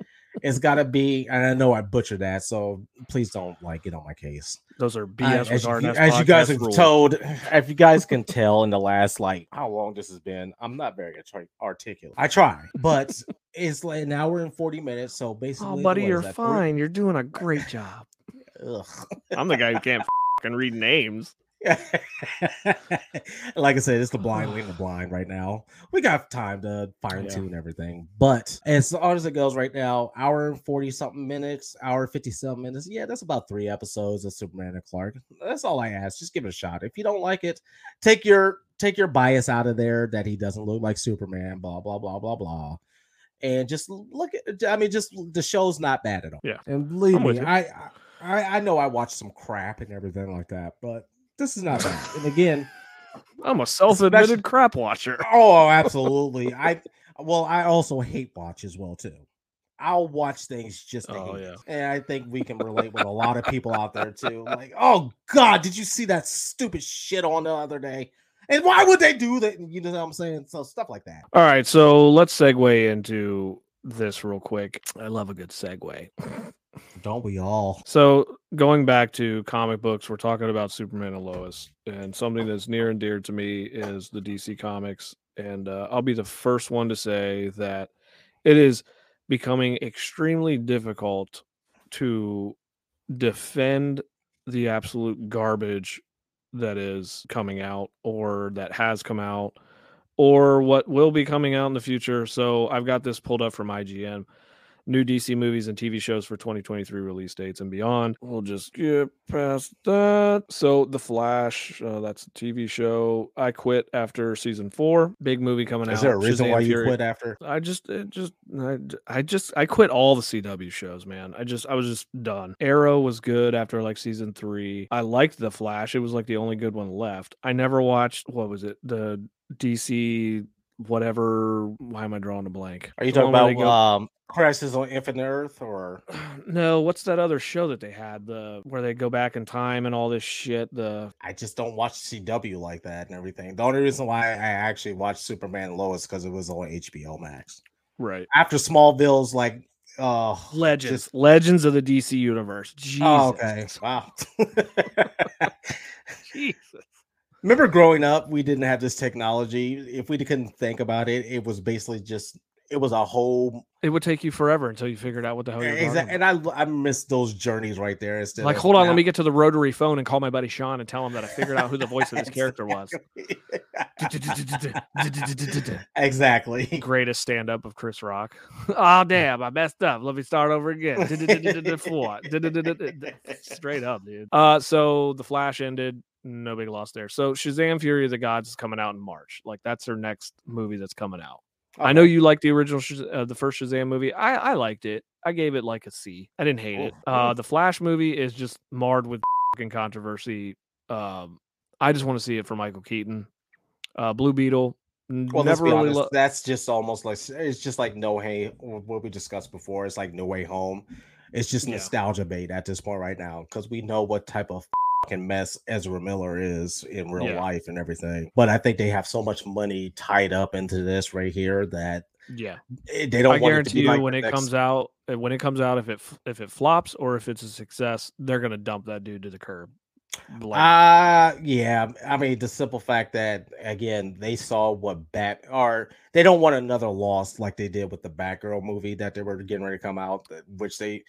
it's 0.44 0.60
got 0.60 0.76
to 0.76 0.86
be, 0.86 1.28
and 1.32 1.44
I 1.46 1.54
know 1.56 1.74
I 1.74 1.82
butchered 1.82 2.20
that, 2.20 2.44
so 2.44 2.86
please 3.10 3.32
don't 3.32 3.60
like 3.64 3.84
get 3.84 3.96
on 3.96 4.04
my 4.06 4.14
case. 4.14 4.60
Those 4.80 4.96
are 4.96 5.06
I- 5.06 5.08
BS 5.08 5.52
as, 5.52 5.64
you, 5.64 5.90
as 5.90 6.20
you 6.20 6.26
guys 6.26 6.50
have 6.50 6.62
rules. 6.62 6.76
told, 6.76 7.16
if 7.52 7.68
you 7.70 7.74
guys 7.74 8.06
can 8.06 8.24
tell 8.24 8.64
in 8.64 8.70
the 8.70 8.80
last 8.80 9.20
like 9.20 9.48
how 9.52 9.70
long 9.70 9.96
this 9.96 10.10
has 10.10 10.20
been, 10.20 10.54
I'm 10.62 10.78
not 10.78 10.96
very 10.96 11.16
articulate. 11.62 12.14
I 12.18 12.28
try, 12.28 12.64
but 12.80 13.20
it's 13.54 13.84
like 13.84 14.04
an 14.04 14.12
hour 14.12 14.42
and 14.42 14.54
40 14.54 14.80
minutes. 14.82 15.16
So 15.16 15.34
basically, 15.34 15.80
Oh, 15.80 15.84
buddy, 15.84 16.04
you're 16.04 16.22
that, 16.22 16.36
three- 16.36 16.46
fine. 16.46 16.78
You're 16.78 16.88
doing 16.90 17.16
a 17.16 17.24
great 17.24 17.68
job. 17.68 18.06
I'm 19.36 19.48
the 19.48 19.58
guy 19.58 19.74
who 19.74 19.80
can't 19.80 20.04
fucking 20.42 20.56
read 20.56 20.74
names. 20.76 21.36
like 23.56 23.76
I 23.76 23.80
said, 23.80 24.00
it's 24.00 24.12
the 24.12 24.18
blind 24.18 24.52
leading 24.52 24.68
the 24.68 24.74
blind 24.78 25.12
right 25.12 25.28
now. 25.28 25.66
We 25.92 26.02
got 26.02 26.30
time 26.30 26.62
to 26.62 26.92
fine 27.02 27.28
tune 27.28 27.56
everything, 27.56 28.08
but 28.20 28.60
as 28.66 28.92
far 28.92 29.16
as 29.16 29.26
it 29.26 29.32
goes 29.32 29.56
right 29.56 29.74
now, 29.74 30.12
hour 30.16 30.50
and 30.50 30.64
40 30.64 30.92
something 30.92 31.28
minutes, 31.28 31.76
hour 31.82 32.08
50 32.08 32.32
something 32.32 32.62
minutes. 32.62 32.88
Yeah, 32.90 33.06
that's 33.06 33.24
about 33.24 33.48
three 33.48 33.68
episodes 33.68 34.24
of 34.26 34.34
Superman 34.34 34.76
and 34.76 34.86
Clark. 34.86 35.16
That's 35.42 35.64
all 35.64 35.80
I 35.80 35.90
ask. 35.90 36.20
Just 36.20 36.34
give 36.34 36.46
it 36.46 36.50
a 36.50 36.52
shot. 36.52 36.84
If 36.84 36.98
you 36.98 37.04
don't 37.04 37.22
like 37.22 37.44
it, 37.44 37.60
take 38.02 38.24
your 38.24 38.60
take 38.78 38.98
your 38.98 39.08
bias 39.08 39.50
out 39.50 39.66
of 39.66 39.78
there 39.78 40.08
that 40.12 40.26
he 40.28 40.36
doesn't 40.36 40.64
look 40.64 40.82
like 40.82 40.98
Superman, 40.98 41.58
blah 41.60 41.80
blah 41.80 41.98
blah 41.98 42.20
blah 42.20 42.36
blah. 42.36 42.78
And 43.42 43.68
just 43.68 43.90
look 43.90 44.30
at 44.34 44.64
I 44.68 44.78
mean, 44.78 44.92
just 44.92 45.16
the 45.32 45.42
show's 45.42 45.80
not 45.80 46.04
bad 46.04 46.26
at 46.26 46.34
all. 46.34 46.42
Yeah. 46.44 46.58
And 46.68 46.88
believe 46.88 47.22
me. 47.22 47.40
I, 47.40 47.66
I 48.22 48.44
I 48.44 48.60
know 48.60 48.78
I 48.78 48.88
watched 48.88 49.18
some 49.18 49.32
crap 49.36 49.82
and 49.82 49.92
everything 49.92 50.32
like 50.32 50.50
that, 50.50 50.74
but 50.82 51.08
this 51.38 51.58
is 51.58 51.64
not 51.64 51.84
bad. 51.84 52.16
And 52.16 52.26
again, 52.26 52.68
I'm 53.44 53.62
a 53.62 53.66
self-admitted 53.66 54.44
crap 54.44 54.76
watcher. 54.76 55.18
oh, 55.32 55.70
absolutely. 55.70 56.54
I 56.54 56.82
well, 57.20 57.46
I 57.46 57.64
also 57.64 58.00
hate 58.02 58.32
watch 58.36 58.64
as 58.64 58.78
well 58.78 58.96
too. 58.96 59.16
I'll 59.80 60.08
watch 60.08 60.46
things 60.46 60.84
just 60.84 61.08
to 61.08 61.16
Oh, 61.16 61.34
hate 61.34 61.44
yeah. 61.44 61.56
And 61.68 61.92
I 61.92 62.00
think 62.00 62.26
we 62.30 62.42
can 62.42 62.58
relate 62.58 62.94
with 62.94 63.06
a 63.06 63.10
lot 63.10 63.38
of 63.38 63.46
people 63.46 63.74
out 63.74 63.94
there 63.94 64.12
too. 64.12 64.44
Like, 64.44 64.74
oh 64.80 65.12
God, 65.28 65.62
did 65.62 65.78
you 65.78 65.84
see 65.84 66.06
that 66.06 66.28
stupid 66.28 66.82
shit 66.84 67.24
on 67.24 67.44
the 67.44 67.54
other 67.54 67.78
day? 67.78 68.12
And 68.50 68.64
why 68.64 68.84
would 68.84 69.00
they 69.00 69.14
do 69.14 69.40
that? 69.42 69.60
You 69.60 69.82
know 69.82 69.92
what 69.92 70.00
I'm 70.00 70.14
saying? 70.14 70.46
So 70.48 70.64
stuff 70.64 70.90
like 70.90 71.04
that. 71.06 71.24
All 71.34 71.44
right, 71.44 71.68
so 71.68 72.10
let's 72.10 72.38
segue 72.38 72.92
into 72.92 73.62
this 73.84 74.24
real 74.24 74.40
quick. 74.40 74.84
I 75.00 75.08
love 75.08 75.30
a 75.30 75.34
good 75.34 75.50
segue. 75.50 76.10
Don't 77.02 77.24
we 77.24 77.40
all? 77.40 77.82
So 77.86 78.38
going 78.56 78.86
back 78.86 79.12
to 79.14 79.44
comic 79.44 79.82
books, 79.82 80.10
we're 80.10 80.18
talking 80.18 80.50
about 80.50 80.72
Superman 80.72 81.14
and 81.14 81.26
Lois, 81.26 81.72
and 81.86 82.16
something 82.16 82.48
that's 82.48 82.68
near 82.68 82.90
and 82.90 83.00
dear 83.00 83.20
to 83.20 83.32
me 83.32 83.64
is 83.64 84.10
the 84.10 84.22
DC 84.22 84.58
comics. 84.60 85.16
And 85.38 85.68
uh, 85.68 85.88
I'll 85.92 86.02
be 86.02 86.14
the 86.14 86.24
first 86.24 86.72
one 86.72 86.90
to 86.90 86.96
say 86.96 87.50
that 87.58 87.90
it 88.44 88.58
is 88.58 88.84
becoming 89.30 89.78
extremely 89.82 90.58
difficult 90.58 91.44
to 91.92 92.56
defend 93.16 94.02
the 94.48 94.70
absolute 94.70 95.30
garbage 95.30 96.02
that 96.54 96.78
is 96.78 97.26
coming 97.30 97.62
out 97.62 97.92
or 98.04 98.52
that 98.54 98.72
has 98.72 99.04
come 99.04 99.20
out 99.20 99.58
or 100.18 100.62
what 100.62 100.88
will 100.88 101.12
be 101.12 101.26
coming 101.26 101.54
out 101.54 101.68
in 101.68 101.74
the 101.74 101.80
future. 101.80 102.26
So 102.26 102.68
I've 102.70 102.86
got 102.86 103.04
this 103.04 103.20
pulled 103.20 103.42
up 103.42 103.54
from 103.54 103.68
IGN 103.68 104.26
new 104.88 105.04
DC 105.04 105.36
movies 105.38 105.68
and 105.68 105.78
TV 105.78 106.02
shows 106.02 106.26
for 106.26 106.38
2023 106.38 107.00
release 107.02 107.36
dates 107.36 107.62
and 107.62 107.70
beyond. 107.70 108.18
We'll 108.22 108.42
just 108.42 108.74
get 108.74 109.10
past 109.30 109.74
that. 109.84 110.46
So, 110.50 110.86
The 110.86 110.98
Flash, 110.98 111.82
uh, 111.82 112.00
that's 112.00 112.26
a 112.26 112.30
TV 112.32 112.70
show. 112.70 113.32
I 113.38 113.52
quit 113.52 113.90
after 113.94 114.36
season 114.36 114.70
four. 114.70 115.14
Big 115.22 115.42
movie 115.42 115.66
coming 115.66 115.90
out. 115.90 115.94
Is 115.96 116.02
there 116.02 116.14
a 116.14 116.18
reason 116.18 116.48
Shazam 116.48 116.52
why 116.52 116.60
you 116.62 116.68
Fury. 116.68 116.88
quit 116.88 117.02
after? 117.02 117.38
I 117.42 117.60
just, 117.60 117.90
it 117.90 118.10
just, 118.10 118.34
I, 118.60 118.78
I 119.08 119.22
just, 119.22 119.54
I 119.58 119.66
quit 119.66 119.90
all 119.90 120.16
the 120.16 120.22
CW 120.22 120.72
shows, 120.72 121.06
man. 121.06 121.36
I 121.38 121.44
just, 121.44 121.68
I 121.68 121.74
was 121.76 121.86
just 121.88 122.08
done. 122.24 122.56
Arrow 122.60 123.00
was 123.02 123.20
good 123.20 123.54
after 123.54 123.84
like 123.84 123.98
season 123.98 124.34
three. 124.34 124.88
I 124.90 125.02
liked 125.02 125.38
The 125.38 125.52
Flash. 125.52 125.94
It 125.96 126.00
was 126.00 126.14
like 126.14 126.26
the 126.26 126.38
only 126.38 126.56
good 126.56 126.74
one 126.74 126.90
left. 126.90 127.36
I 127.44 127.52
never 127.54 127.82
watched, 127.82 128.30
what 128.30 128.48
was 128.50 128.64
it? 128.64 128.78
The 128.84 129.22
DC, 129.56 130.46
whatever. 130.78 131.68
Why 131.78 132.06
am 132.06 132.14
I 132.14 132.20
drawing 132.20 132.46
a 132.46 132.50
blank? 132.50 132.92
Are 132.98 133.06
you 133.06 133.12
talking 133.12 133.30
about 133.30 133.56
go- 133.56 133.68
um 133.68 134.10
Crisis 134.28 134.76
on 134.76 134.90
Infinite 134.90 135.24
Earth 135.24 135.62
or 135.62 136.04
no, 136.48 136.82
what's 136.82 137.04
that 137.04 137.18
other 137.20 137.40
show 137.40 137.68
that 137.70 137.80
they 137.80 137.92
had? 137.92 138.26
The 138.26 138.62
where 138.66 138.82
they 138.82 138.94
go 138.94 139.10
back 139.10 139.36
in 139.36 139.46
time 139.46 139.86
and 139.86 139.96
all 139.96 140.10
this 140.10 140.24
shit. 140.24 140.74
The 140.74 141.14
I 141.22 141.34
just 141.34 141.56
don't 141.56 141.76
watch 141.76 141.94
CW 141.94 142.60
like 142.60 142.84
that 142.84 143.08
and 143.08 143.18
everything. 143.18 143.56
The 143.56 143.64
only 143.64 143.80
reason 143.82 144.06
why 144.06 144.32
I 144.32 144.36
actually 144.36 144.94
watched 144.94 145.22
Superman 145.22 145.78
Lois 145.78 146.06
because 146.06 146.26
it 146.26 146.30
was 146.30 146.50
on 146.50 146.68
HBO 146.70 147.20
Max. 147.20 147.62
right 147.98 148.28
After 148.36 148.58
Smallville's 148.58 149.34
like 149.34 149.62
uh 149.98 150.36
legends, 150.54 151.04
just- 151.04 151.16
legends 151.16 151.64
of 151.66 151.74
the 151.74 151.82
DC 151.82 152.12
universe. 152.18 152.74
Jesus. 152.74 153.02
Oh, 153.06 153.30
okay. 153.30 153.66
Wow. 153.82 154.12
Jesus. 156.34 156.58
Remember 157.44 157.68
growing 157.68 158.04
up, 158.04 158.30
we 158.30 158.44
didn't 158.44 158.64
have 158.64 158.82
this 158.82 158.96
technology. 158.96 159.76
If 159.98 160.10
we 160.10 160.18
couldn't 160.18 160.50
think 160.58 160.80
about 160.82 161.08
it, 161.08 161.26
it 161.26 161.46
was 161.46 161.62
basically 161.62 162.00
just 162.02 162.38
it 162.70 162.78
was 162.78 162.92
a 162.92 163.06
whole 163.06 163.66
It 163.82 163.90
would 163.90 164.04
take 164.04 164.24
you 164.24 164.32
forever 164.32 164.70
until 164.70 164.88
you 164.88 164.98
figured 164.98 165.26
out 165.26 165.36
what 165.38 165.46
the 165.46 165.54
hell 165.54 165.64
you're 165.64 165.74
exactly. 165.78 166.14
And 166.16 166.24
I 166.24 166.40
I 166.54 166.66
miss 166.66 167.06
those 167.06 167.34
journeys 167.34 167.80
right 167.80 168.00
there. 168.00 168.20
Instead, 168.20 168.46
Like, 168.46 168.58
hold 168.58 168.76
on, 168.76 168.84
now- 168.84 168.90
let 168.90 168.96
me 168.96 169.04
get 169.04 169.16
to 169.16 169.24
the 169.24 169.32
rotary 169.32 169.72
phone 169.72 169.98
and 169.98 170.06
call 170.06 170.20
my 170.20 170.30
buddy 170.30 170.48
Shawn 170.48 170.80
and 170.80 170.88
tell 170.88 171.06
him 171.06 171.14
that 171.14 171.24
I 171.24 171.28
figured 171.28 171.58
out 171.58 171.70
who 171.70 171.78
the 171.78 171.86
voice 171.88 172.12
of 172.12 172.20
this 172.20 172.30
character 172.30 172.66
was. 172.66 172.92
exactly. 175.96 176.66
Greatest 176.82 177.22
stand 177.22 177.50
up 177.50 177.66
of 177.66 177.76
Chris 177.76 178.04
Rock. 178.04 178.36
Oh, 178.70 179.04
damn, 179.04 179.42
I 179.42 179.50
messed 179.50 179.84
up. 179.84 180.02
Let 180.04 180.16
me 180.16 180.24
start 180.24 180.52
over 180.52 180.70
again. 180.72 181.08
Straight 183.42 183.84
up, 183.84 184.06
dude. 184.06 184.30
Uh, 184.32 184.60
so 184.60 185.14
the 185.14 185.24
Flash 185.24 185.62
ended. 185.62 186.02
No 186.24 186.56
big 186.58 186.68
loss 186.68 186.92
there. 186.92 187.08
So 187.08 187.34
Shazam 187.34 187.80
Fury 187.80 188.04
of 188.06 188.12
the 188.12 188.18
Gods 188.18 188.50
is 188.50 188.56
coming 188.56 188.80
out 188.80 188.96
in 188.96 189.00
March. 189.00 189.42
Like, 189.46 189.62
that's 189.64 189.86
their 189.86 189.96
next 189.96 190.34
movie 190.46 190.76
that's 190.78 190.94
coming 190.94 191.22
out. 191.22 191.40
I 191.80 191.94
know 191.94 192.02
you 192.04 192.22
like 192.22 192.42
the 192.42 192.50
original, 192.52 192.82
uh, 193.12 193.26
the 193.26 193.36
first 193.36 193.60
Shazam 193.62 193.88
movie. 193.88 194.14
I, 194.14 194.36
I 194.36 194.54
liked 194.54 194.86
it. 194.86 195.04
I 195.26 195.32
gave 195.32 195.56
it 195.56 195.64
like 195.64 195.86
a 195.88 195.92
C. 195.92 196.30
I 196.40 196.44
didn't 196.44 196.60
hate 196.62 196.80
it. 196.80 196.94
Uh, 197.06 197.34
the 197.34 197.44
Flash 197.44 197.82
movie 197.82 198.18
is 198.18 198.34
just 198.34 198.58
marred 198.72 199.06
with 199.06 199.22
fucking 199.56 199.70
controversy. 199.70 200.56
Um, 200.90 201.40
I 201.80 201.92
just 201.92 202.06
want 202.06 202.18
to 202.18 202.24
see 202.24 202.38
it 202.38 202.48
for 202.48 202.56
Michael 202.56 202.82
Keaton. 202.82 203.28
Uh, 203.98 204.14
Blue 204.14 204.34
Beetle. 204.34 204.78
Well, 205.10 205.44
let's 205.44 205.46
never 205.46 205.64
be 205.66 205.70
really. 205.72 205.82
honest. 205.82 205.96
lo- 206.00 206.10
that's 206.12 206.44
just 206.44 206.68
almost 206.70 207.06
like 207.06 207.18
it's 207.30 207.60
just 207.60 207.80
like 207.80 207.96
No 207.96 208.14
Way. 208.14 208.52
What 208.60 209.04
we 209.04 209.10
discussed 209.10 209.52
before. 209.52 209.86
It's 209.86 209.98
like 209.98 210.14
No 210.14 210.26
Way 210.26 210.44
Home. 210.44 210.84
It's 211.34 211.50
just 211.50 211.68
Yeah. 211.68 211.76
nostalgia 211.76 212.26
bait 212.26 212.52
at 212.52 212.66
this 212.66 212.82
point 212.82 213.00
right 213.00 213.18
now 213.18 213.42
because 213.44 213.70
we 213.70 213.82
know 213.82 214.04
what 214.04 214.28
type 214.28 214.52
of 214.52 214.66
fucking 215.08 215.26
mess 215.26 215.58
Ezra 215.68 216.00
Miller 216.00 216.38
is 216.40 216.84
in 216.84 217.12
real 217.12 217.28
Yeah. 217.28 217.42
life 217.42 217.68
and 217.68 217.78
everything. 217.78 218.32
But 218.36 218.50
I 218.50 218.58
think 218.58 218.78
they 218.78 218.90
have 218.90 219.08
so 219.08 219.24
much 219.24 219.46
money 219.46 219.92
tied 219.92 220.34
up 220.34 220.56
into 220.56 220.84
this 220.84 221.14
right 221.14 221.32
here 221.32 221.66
that 221.68 222.06
yeah, 222.36 222.58
eh, 222.90 223.08
they 223.10 223.22
don't. 223.22 223.36
I 223.36 223.40
want 223.40 223.42
it 223.42 223.42
to 223.42 223.50
guarantee 223.50 223.82
you 223.82 223.88
like 223.88 224.02
when 224.02 224.14
it 224.14 224.22
next- 224.22 224.36
comes 224.36 224.54
out, 224.54 224.92
uh, 225.10 225.18
when 225.18 225.32
it 225.32 225.40
comes 225.40 225.62
out, 225.62 225.78
if 225.78 225.88
it 225.90 226.02
if 226.26 226.42
it 226.42 226.52
flops 226.52 226.94
or 226.96 227.16
if 227.16 227.30
it's 227.30 227.42
a 227.42 227.48
success, 227.48 228.12
they're 228.20 228.40
gonna 228.40 228.58
dump 228.58 228.86
that 228.88 229.04
dude 229.04 229.24
to 229.24 229.30
the 229.30 229.40
curb. 229.40 229.70
Like, 230.42 230.60
Uh 230.60 231.38
yeah. 231.44 231.88
I 232.06 232.18
mean, 232.18 232.40
the 232.40 232.48
simple 232.48 232.80
fact 232.80 233.14
that 233.14 233.50
again 233.62 234.16
they 234.20 234.36
saw 234.36 234.72
what 234.72 235.10
Bat 235.14 235.46
or 235.50 235.90
they 236.12 236.24
don't 236.24 236.42
want 236.42 236.56
another 236.56 236.88
loss 236.88 237.40
like 237.40 237.56
they 237.56 237.70
did 237.70 237.92
with 237.92 238.02
the 238.02 238.10
Batgirl 238.10 238.64
movie 238.64 238.96
that 238.96 239.14
they 239.14 239.22
were 239.22 239.38
getting 239.38 239.64
ready 239.64 239.78
to 239.78 239.82
come 239.84 239.98
out, 239.98 240.26
which 240.58 240.78
they 240.80 241.04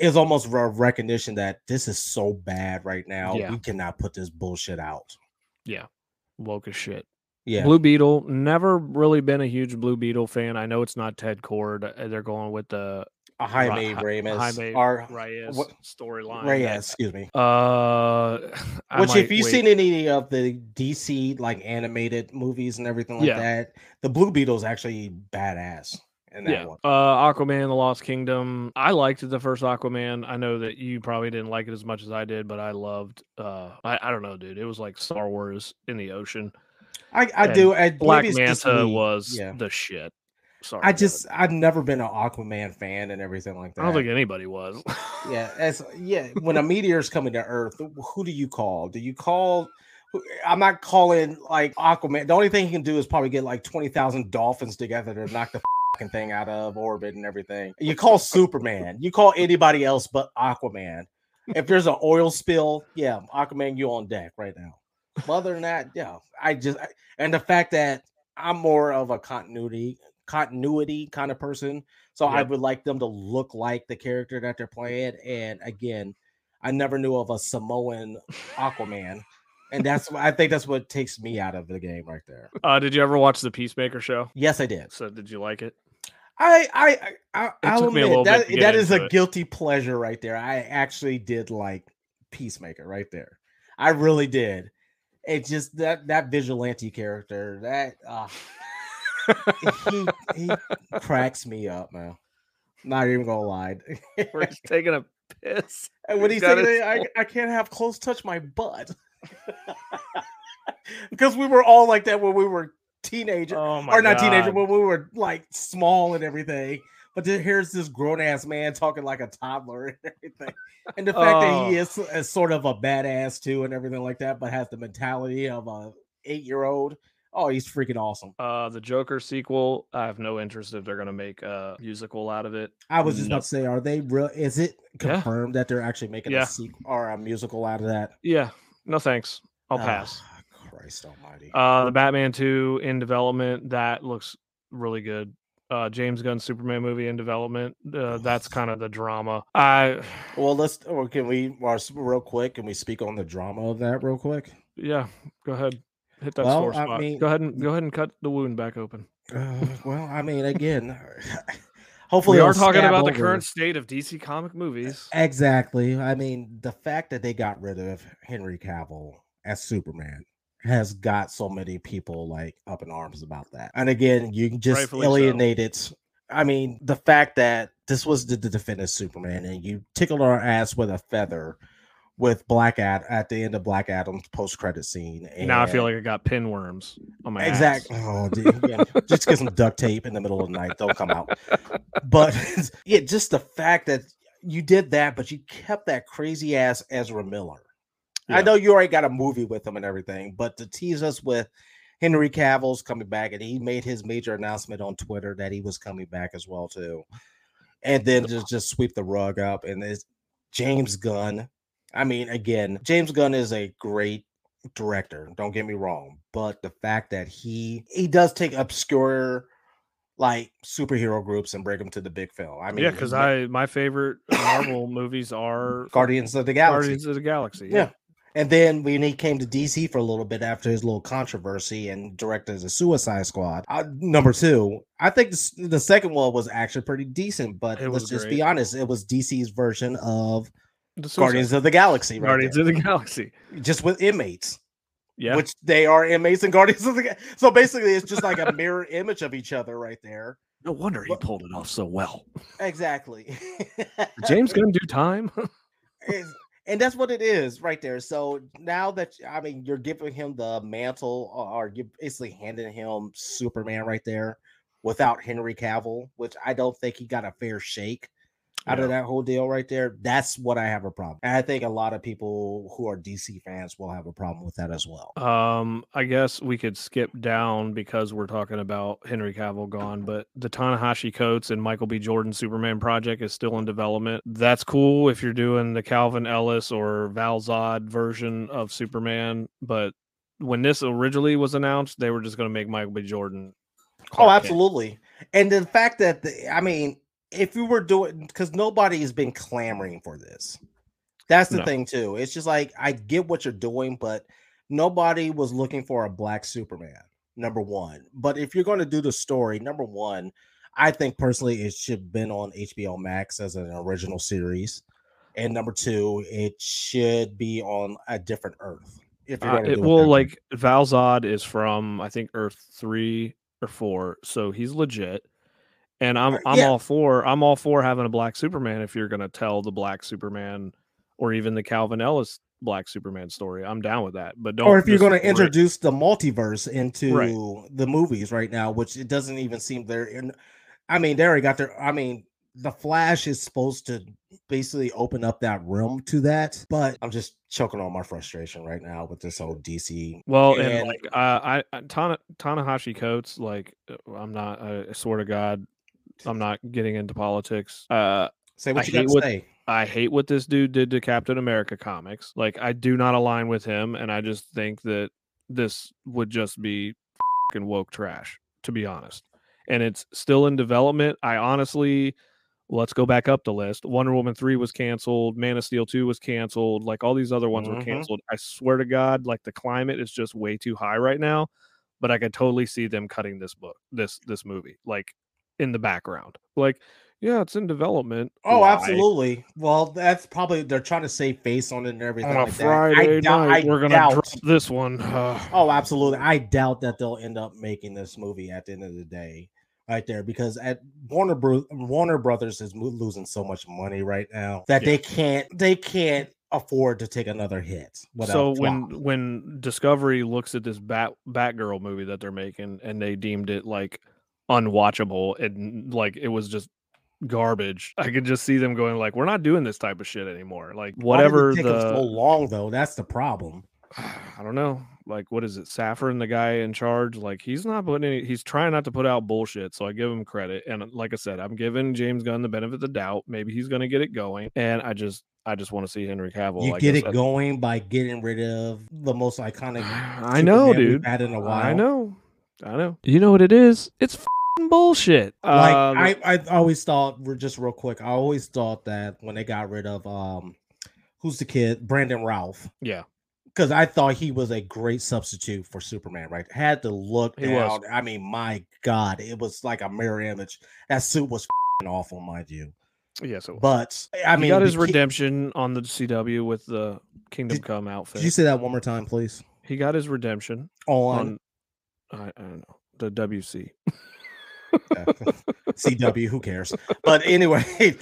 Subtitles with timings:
[0.00, 3.34] is almost a recognition that this is so bad right now.
[3.34, 3.50] Yeah.
[3.50, 5.16] We cannot put this bullshit out.
[5.64, 5.86] yeah,
[6.38, 7.06] woke as shit.
[7.44, 7.62] Yeah.
[7.64, 10.56] Blue Beetle, never really been a huge Blue Beetle fan.
[10.58, 11.82] I know it's not Ted Kord.
[11.98, 13.06] uh, They're going with the
[13.40, 16.44] Jaime Ra- Reyes Jaime or Reyes what- storyline.
[16.44, 17.30] Reyes, excuse me.
[17.34, 17.38] Uh,
[18.90, 19.50] I Which, if you've wait.
[19.50, 23.38] seen any of the DC like animated movies and everything like Yeah.
[23.38, 23.72] that,
[24.02, 25.98] the Blue Beetle's actually badass
[26.32, 26.78] in that yeah, one.
[26.84, 28.72] uh, Aquaman: The Lost Kingdom.
[28.76, 30.28] I liked the first Aquaman.
[30.28, 32.72] I know that you probably didn't like it as much as I did, but I
[32.72, 33.22] loved.
[33.36, 34.58] Uh, I, I don't know, dude.
[34.58, 36.52] It was like Star Wars in the ocean.
[37.12, 37.74] I, I and do.
[37.74, 39.52] I, Black Manta was yeah.
[39.56, 40.12] the shit.
[40.62, 43.82] Sorry, I just I've never been an Aquaman fan and everything like that.
[43.82, 44.82] I don't think anybody was.
[45.30, 47.80] yeah, as yeah, when a meteor's coming to Earth,
[48.14, 48.88] who do you call?
[48.88, 49.68] Do you call?
[50.44, 52.26] I'm not calling like Aquaman.
[52.26, 55.32] The only thing he can do is probably get like twenty thousand dolphins together to
[55.32, 55.60] knock the
[55.98, 57.74] fucking thing out of orbit and everything.
[57.80, 58.98] You call Superman.
[59.00, 61.04] You call anybody else but Aquaman.
[61.48, 64.74] If there's an oil spill, yeah, Aquaman, you on deck right now.
[65.28, 66.88] Other than that, yeah, I just I-
[67.18, 68.02] and the fact that
[68.36, 71.82] I'm more of a continuity continuity kind of person.
[72.14, 75.14] So I would like them to look like the character that they're playing.
[75.24, 76.14] And again,
[76.62, 78.18] I never knew of a Samoan
[78.56, 79.22] Aquaman.
[79.72, 82.50] And that's I think that's what takes me out of the game right there.
[82.62, 84.30] uh, did you ever watch the Peacemaker show?
[84.34, 84.92] Yes, I did.
[84.92, 85.74] So did you like it?
[86.38, 86.98] I I
[87.34, 89.10] I It I'll took me a little admit that that is a it.
[89.10, 90.36] guilty pleasure right there.
[90.36, 91.84] I actually did like
[92.30, 93.38] Peacemaker right there.
[93.78, 94.70] I really did.
[95.26, 98.28] It just that that vigilante character that uh
[99.90, 100.50] he he
[101.00, 102.16] cracks me up, man.
[102.84, 103.76] Not even gonna lie.
[104.32, 105.04] We're just taking a
[105.42, 105.90] piss.
[106.08, 106.66] And when He's he's got saying
[107.00, 108.90] his- I, I can't have close touch my butt.
[111.10, 112.72] because we were all like that when we were
[113.02, 113.56] teenagers.
[113.58, 114.54] Oh or not teenager, God.
[114.54, 116.80] when we were like small and everything.
[117.14, 120.54] but then here's this grown ass man talking like a toddler and everything.
[120.96, 121.82] And the fact that he Oh.
[121.82, 125.48] is, is sort of a badass too and everything like that, but has the mentality
[125.48, 125.90] of a
[126.24, 126.96] eight year old.
[127.34, 128.32] Oh, he's freaking awesome.
[128.38, 132.46] Uh, the Joker sequel, I have no interest if they're gonna make a musical out
[132.46, 132.72] of it.
[132.88, 133.34] I was just No.
[133.36, 134.30] about to say, are they real?
[134.34, 135.12] Is it Yeah.
[135.14, 136.44] confirmed that they're actually making Yeah.
[136.44, 138.12] a sequel or a musical out of that?
[138.22, 138.50] Yeah,
[138.86, 139.42] no thanks.
[139.70, 140.22] I'll Ah, pass.
[140.88, 141.50] Christ Almighty!
[141.52, 144.36] Uh, the Batman 2 in development, that looks
[144.70, 145.34] really good.
[145.70, 147.76] Uh, James Gunn Superman movie in development.
[147.92, 149.42] Uh, that's kind of the drama.
[149.54, 150.00] I,
[150.36, 150.78] well, let's.
[150.86, 151.54] Or can we,
[151.94, 154.50] real quick, can we speak on the drama of that real quick?
[154.76, 155.08] yeah,
[155.44, 155.82] go ahead,
[156.22, 158.56] hit that Well, sore I mean- go ahead and go ahead and cut the wound
[158.56, 159.06] back open.
[159.34, 160.98] Uh, well, I mean, again,
[162.08, 165.06] hopefully we are talking about the current state of DC comic movies.
[165.12, 166.00] Exactly.
[166.00, 169.12] I mean, the fact that they got rid of Henry Cavill
[169.44, 170.24] as Superman
[170.64, 173.70] has got so many people like up in arms about that.
[173.74, 175.62] And again, you can just Rightfully so.
[175.62, 175.92] it.
[176.30, 180.38] I mean, the fact that this was the, the definitive Superman and you tickled our
[180.38, 181.56] ass with a feather
[182.18, 185.28] with Black Ad at the end of Black Adam's post credit scene.
[185.34, 187.48] And Now I feel like I got pinworms on my ass.
[187.48, 187.96] Exactly.
[188.00, 188.82] Oh, dude, yeah.
[189.08, 190.72] just get some duct tape in the middle of the night.
[190.78, 191.38] Don't come out.
[192.04, 192.34] But
[192.84, 194.02] yeah, just the fact that
[194.42, 197.62] you did that, but you kept that crazy ass Ezra Miller.
[198.28, 201.22] I know you already got a movie with him and everything, but to tease us
[201.22, 201.48] with
[202.00, 205.78] Henry Cavill's coming back, and he made his major announcement on Twitter that he was
[205.78, 207.04] coming back as well too,
[207.82, 210.04] and then just just sweep the rug up and it's
[210.52, 211.48] James Gunn.
[211.94, 214.24] I mean, again, James Gunn is a great
[214.74, 215.30] director.
[215.36, 219.46] Don't get me wrong, but the fact that he he does take obscure
[220.18, 222.60] like superhero groups and bring them to the big film.
[222.60, 226.88] I mean, yeah, because I my favorite Marvel movies are Guardians of the Galaxy.
[226.88, 227.68] Guardians of the Galaxy.
[227.70, 227.90] Yeah.
[228.34, 231.88] And then when he came to DC for a little bit after his little controversy
[231.88, 236.48] and directed the Suicide Squad, uh, number two, I think the, the second one was
[236.48, 237.58] actually pretty decent.
[237.58, 238.36] But It let's just great.
[238.36, 240.50] be honest, it was DC's version of
[240.96, 243.32] The Guardians of the Galaxy, right Guardians there, of the Galaxy.
[243.62, 244.58] just with inmates,
[245.16, 245.34] Yeah.
[245.34, 247.02] which they are inmates and Guardians of the.
[247.04, 250.38] Ga- So basically, it's just like a mirror image of each other right there.
[250.64, 252.24] no wonder he Well- pulled it off so well.
[252.60, 253.36] Exactly.
[254.28, 255.30] James Gunn do time.
[256.68, 257.98] And that's what it is right there.
[257.98, 263.10] So now that I mean, you're giving him the mantle, or you're basically handing him
[263.14, 264.36] Superman right there
[264.82, 268.08] without Henry Cavill, which I don't think he got a fair shake
[268.68, 268.84] out Yeah.
[268.84, 269.96] of that whole deal right there.
[270.02, 271.18] That's what I have a problem.
[271.22, 274.44] And I think a lot of people who are DC fans will have a problem
[274.44, 275.12] with that as well.
[275.16, 280.26] Um, I guess we could skip down because we're talking about Henry Cavill gone, but
[280.36, 281.98] the Ta-Nehisi Coates and Michael B.
[281.98, 284.22] Jordan Superman project is still in development.
[284.26, 289.92] That's cool if you're doing the Calvin Ellis or Val Zod version of Superman, but
[290.40, 293.02] when this originally was announced, they were just going to make Michael B.
[293.02, 293.52] Jordan.
[294.00, 294.44] Oh, Clark Kent.
[294.44, 294.98] absolutely.
[295.34, 296.96] And the fact that the, I mean,
[297.30, 300.58] if you were doing because nobody has been clamoring for this.
[301.28, 301.64] That's the No.
[301.64, 302.16] thing too.
[302.16, 304.24] It's just like I get what you're doing, but
[304.70, 307.02] nobody was looking for a black Superman.
[307.36, 310.32] Number one, but if you're going to do the story, number one,
[310.76, 314.82] I think personally it should have been on HBO Max as an original series,
[315.36, 318.98] and number two, it should be on a different Earth.
[319.28, 323.68] If you're Uh, it that like Val Zod is from I think Earth three or
[323.68, 325.24] four, so he's legit.
[326.00, 326.68] And I'm I'm yeah.
[326.68, 330.04] all for I'm all for having a black Superman if you're gonna tell the black
[330.04, 330.72] Superman
[331.16, 333.64] or even the Calvin Ellis black Superman story.
[333.64, 334.34] I'm down with that.
[334.36, 337.68] But don't or if you're going to rip- introduce the multiverse into Right.
[337.76, 340.32] the movies right now, which it doesn't even seem they're in.
[340.88, 341.80] I mean, they already got their.
[341.80, 342.24] I mean,
[342.56, 344.00] the Flash is supposed to
[344.48, 348.82] basically open up that room to that, but I'm just choking on my frustration right
[348.82, 350.20] now with this whole DC.
[350.26, 354.86] well and, and- like uh, I I- Tana, Ta-Nehisi Coates like uh, I'm not I
[354.92, 355.64] swear to God
[356.26, 357.86] I'm not getting into politics.
[357.90, 359.44] Uh Say what I you got hate to what- say.
[359.68, 362.32] I hate what this dude did to Captain America comics.
[362.34, 365.10] Like I do not align with him, and I just think that
[365.50, 366.94] this would just be
[367.52, 369.24] fucking woke trash, to be honest.
[369.68, 371.18] And it's still in development.
[371.22, 372.14] I honestly,
[372.70, 373.84] let's go back up the list.
[373.84, 375.36] Wonder Woman three was canceled.
[375.36, 376.82] Man of Steel two was canceled.
[376.84, 377.84] Like all these other ones were Mhm.
[377.84, 378.20] canceled.
[378.30, 381.48] I swear to God, like the climate is just way too high right now.
[382.00, 385.12] But I could totally see them cutting this book, this this movie, like
[385.58, 386.36] in the background.
[386.56, 386.80] Like,
[387.20, 388.30] yeah, it's in development.
[388.44, 388.70] Oh, Why?
[388.74, 389.44] absolutely.
[389.56, 392.52] Well, that's probably they're trying to save face on it and everything on a like
[392.52, 393.30] Friday that.
[393.32, 394.12] I night, I we're gonna doubt.
[394.12, 395.00] drop this one.
[395.02, 396.18] Oh, absolutely.
[396.18, 399.48] I doubt that they'll end up making this movie at the end of the day,
[399.88, 400.78] right there, because at
[401.08, 404.86] Warner Bro- Warner Brothers is losing so much money right now that Yeah.
[404.86, 407.98] they can't they can't afford to take another hit.
[408.26, 408.58] so flop.
[408.58, 413.50] when when Discovery looks at this Bat Batgirl movie that they're making and they deemed
[413.50, 414.00] it like
[414.48, 416.68] unwatchable and like it was just
[417.26, 417.94] garbage.
[417.98, 420.72] I could just see them going like, "We're not doing this type of shit anymore."
[420.74, 422.70] Like Why did it whatever the so long though.
[422.70, 423.64] That's the problem.
[423.96, 424.82] I don't know.
[425.06, 425.66] Like, what is it?
[425.68, 428.24] Saffron, the guy in charge, like he's not putting any.
[428.24, 429.74] He's trying not to put out bullshit.
[429.74, 430.64] So I give him credit.
[430.68, 433.24] And like I said, I'm giving James Gunn the benefit of the doubt.
[433.26, 434.50] Maybe he's going to get it going.
[434.54, 436.66] And I just, I just want to see Henry Cavill.
[436.66, 439.82] you I get guess it going by getting rid of the most iconic.
[439.84, 441.06] I know, Superman we've dude.
[441.06, 441.64] Had in a while.
[441.64, 442.14] I know.
[442.62, 442.98] I know.
[443.02, 443.90] You know what it is?
[444.00, 444.26] It's fing
[444.66, 445.34] bullshit.
[445.44, 447.20] Like Uh, I, I always thought.
[447.20, 448.00] We're just real quick.
[448.00, 450.56] I always thought that when they got rid of um,
[451.20, 451.86] who's the kid?
[451.86, 452.68] Brandon Routh.
[452.80, 453.02] yeah.
[453.46, 456.28] because I thought he was a great substitute for Superman.
[456.30, 457.54] Right, had to look He down.
[457.80, 457.80] was.
[457.90, 460.58] I mean, my God, it was like a mirror image.
[460.88, 461.46] That suit was
[461.86, 462.72] awful, mind you.
[463.22, 463.40] Yeah.
[463.40, 467.00] So But I he mean, got his ki- redemption on the CW with the
[467.30, 468.16] Kingdom Did- Come outfit.
[468.20, 469.42] Did you say that one more time, please?
[469.62, 473.70] he got his redemption On, on, I, I don't know, the WC.
[474.72, 476.72] CW, who cares?
[477.02, 477.96] But anyway,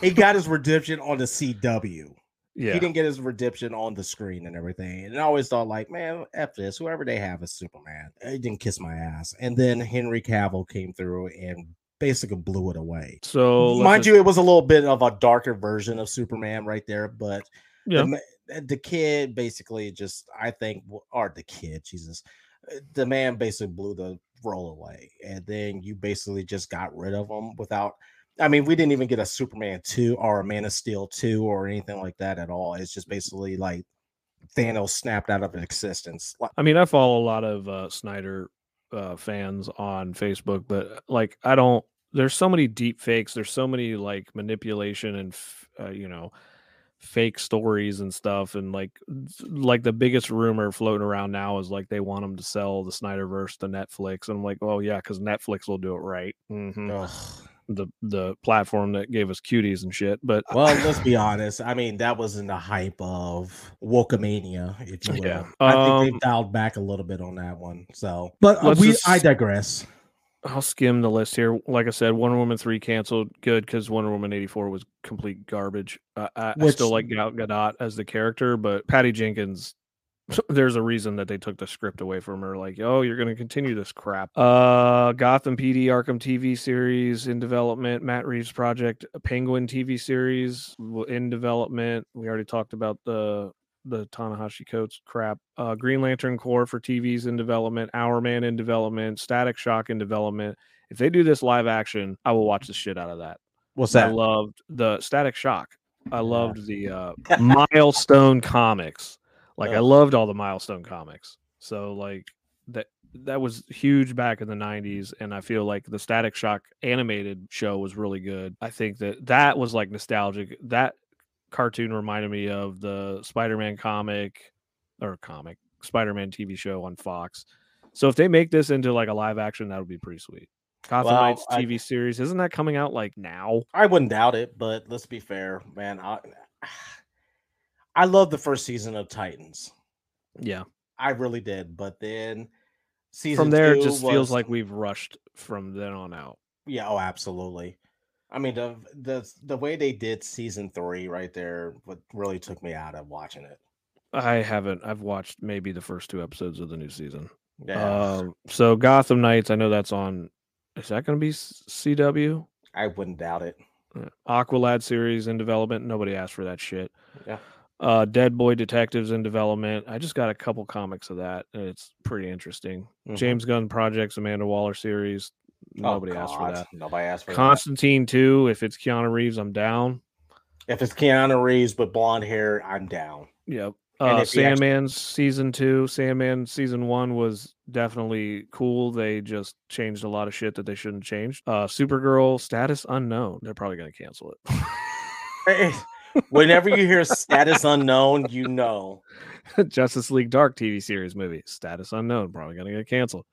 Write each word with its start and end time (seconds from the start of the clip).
he 0.00 0.10
got 0.10 0.34
his 0.34 0.48
redemption 0.48 1.00
on 1.00 1.18
the 1.18 1.24
CW. 1.24 2.14
Yeah. 2.54 2.74
He 2.74 2.80
didn't 2.80 2.94
get 2.94 3.06
his 3.06 3.20
redemption 3.20 3.72
on 3.72 3.94
the 3.94 4.04
screen 4.04 4.46
and 4.46 4.54
everything. 4.56 5.06
And 5.06 5.18
I 5.18 5.22
always 5.22 5.48
thought, 5.48 5.68
like, 5.68 5.90
man, 5.90 6.26
F 6.34 6.54
this, 6.54 6.76
whoever 6.76 7.04
they 7.04 7.18
have 7.18 7.42
is 7.42 7.52
Superman. 7.52 8.10
He 8.22 8.38
didn't 8.38 8.60
kiss 8.60 8.78
my 8.78 8.94
ass. 8.94 9.34
And 9.40 9.56
then 9.56 9.80
Henry 9.80 10.20
Cavill 10.20 10.68
came 10.68 10.92
through 10.92 11.28
and 11.28 11.66
basically 11.98 12.36
blew 12.36 12.70
it 12.70 12.76
away. 12.76 13.20
So 13.22 13.80
Mind 13.80 14.04
you, 14.04 14.16
it 14.16 14.24
was 14.24 14.36
a 14.36 14.42
little 14.42 14.62
bit 14.62 14.84
of 14.84 15.02
a 15.02 15.16
darker 15.20 15.54
version 15.54 15.98
of 15.98 16.08
Superman 16.08 16.66
right 16.66 16.84
there, 16.86 17.08
but 17.08 17.44
yeah. 17.86 18.04
the, 18.48 18.60
the 18.60 18.76
kid 18.76 19.34
basically 19.34 19.90
just, 19.92 20.28
I 20.38 20.50
think, 20.50 20.84
or 21.10 21.32
the 21.34 21.44
kid, 21.44 21.84
Jesus, 21.84 22.22
uh, 22.70 22.80
the 22.92 23.06
man 23.06 23.36
basically 23.36 23.72
blew 23.72 23.94
the 23.94 24.18
role 24.44 24.70
away. 24.70 25.10
And 25.26 25.44
then 25.46 25.82
you 25.82 25.94
basically 25.94 26.44
just 26.44 26.70
got 26.70 26.96
rid 26.96 27.14
of 27.14 27.28
them 27.28 27.56
without. 27.56 27.92
I 28.40 28.48
mean, 28.48 28.64
we 28.64 28.74
didn't 28.74 28.92
even 28.92 29.08
get 29.08 29.18
a 29.18 29.26
Superman 29.26 29.82
2 29.84 30.16
or 30.16 30.40
a 30.40 30.44
Man 30.44 30.64
of 30.64 30.72
Steel 30.72 31.06
2 31.06 31.44
or 31.44 31.66
anything 31.66 32.00
like 32.00 32.16
that 32.18 32.38
at 32.38 32.48
all. 32.48 32.74
It's 32.74 32.94
just 32.94 33.08
basically 33.08 33.58
like 33.58 33.84
Thanos 34.56 34.90
snapped 34.90 35.28
out 35.28 35.42
of 35.42 35.54
existence. 35.54 36.34
I 36.56 36.62
mean, 36.62 36.76
I 36.76 36.86
follow 36.86 37.18
a 37.18 37.24
lot 37.24 37.44
of 37.44 37.68
uh, 37.68 37.90
Snyder 37.90 38.48
uh, 38.90 39.16
fans 39.16 39.68
on 39.76 40.14
Facebook, 40.14 40.64
but 40.66 41.02
like, 41.08 41.36
I 41.44 41.54
don't. 41.54 41.84
There's 42.14 42.34
so 42.34 42.48
many 42.48 42.68
deep 42.68 43.00
fakes. 43.00 43.34
There's 43.34 43.50
so 43.50 43.66
many 43.66 43.96
like 43.96 44.28
manipulation 44.34 45.16
and 45.16 45.36
uh, 45.80 45.90
you 45.90 46.08
know 46.08 46.32
fake 47.02 47.38
stories 47.38 48.00
and 48.00 48.14
stuff. 48.14 48.54
And 48.54 48.72
like, 48.72 48.92
like 49.42 49.82
the 49.82 49.92
biggest 49.92 50.30
rumor 50.30 50.72
floating 50.72 51.04
around 51.04 51.32
now 51.32 51.58
is 51.58 51.70
like 51.70 51.88
they 51.88 52.00
want 52.00 52.22
them 52.22 52.36
to 52.36 52.42
sell 52.42 52.84
the 52.84 52.92
Snyderverse 52.92 53.58
to 53.58 53.66
Netflix. 53.68 54.28
And 54.28 54.38
I'm 54.38 54.44
like, 54.44 54.58
oh 54.62 54.78
yeah, 54.78 54.96
because 54.96 55.18
Netflix 55.20 55.68
will 55.68 55.78
do 55.78 55.94
it 55.94 55.98
right. 56.00 56.34
hmm 56.48 56.90
ugh. 56.90 57.10
The 57.68 57.86
the 58.02 58.34
platform 58.44 58.92
that 58.92 59.10
gave 59.10 59.30
us 59.30 59.40
cuties 59.40 59.84
and 59.84 59.94
shit. 59.94 60.18
But 60.22 60.44
Well, 60.52 60.74
let's 60.84 60.98
be 60.98 61.14
honest. 61.16 61.60
I 61.60 61.74
mean, 61.74 61.96
that 61.98 62.18
was 62.18 62.36
in 62.36 62.46
the 62.48 62.56
hype 62.56 63.00
of 63.00 63.72
Wokamania, 63.82 64.74
if 64.80 65.06
you 65.08 65.14
will. 65.20 65.24
Yeah. 65.28 65.44
I 65.60 65.70
think 65.72 65.82
Um, 65.84 66.04
they've 66.04 66.20
dialed 66.20 66.52
back 66.52 66.76
a 66.76 66.80
little 66.80 67.04
bit 67.04 67.20
on 67.20 67.36
that 67.36 67.56
one. 67.56 67.86
So, 67.94 68.32
but 68.40 68.62
uh, 68.64 68.74
we, 68.78 68.88
just- 68.88 69.08
I 69.08 69.18
digress. 69.20 69.86
I'll 70.44 70.62
skim 70.62 71.02
the 71.02 71.10
list 71.10 71.36
here. 71.36 71.58
Like 71.68 71.86
I 71.86 71.90
said, 71.90 72.12
Wonder 72.12 72.36
Woman 72.36 72.58
three 72.58 72.80
canceled. 72.80 73.30
Good 73.42 73.64
because 73.64 73.88
Wonder 73.88 74.10
Woman 74.10 74.32
eighty 74.32 74.46
four 74.46 74.70
was 74.70 74.84
complete 75.02 75.46
garbage. 75.46 76.00
Uh, 76.16 76.28
I, 76.34 76.54
I 76.60 76.70
still 76.70 76.90
like 76.90 77.08
Gal 77.08 77.30
Gadot 77.30 77.74
as 77.80 77.94
the 77.96 78.04
character, 78.04 78.56
but 78.56 78.86
Patty 78.86 79.12
Jenkins. 79.12 79.74
There's 80.48 80.76
a 80.76 80.82
reason 80.82 81.16
that 81.16 81.28
they 81.28 81.36
took 81.36 81.58
the 81.58 81.66
script 81.66 82.00
away 82.00 82.20
from 82.20 82.40
her. 82.40 82.56
Like, 82.56 82.78
oh, 82.80 83.02
you're 83.02 83.16
going 83.16 83.28
to 83.28 83.34
continue 83.34 83.74
this 83.74 83.92
crap. 83.92 84.30
Uh, 84.36 85.12
Gotham 85.12 85.56
PD 85.56 85.86
Arkham 85.86 86.18
TV 86.18 86.58
series 86.58 87.26
in 87.26 87.38
development. 87.38 88.02
Matt 88.02 88.26
Reeves 88.26 88.50
project 88.50 89.04
Penguin 89.24 89.66
TV 89.66 90.00
series 90.00 90.74
in 91.08 91.28
development. 91.28 92.06
We 92.14 92.28
already 92.28 92.44
talked 92.44 92.72
about 92.72 92.98
the 93.04 93.52
the 93.84 94.06
Ta-Nehisi 94.06 94.66
Coates 94.68 95.00
crap. 95.04 95.38
Uh, 95.56 95.74
Green 95.74 96.00
Lantern 96.00 96.38
Corps 96.38 96.66
for 96.66 96.80
TVs 96.80 97.26
in 97.26 97.36
development. 97.36 97.90
Hour 97.94 98.20
Man 98.20 98.44
in 98.44 98.56
development. 98.56 99.18
Static 99.18 99.56
Shock 99.56 99.90
in 99.90 99.98
development. 99.98 100.56
If 100.90 100.98
they 100.98 101.10
do 101.10 101.24
this 101.24 101.42
live 101.42 101.66
action, 101.66 102.16
I 102.24 102.32
will 102.32 102.46
watch 102.46 102.66
the 102.66 102.74
shit 102.74 102.98
out 102.98 103.10
of 103.10 103.18
that. 103.18 103.38
What's 103.74 103.92
that? 103.92 104.08
I 104.08 104.12
loved 104.12 104.60
the 104.68 105.00
Static 105.00 105.34
Shock. 105.34 105.70
I 106.10 106.20
loved 106.20 106.66
the 106.66 106.88
uh, 106.88 107.12
Milestone 107.40 108.40
comics. 108.40 109.18
Like 109.56 109.70
I 109.70 109.78
loved 109.78 110.14
all 110.14 110.26
the 110.26 110.34
Milestone 110.34 110.82
comics. 110.82 111.36
So 111.58 111.94
like 111.94 112.26
that 112.68 112.88
that 113.14 113.40
was 113.40 113.62
huge 113.68 114.16
back 114.16 114.40
in 114.40 114.48
the 114.48 114.54
90s 114.54 115.12
and 115.20 115.34
I 115.34 115.42
feel 115.42 115.64
like 115.64 115.84
the 115.84 115.98
Static 115.98 116.34
Shock 116.34 116.62
animated 116.82 117.46
show 117.50 117.78
was 117.78 117.96
really 117.96 118.20
good. 118.20 118.56
I 118.60 118.70
think 118.70 118.98
that 118.98 119.24
that 119.26 119.58
was 119.58 119.74
like 119.74 119.90
nostalgic. 119.90 120.56
That 120.62 120.94
cartoon 121.52 121.92
reminded 121.92 122.30
me 122.30 122.48
of 122.48 122.80
the 122.80 123.22
Spider-Man 123.22 123.76
comic 123.76 124.52
or 125.00 125.16
comic 125.18 125.58
Spider-Man 125.82 126.30
TV 126.30 126.56
show 126.58 126.84
on 126.84 126.96
Fox. 126.96 127.46
So 127.92 128.08
if 128.08 128.16
they 128.16 128.28
make 128.28 128.50
this 128.50 128.70
into 128.70 128.92
like 128.92 129.08
a 129.08 129.14
live 129.14 129.38
action 129.38 129.68
that 129.68 129.78
would 129.78 129.88
be 129.88 129.98
pretty 129.98 130.18
sweet. 130.18 130.48
Gotham 130.88 131.12
Well, 131.12 131.22
Knights 131.22 131.46
I- 131.48 131.62
TV 131.62 131.80
series 131.80 132.18
isn't 132.18 132.38
that 132.38 132.50
coming 132.50 132.76
out 132.76 132.92
like 132.92 133.16
now? 133.16 133.62
I 133.72 133.86
wouldn't 133.86 134.10
doubt 134.10 134.34
it, 134.34 134.58
but 134.58 134.84
let's 134.88 135.06
be 135.06 135.20
fair, 135.20 135.62
man. 135.76 136.00
I, 136.00 136.18
I 137.94 138.06
love 138.06 138.30
the 138.30 138.38
first 138.38 138.64
season 138.64 138.96
of 138.96 139.08
Titans. 139.08 139.70
Yeah. 140.40 140.64
I 140.98 141.10
really 141.10 141.40
did, 141.40 141.76
but 141.76 142.00
then 142.00 142.48
season 143.10 143.44
from 143.44 143.50
there 143.50 143.74
it 143.74 143.82
just 143.82 144.00
feels 144.00 144.30
like 144.30 144.48
we've 144.48 144.70
rushed 144.70 145.18
from 145.34 145.74
then 145.74 145.92
on 145.92 146.14
out 146.14 146.38
yeah, 146.66 146.88
oh, 146.88 146.98
absolutely. 146.98 147.76
I 148.32 148.38
mean, 148.38 148.54
the 148.54 148.76
the 149.02 149.30
the 149.44 149.56
way 149.56 149.76
they 149.76 149.92
did 149.92 150.24
season 150.24 150.70
three 150.70 151.06
right 151.06 151.32
there, 151.32 151.74
what 151.84 151.98
really 152.14 152.38
took 152.38 152.62
me 152.62 152.72
out 152.74 152.94
of 152.94 153.06
watching 153.08 153.44
it. 153.44 153.58
i 154.14 154.34
haven't 154.36 154.80
i've 154.84 155.00
watched 155.02 155.42
maybe 155.42 155.72
the 155.72 155.80
first 155.80 156.10
two 156.10 156.22
episodes 156.22 156.60
of 156.60 156.68
the 156.68 156.76
new 156.76 156.88
season 156.90 157.30
Yeah, 157.66 158.16
um 158.18 158.34
so 158.46 158.76
gotham 158.76 159.20
knights 159.22 159.50
i 159.50 159.54
know 159.54 159.70
that's 159.70 159.90
on 159.92 160.28
is 160.76 160.88
that 160.88 161.04
going 161.04 161.18
to 161.18 161.20
be 161.20 161.30
cw 161.32 162.46
I 162.74 162.86
wouldn't 162.88 163.18
doubt 163.18 163.42
it. 163.42 163.56
Uh, 163.94 164.06
aqualad 164.28 164.82
series 164.82 165.28
in 165.28 165.36
development 165.38 165.84
nobody 165.86 166.14
asked 166.14 166.34
for 166.34 166.44
that 166.44 166.60
shit 166.60 166.90
Yeah. 167.26 167.38
uh 167.80 168.04
dead 168.04 168.36
boy 168.36 168.54
detectives 168.54 169.10
in 169.12 169.22
development 169.22 169.86
i 169.88 169.96
just 169.98 170.14
got 170.14 170.28
a 170.28 170.34
couple 170.34 170.64
comics 170.66 171.08
of 171.10 171.16
that 171.18 171.46
and 171.54 171.62
it's 171.62 171.94
pretty 172.04 172.28
interesting 172.30 172.86
Mhm. 173.08 173.16
james 173.16 173.44
gunn 173.46 173.68
projects 173.68 174.18
amanda 174.18 174.46
waller 174.46 174.74
series 174.74 175.32
Oh, 175.78 175.82
nobody 175.94 176.12
asked 176.12 176.34
for 176.36 176.52
that 176.52 176.66
Nobody 176.72 177.06
asked 177.06 177.24
for 177.24 177.30
that. 177.32 177.36
constantine 177.36 178.04
2 178.06 178.48
if 178.48 178.62
it's 178.62 178.76
keanu 178.76 179.10
reeves 179.12 179.38
i'm 179.38 179.52
down 179.52 180.00
If 180.68 180.80
it's 180.82 180.92
Keanu 180.94 181.42
Reeves 181.42 181.76
with 181.76 181.92
blonde 181.92 182.22
hair, 182.24 182.62
I'm 182.64 182.86
down. 182.86 183.26
Yep. 183.48 183.72
Uh, 184.00 184.04
if 184.04 184.10
actually- 184.22 184.42
Sandman 184.42 184.88
season 184.88 185.50
two, 185.50 185.86
Sandman 185.88 186.46
season 186.46 186.86
one 186.86 187.14
was 187.16 187.54
definitely 187.70 188.46
cool. 188.52 188.92
They 188.92 189.20
just 189.22 189.56
changed 189.68 190.04
a 190.04 190.08
lot 190.08 190.28
of 190.28 190.34
shit 190.34 190.54
that 190.54 190.64
they 190.66 190.76
shouldn't 190.76 191.02
change. 191.02 191.42
Uh, 191.48 191.66
Supergirl 191.66 192.40
status 192.40 192.86
unknown. 192.88 193.40
They're 193.42 193.54
probably 193.54 193.76
gonna 193.76 193.90
cancel 193.92 194.32
it. 194.46 195.74
Whenever 196.28 196.68
you 196.68 196.86
hear 196.86 197.04
status 197.04 197.64
unknown, 197.64 198.26
you 198.30 198.46
know. 198.46 199.02
Justice 199.68 200.10
League 200.10 200.30
Dark 200.30 200.56
TV 200.56 200.80
series 200.82 201.16
movie 201.16 201.42
status 201.46 201.92
unknown. 201.92 202.32
Probably 202.32 202.54
gonna 202.56 202.70
get 202.72 202.86
canceled. 202.88 203.24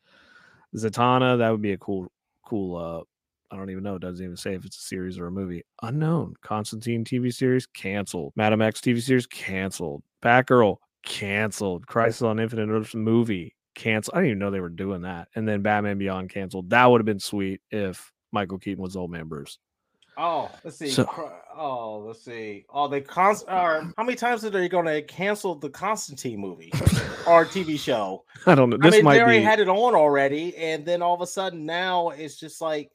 Zatanna 0.76 1.38
that 1.40 1.50
would 1.52 1.62
be 1.62 1.74
a 1.74 1.78
cool, 1.78 2.12
cool. 2.50 2.76
uh 2.78 3.04
I 3.52 3.58
don't 3.58 3.72
even 3.72 3.84
know. 3.84 3.96
It 3.96 4.02
doesn't 4.02 4.24
even 4.24 4.38
say 4.38 4.54
if 4.54 4.64
it's 4.64 4.78
a 4.78 4.82
series 4.82 5.18
or 5.18 5.26
a 5.26 5.32
movie. 5.32 5.64
Unknown. 5.82 6.36
Constantine 6.42 7.04
TV 7.04 7.34
series 7.34 7.66
canceled. 7.66 8.32
Madam 8.36 8.62
X 8.62 8.80
TV 8.80 9.02
series 9.02 9.26
canceled. 9.26 10.04
Batgirl 10.24 10.78
canceled. 11.04 11.88
Crisis 11.88 12.22
on 12.22 12.40
Infinite 12.40 12.70
Earths 12.70 12.94
movie 12.94 13.56
canceled. 13.74 14.16
I 14.16 14.20
didn't 14.20 14.30
even 14.32 14.40
know 14.40 14.52
they 14.52 14.60
were 14.60 14.70
doing 14.70 15.02
that. 15.02 15.30
And 15.36 15.48
then 15.48 15.64
Batman 15.64 15.98
Beyond 15.98 16.30
canceled. 16.30 16.70
That 16.70 16.86
would 16.86 17.02
have 17.02 17.06
been 17.08 17.20
sweet 17.20 17.62
if 17.72 18.12
Michael 18.32 18.60
Keaton 18.60 18.84
was 18.84 18.96
old 18.96 19.10
man 19.10 19.28
Bruce. 19.28 19.58
Oh, 20.22 20.52
let's 20.66 20.78
see. 20.78 20.90
So- 20.90 21.08
oh, 21.56 22.04
let's 22.06 22.22
see. 22.24 22.66
Oh, 22.70 22.88
they 22.90 23.00
const. 23.00 23.46
Uh, 23.48 23.86
how 23.98 24.04
many 24.04 24.16
times 24.18 24.44
are 24.44 24.50
they 24.50 24.68
going 24.68 24.86
to 24.86 25.02
cancel 25.04 25.56
the 25.56 25.70
Constantine 25.70 26.40
movie 26.40 26.72
or 27.28 27.46
TV 27.46 27.80
show? 27.80 28.26
I 28.46 28.54
don't 28.56 28.70
know. 28.70 28.78
I 28.82 28.90
This 28.90 28.96
mean, 29.02 29.06
they 29.06 29.22
already 29.22 29.40
be. 29.40 29.44
had 29.46 29.60
it 29.62 29.70
on 29.70 29.96
already, 29.96 30.56
and 30.58 30.86
then 30.86 31.02
all 31.02 31.14
of 31.16 31.22
a 31.22 31.28
sudden 31.28 31.66
now 31.66 32.10
it's 32.10 32.36
just 32.38 32.60
like 32.60 32.92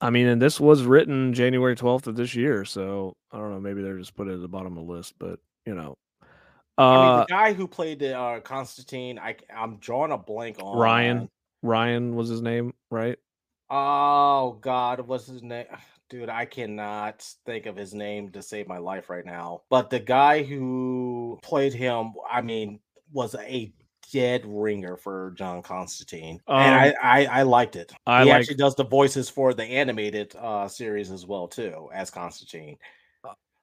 I 0.00 0.10
mean, 0.10 0.26
and 0.26 0.40
this 0.42 0.58
was 0.58 0.82
written 0.84 1.32
January 1.34 1.76
12th 1.76 2.06
of 2.06 2.16
this 2.16 2.34
year, 2.34 2.64
so 2.64 3.14
I 3.30 3.38
don't 3.38 3.50
know. 3.52 3.60
Maybe 3.60 3.82
they're 3.82 3.98
just 3.98 4.14
put 4.16 4.28
it 4.28 4.34
at 4.34 4.40
the 4.40 4.48
bottom 4.48 4.76
of 4.78 4.86
the 4.86 4.92
list, 4.92 5.14
but 5.18 5.38
you 5.66 5.74
know, 5.74 5.96
I 6.76 6.96
mean, 6.96 7.08
uh, 7.08 7.16
the 7.20 7.26
guy 7.26 7.52
who 7.52 7.68
played 7.68 7.98
the 8.00 8.18
uh, 8.18 8.40
Constantine, 8.40 9.18
I 9.18 9.36
I'm 9.54 9.76
drawing 9.76 10.12
a 10.12 10.18
blank 10.18 10.56
on 10.62 10.78
Ryan 10.78 11.28
Ryan 11.62 12.16
was 12.16 12.28
his 12.28 12.40
name, 12.42 12.72
right? 12.90 13.18
Oh 13.70 14.58
God, 14.60 15.00
what's 15.06 15.26
his 15.26 15.42
name? 15.42 15.66
Dude, 16.10 16.28
I 16.28 16.44
cannot 16.44 17.26
think 17.46 17.66
of 17.66 17.76
his 17.76 17.94
name 17.94 18.30
to 18.32 18.42
save 18.42 18.68
my 18.68 18.78
life 18.78 19.08
right 19.10 19.24
now. 19.24 19.62
But 19.70 19.90
the 19.90 20.00
guy 20.00 20.42
who 20.42 21.38
played 21.42 21.72
him, 21.72 22.12
I 22.30 22.42
mean, 22.42 22.80
was 23.12 23.34
a 23.34 23.72
dead 24.12 24.42
ringer 24.44 24.96
for 24.96 25.32
John 25.36 25.62
Constantine, 25.62 26.40
and 26.58 26.74
I, 26.74 26.88
Um, 26.90 26.94
I 27.02 27.26
I 27.26 27.42
liked 27.42 27.74
it. 27.76 27.92
I 28.06 28.24
he 28.24 28.28
like 28.28 28.40
actually 28.40 28.56
does 28.56 28.74
the 28.74 28.84
voices 28.84 29.28
for 29.30 29.54
the 29.54 29.64
animated 29.64 30.34
uh 30.38 30.68
series 30.68 31.10
as 31.10 31.26
well 31.26 31.48
too 31.48 31.88
as 31.92 32.10
Constantine. 32.10 32.78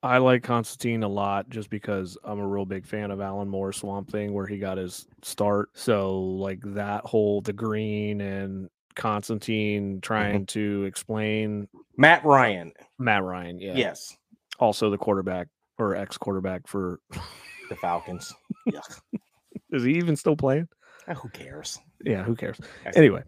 I 0.03 0.17
like 0.17 0.41
Constantine 0.43 1.03
a 1.03 1.07
lot 1.07 1.49
just 1.49 1.69
because 1.69 2.17
I'm 2.23 2.39
a 2.39 2.47
real 2.47 2.65
big 2.65 2.87
fan 2.87 3.11
of 3.11 3.21
Alan 3.21 3.47
Moore 3.47 3.71
Swamp 3.71 4.09
Thing 4.09 4.33
where 4.33 4.47
he 4.47 4.57
got 4.57 4.77
his 4.77 5.07
start. 5.21 5.69
So 5.75 6.19
like 6.19 6.59
that 6.73 7.05
whole 7.05 7.41
the 7.41 7.53
green 7.53 8.19
and 8.19 8.69
Constantine 8.95 10.01
trying 10.01 10.47
to 10.47 10.85
explain 10.85 11.67
Matt 12.01 12.25
Ryan, 12.25 12.73
Matt 12.97 13.23
Ryan, 13.23 13.59
yeah. 13.59 13.75
yes, 13.75 14.17
Also 14.59 14.89
the 14.89 14.97
quarterback 14.97 15.47
or 15.77 15.95
ex 15.95 16.17
quarterback 16.17 16.67
for 16.67 16.99
the 17.69 17.75
Falcons. 17.75 18.33
Yuck. 18.67 18.99
is 19.71 19.83
he 19.83 19.91
even 19.93 20.15
still 20.15 20.35
playing? 20.35 20.67
Uh, 21.07 21.13
Who 21.13 21.29
cares? 21.29 21.79
Yeah, 22.03 22.23
who 22.23 22.35
cares? 22.35 22.57
Anyway, 22.95 23.21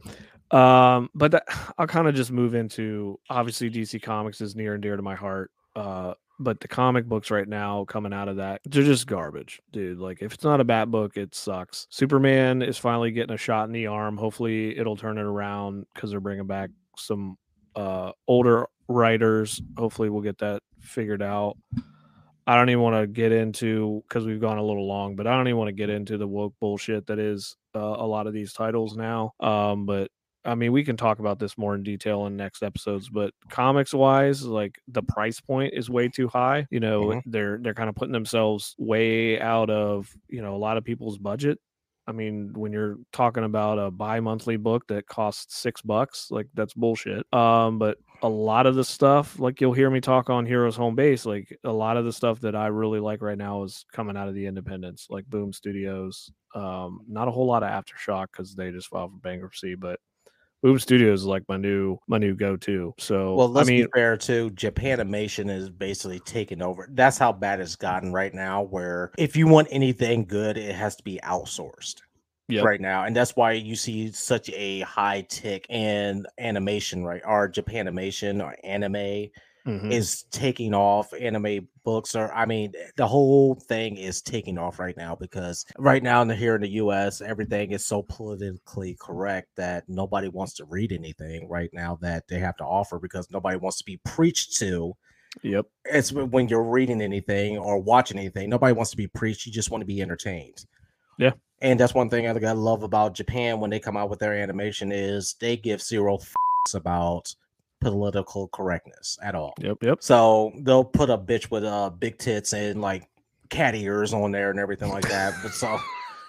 um, 0.51 1.09
but 1.13 1.31
that, 1.31 1.43
I'll 1.77 1.87
kind 1.87 2.07
of 2.07 2.15
just 2.15 2.31
move 2.31 2.55
into 2.55 3.19
obviously 3.29 3.69
DC 3.69 4.01
Comics 4.01 4.41
is 4.41 4.55
near 4.55 4.73
and 4.73 4.81
dear 4.81 4.95
to 4.97 5.03
my 5.03 5.15
heart. 5.15 5.51
Uh, 5.75 6.13
but 6.39 6.59
the 6.59 6.67
comic 6.67 7.05
books 7.05 7.29
right 7.29 7.47
now 7.47 7.85
coming 7.85 8.11
out 8.11 8.27
of 8.27 8.37
that, 8.37 8.61
they're 8.65 8.83
just 8.83 9.05
garbage, 9.07 9.61
dude. 9.71 9.99
Like 9.99 10.21
if 10.21 10.33
it's 10.33 10.43
not 10.43 10.59
a 10.59 10.63
bat 10.63 10.89
book, 10.89 11.15
it 11.15 11.35
sucks. 11.35 11.85
Superman 11.89 12.61
is 12.63 12.77
finally 12.77 13.11
getting 13.11 13.35
a 13.35 13.37
shot 13.37 13.65
in 13.67 13.71
the 13.71 13.87
arm. 13.87 14.17
Hopefully, 14.17 14.77
it'll 14.77 14.97
turn 14.97 15.17
it 15.19 15.23
around 15.23 15.85
because 15.93 16.09
they're 16.11 16.19
bringing 16.19 16.47
back 16.47 16.71
some 16.97 17.37
uh 17.75 18.11
older 18.27 18.67
writers. 18.87 19.61
Hopefully, 19.77 20.09
we'll 20.09 20.21
get 20.21 20.37
that 20.39 20.61
figured 20.79 21.21
out. 21.21 21.57
I 22.45 22.55
don't 22.55 22.69
even 22.69 22.81
want 22.81 23.01
to 23.01 23.07
get 23.07 23.31
into 23.31 24.03
because 24.07 24.25
we've 24.25 24.41
gone 24.41 24.57
a 24.57 24.63
little 24.63 24.85
long, 24.85 25.15
but 25.15 25.27
I 25.27 25.35
don't 25.37 25.47
even 25.47 25.57
want 25.57 25.69
to 25.69 25.73
get 25.73 25.89
into 25.89 26.17
the 26.17 26.27
woke 26.27 26.53
bullshit 26.59 27.07
that 27.07 27.17
is 27.17 27.55
uh, 27.73 27.79
a 27.79 28.05
lot 28.05 28.27
of 28.27 28.33
these 28.33 28.51
titles 28.51 28.97
now. 28.97 29.31
Um, 29.39 29.85
but 29.85 30.11
I 30.43 30.55
mean, 30.55 30.73
we 30.73 30.83
can 30.83 30.97
talk 30.97 31.19
about 31.19 31.39
this 31.39 31.57
more 31.57 31.73
in 31.73 31.83
detail 31.83 32.25
in 32.25 32.35
next 32.35 32.61
episodes. 32.61 33.07
But 33.07 33.33
comics 33.49 33.93
wise, 33.93 34.43
like 34.43 34.77
the 34.89 35.01
price 35.03 35.39
point 35.39 35.73
is 35.73 35.89
way 35.89 36.09
too 36.09 36.27
high. 36.27 36.67
You 36.69 36.81
know, 36.81 37.01
Mhm. 37.05 37.21
they're 37.25 37.59
they're 37.61 37.73
kind 37.73 37.87
of 37.87 37.95
putting 37.95 38.11
themselves 38.11 38.75
way 38.77 39.39
out 39.39 39.69
of 39.69 40.13
you 40.27 40.41
know 40.41 40.53
a 40.53 40.57
lot 40.57 40.75
of 40.75 40.83
people's 40.83 41.17
budget. 41.17 41.59
I 42.05 42.11
mean, 42.11 42.51
when 42.53 42.73
you're 42.73 42.97
talking 43.11 43.43
about 43.43 43.79
a 43.79 43.89
bi-monthly 43.89 44.57
book 44.57 44.87
that 44.87 45.07
costs 45.07 45.57
six 45.57 45.81
bucks, 45.81 46.27
like 46.31 46.47
that's 46.53 46.73
bullshit. 46.73 47.31
Um, 47.33 47.79
but 47.79 47.97
a 48.21 48.29
lot 48.29 48.65
of 48.65 48.75
the 48.75 48.83
stuff, 48.83 49.39
like 49.39 49.61
you'll 49.61 49.73
hear 49.73 49.89
me 49.89 50.01
talk 50.01 50.29
on 50.29 50.45
Heroes 50.45 50.75
Home 50.75 50.95
Base, 50.95 51.25
like 51.25 51.57
a 51.63 51.71
lot 51.71 51.97
of 51.97 52.05
the 52.05 52.13
stuff 52.13 52.39
that 52.41 52.55
I 52.55 52.67
really 52.67 52.99
like 52.99 53.21
right 53.21 53.37
now 53.37 53.63
is 53.63 53.85
coming 53.91 54.17
out 54.17 54.27
of 54.27 54.35
the 54.35 54.45
independents, 54.45 55.07
like 55.09 55.25
Boom 55.25 55.53
Studios. 55.53 56.31
Um, 56.55 57.01
not 57.07 57.27
a 57.27 57.31
whole 57.31 57.47
lot 57.47 57.63
of 57.63 57.69
Aftershock 57.69 58.27
because 58.31 58.53
they 58.53 58.71
just 58.71 58.89
filed 58.89 59.11
for 59.11 59.17
bankruptcy, 59.17 59.75
but 59.75 59.99
Boom 60.63 60.79
Studios 60.79 61.19
is 61.21 61.25
like 61.25 61.43
my 61.49 61.57
new 61.57 61.97
my 62.07 62.17
new 62.17 62.33
go 62.33 62.55
to. 62.55 62.93
So 62.97 63.35
Well, 63.35 63.49
let's 63.49 63.67
I 63.69 63.71
mean, 63.73 63.83
be 63.83 63.91
fair 63.93 64.15
too. 64.15 64.49
Japanimation 64.51 65.49
is 65.49 65.69
basically 65.69 66.19
taking 66.21 66.61
over. 66.61 66.87
That's 66.89 67.17
how 67.17 67.33
bad 67.33 67.59
it's 67.59 67.75
gotten 67.75 68.13
right 68.13 68.33
now. 68.33 68.63
Where 68.63 69.11
if 69.17 69.35
you 69.35 69.45
want 69.45 69.67
anything 69.71 70.23
good, 70.23 70.57
it 70.57 70.73
has 70.73 70.95
to 70.95 71.03
be 71.03 71.19
outsourced 71.21 71.97
Yep. 72.47 72.63
right 72.63 72.79
now, 72.79 73.03
and 73.03 73.13
that's 73.15 73.35
why 73.35 73.53
you 73.53 73.75
see 73.75 74.11
such 74.13 74.49
a 74.51 74.79
high 74.81 75.25
tick 75.29 75.65
in 75.69 76.25
animation. 76.39 77.03
Right, 77.03 77.21
or 77.25 77.49
Japanimation 77.49 78.41
or 78.41 78.55
anime 78.63 79.29
mhm. 79.67 79.91
is 79.91 80.23
taking 80.31 80.73
off. 80.73 81.13
Anime 81.13 81.67
books 81.83 82.15
are. 82.15 82.31
I 82.33 82.45
mean, 82.45 82.73
the 82.95 83.07
whole 83.07 83.55
thing 83.55 83.97
is 83.97 84.21
taking 84.21 84.57
off 84.57 84.79
right 84.79 84.95
now 84.97 85.15
because 85.15 85.65
right 85.77 86.03
now 86.03 86.21
in 86.21 86.27
the, 86.27 86.35
here 86.35 86.55
in 86.55 86.61
the 86.61 86.69
U.S., 86.69 87.21
everything 87.21 87.71
is 87.71 87.85
so 87.85 88.03
politically 88.03 88.97
correct 88.99 89.49
that 89.55 89.87
nobody 89.87 90.27
wants 90.27 90.53
to 90.55 90.65
read 90.65 90.91
anything 90.91 91.47
right 91.49 91.69
now 91.73 91.97
that 92.01 92.27
they 92.27 92.39
have 92.39 92.57
to 92.57 92.63
offer 92.63 92.99
because 92.99 93.29
nobody 93.31 93.57
wants 93.57 93.77
to 93.79 93.85
be 93.85 93.99
preached 94.05 94.57
to. 94.57 94.93
yep. 95.41 95.65
It's 95.85 96.11
when 96.11 96.47
you're 96.47 96.63
reading 96.63 97.01
anything 97.01 97.57
or 97.57 97.79
watching 97.79 98.17
anything, 98.17 98.49
nobody 98.49 98.73
wants 98.73 98.91
to 98.91 98.97
be 98.97 99.07
preached. 99.07 99.45
You 99.45 99.51
just 99.51 99.71
want 99.71 99.81
to 99.81 99.87
be 99.87 100.01
entertained. 100.01 100.65
Yeah. 101.17 101.31
And 101.61 101.79
that's 101.79 101.93
one 101.93 102.09
thing 102.09 102.27
I 102.27 102.31
I 102.31 102.51
love 102.51 102.83
about 102.83 103.15
Japan 103.15 103.59
when 103.59 103.69
they 103.69 103.79
come 103.79 103.95
out 103.95 104.09
with 104.09 104.19
their 104.19 104.33
animation 104.33 104.91
is 104.91 105.35
they 105.39 105.55
give 105.55 105.81
zero 105.81 106.17
fucks 106.17 106.75
about 106.75 107.33
political 107.83 108.47
correctness 108.49 109.17
at 109.21 109.35
all. 109.35 109.53
Yep. 109.59 109.77
Yep. 109.81 109.97
So 110.01 110.51
they'll 110.59 110.83
put 110.83 111.09
a 111.09 111.17
bitch 111.17 111.51
with 111.51 111.63
uh 111.63 111.89
big 111.89 112.17
tits 112.17 112.53
and 112.53 112.81
like 112.81 113.07
cat 113.49 113.75
ears 113.75 114.13
on 114.13 114.31
there 114.31 114.49
and 114.49 114.59
everything 114.59 114.89
like 114.89 115.07
that. 115.09 115.33
But 115.43 115.53
so 115.53 115.77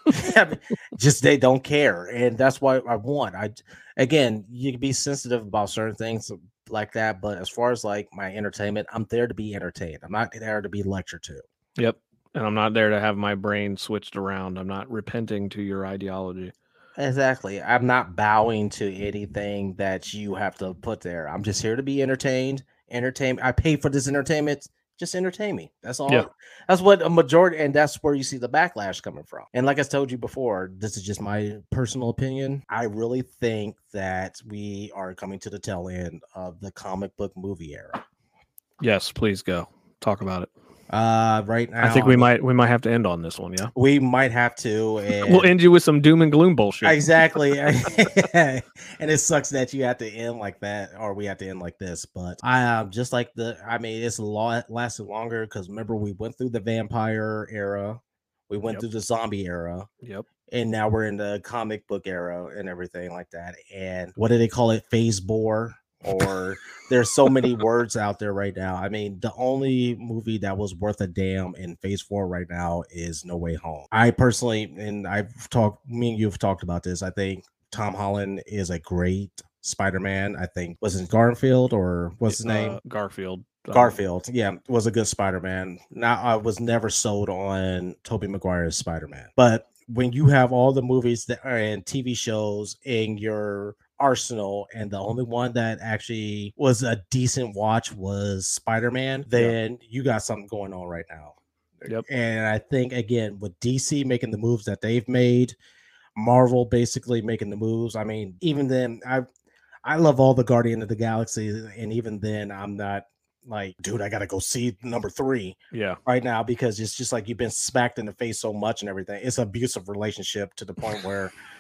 just 0.97 1.23
they 1.23 1.37
don't 1.37 1.65
care. 1.65 2.07
And 2.07 2.37
that's 2.37 2.61
what 2.61 2.87
I 2.87 2.97
want. 2.97 3.35
I 3.35 3.51
again, 3.97 4.45
you 4.51 4.73
can 4.73 4.81
be 4.81 4.93
sensitive 4.93 5.43
about 5.43 5.71
certain 5.71 5.95
things 5.95 6.31
like 6.69 6.93
that, 6.93 7.21
but 7.21 7.39
as 7.39 7.49
far 7.49 7.71
as 7.71 7.85
like 7.85 8.09
my 8.13 8.35
entertainment, 8.35 8.87
I'm 8.93 9.07
there 9.11 9.27
to 9.27 9.35
be 9.35 9.55
entertained. 9.55 9.99
I'm 10.03 10.13
not 10.13 10.33
there 10.39 10.61
to 10.61 10.69
be 10.69 10.83
lectured 10.83 11.23
to. 11.25 11.41
Yep. 11.79 11.97
And 12.35 12.45
I'm 12.45 12.55
not 12.55 12.75
there 12.75 12.91
to 12.91 13.01
have 13.01 13.17
my 13.17 13.35
brain 13.35 13.77
switched 13.77 14.17
around. 14.17 14.59
I'm 14.59 14.67
not 14.67 14.91
repenting 14.91 15.49
to 15.51 15.63
your 15.63 15.87
ideology. 15.87 16.53
Exactly. 16.97 17.61
I'm 17.61 17.87
not 17.87 18.17
bowing 18.17 18.71
to 18.71 18.95
anything 18.95 19.75
that 19.75 20.15
you 20.15 20.35
have 20.35 20.57
to 20.59 20.75
put 20.75 21.01
there. 21.01 21.29
I'm 21.29 21.43
just 21.43 21.61
here 21.63 21.77
to 21.77 21.83
be 21.83 22.03
entertained. 22.03 22.63
Entertain. 22.91 23.39
I 23.43 23.53
pay 23.53 23.77
for 23.77 23.89
this 23.89 24.07
entertainment. 24.07 24.69
Just 24.97 25.17
entertain 25.17 25.57
me. 25.57 25.73
That's 25.83 25.99
all. 25.99 26.13
Yeah. 26.13 26.27
That's 26.69 26.81
what 26.81 27.03
a 27.03 27.11
majority, 27.11 27.59
and 27.59 27.75
that's 27.75 27.97
where 27.97 28.15
you 28.15 28.23
see 28.23 28.37
the 28.37 28.49
backlash 28.49 29.03
coming 29.03 29.25
from. 29.25 29.45
And 29.53 29.67
like 29.67 29.81
I 29.81 29.83
told 29.83 30.13
you 30.13 30.19
before, 30.19 30.71
this 30.77 30.97
is 30.97 31.03
just 31.03 31.21
my 31.21 31.57
personal 31.73 32.11
opinion. 32.11 32.63
I 32.69 32.85
really 32.85 33.23
think 33.23 33.77
that 33.93 34.37
we 34.47 34.93
are 34.95 35.13
coming 35.15 35.41
to 35.41 35.51
the 35.51 35.59
tail 35.59 35.89
end 35.89 36.23
of 36.37 36.61
the 36.61 36.71
comic 36.71 37.17
book 37.17 37.33
movie 37.37 37.75
era. 37.75 38.05
Yes, 38.81 39.11
please 39.11 39.43
go. 39.43 39.69
Talk 40.01 40.21
about 40.21 40.43
it. 40.45 40.51
Uh, 40.95 41.43
right 41.47 41.69
now, 41.71 41.85
I 41.85 41.89
think 41.89 42.07
we 42.07 42.15
might 42.15 42.41
we 42.43 42.55
might 42.55 42.69
have 42.69 42.81
to 42.83 42.91
end 42.93 43.05
on 43.05 43.21
this 43.21 43.37
one, 43.37 43.53
yeah. 43.59 43.71
we 43.75 43.99
might 43.99 44.31
have 44.31 44.55
to. 44.57 44.99
And 44.99 45.33
We'll 45.33 45.45
end 45.45 45.61
you 45.61 45.73
with 45.73 45.83
some 45.83 46.01
doom 46.01 46.23
and 46.23 46.31
gloom 46.31 46.55
bullshit. 46.55 46.89
Exactly. 46.89 47.59
and 47.59 48.63
it 49.01 49.19
sucks 49.19 49.51
that 49.51 49.73
you 49.75 49.83
have 49.83 49.99
to 49.99 50.09
end 50.09 50.39
like 50.39 50.61
that 50.61 50.91
or 50.97 51.13
we 51.15 51.27
have 51.27 51.39
to 51.39 51.49
end 51.49 51.59
like 51.59 51.79
this. 51.79 52.07
But 52.07 52.39
I 52.45 52.63
um 52.65 52.91
just 52.91 53.13
like 53.13 53.35
the 53.35 53.59
I 53.67 53.79
mean 53.79 54.05
it's 54.05 54.19
a 54.19 54.25
lot 54.25 54.71
lasted 54.71 55.05
longer 55.05 55.45
because 55.45 55.69
remember 55.69 55.97
we 55.97 56.13
went 56.13 56.39
through 56.39 56.51
the 56.51 56.61
vampire 56.61 57.49
era, 57.51 58.01
we 58.49 58.57
went 58.59 58.77
Yep. 58.77 58.81
through 58.83 58.91
the 58.91 59.01
zombie 59.01 59.47
era, 59.47 59.89
Yep. 60.01 60.27
and 60.53 60.71
now 60.71 60.89
we're 60.89 61.07
in 61.07 61.17
the 61.17 61.41
comic 61.43 61.89
book 61.89 62.07
era 62.07 62.47
and 62.57 62.69
everything 62.69 63.11
like 63.11 63.31
that. 63.31 63.57
And 63.75 64.13
what 64.15 64.29
do 64.29 64.39
they 64.39 64.47
call 64.49 64.71
it? 64.71 64.85
Phase 64.93 65.19
four. 65.19 65.75
Or 66.05 66.57
there's 66.91 67.11
so 67.11 67.29
many 67.29 67.55
words 67.55 67.97
out 67.97 68.19
there 68.19 68.33
right 68.33 68.55
now. 68.55 68.77
I 68.77 68.89
mean, 68.89 69.21
the 69.21 69.33
only 69.37 69.97
movie 69.97 70.39
that 70.39 70.57
was 70.57 70.75
worth 70.75 71.01
a 71.01 71.07
damn 71.07 71.55
in 71.55 71.77
phase 71.77 72.03
four 72.03 72.27
right 72.27 72.47
now 72.49 72.85
is 72.91 73.25
No 73.25 73.37
Way 73.37 73.55
Home. 73.55 73.87
I 73.91 74.11
personally, 74.11 74.65
and 74.79 75.07
I've 75.07 75.49
talked, 75.51 75.89
me 75.89 76.11
and 76.11 76.19
you 76.19 76.27
have 76.27 76.39
talked 76.39 76.63
about 76.63 76.83
this. 76.83 77.03
I 77.03 77.11
think 77.11 77.45
Tom 77.71 77.95
Holland 77.95 78.43
is 78.47 78.71
a 78.71 78.79
great 78.79 79.43
Spider-Man. 79.63 80.37
I 80.37 80.47
think 80.47 80.79
was 80.81 80.97
it 80.97 81.09
Garfield 81.09 81.73
or 81.73 82.13
what's 82.19 82.39
his 82.39 82.47
name? 82.47 82.73
Uh, 82.73 82.81
Garfield. 82.87 83.45
Um, 83.67 83.75
Garfield, 83.75 84.29
yeah, 84.29 84.53
was 84.69 84.87
a 84.87 84.91
good 84.91 85.07
Spider-Man. 85.07 85.79
Now 85.91 86.21
I 86.23 86.37
was 86.37 86.61
never 86.61 86.91
sold 86.91 87.31
on 87.31 87.95
Tobey 88.05 88.27
Maguire's 88.27 88.77
Spider-Man. 88.77 89.31
But 89.37 89.69
when 89.89 90.13
you 90.13 90.27
have 90.27 90.53
all 90.53 90.73
the 90.73 90.83
movies 90.83 91.25
that 91.27 91.41
are 91.45 91.57
and 91.57 91.85
TV 91.85 92.17
shows 92.17 92.77
in 92.85 93.17
your 93.19 93.77
arsenal 94.05 94.67
and 94.75 94.91
the 94.91 94.99
only 94.99 95.25
one 95.25 95.53
that 95.55 95.79
actually 95.81 96.53
was 96.57 96.83
a 96.83 97.03
decent 97.11 97.57
watch 97.57 97.91
was 97.93 98.47
Spider-Man, 98.49 99.25
then 99.29 99.79
you 99.81 100.03
got 100.03 100.23
something 100.23 100.47
going 100.47 100.73
on 100.75 100.87
right 100.87 101.07
now. 101.09 101.35
Yep. 101.89 102.05
And 102.11 102.47
I 102.47 102.59
think 102.59 102.93
again 102.93 103.39
with 103.41 103.59
DC 103.61 104.05
making 104.05 104.31
the 104.31 104.39
moves 104.39 104.65
that 104.67 104.81
they've 104.81 105.09
made, 105.09 105.55
Marvel 106.17 106.65
basically 106.65 107.21
making 107.23 107.51
the 107.51 107.57
moves. 107.57 107.97
I 107.97 108.05
mean, 108.05 108.37
even 108.41 108.69
then 108.69 109.01
I 109.07 109.23
I 109.83 109.97
love 109.97 110.21
all 110.21 110.35
the 110.35 110.45
Guardian 110.45 110.83
of 110.83 110.89
the 110.89 110.97
Galaxy 110.97 111.49
and 111.77 111.93
even 111.93 112.19
then 112.21 112.51
I'm 112.51 112.77
not 112.77 113.05
like, 113.47 113.75
dude, 113.83 114.01
I 114.01 114.09
gotta 114.09 114.27
go 114.27 114.39
see 114.39 114.77
number 114.83 115.11
three 115.11 115.57
Yeah. 115.73 115.97
right 116.07 116.25
now 116.25 116.43
because 116.43 116.81
it's 116.81 116.95
just 116.97 117.13
like 117.13 117.29
you've 117.29 117.39
been 117.39 117.51
smacked 117.51 117.99
in 117.99 118.07
the 118.07 118.13
face 118.13 118.41
so 118.41 118.53
much 118.53 118.81
and 118.83 118.89
everything. 118.89 119.21
It's 119.23 119.39
an 119.39 119.45
abusive 119.49 119.89
relationship 119.89 120.55
to 120.55 120.65
the 120.65 120.75
point 120.75 121.05
where 121.05 121.33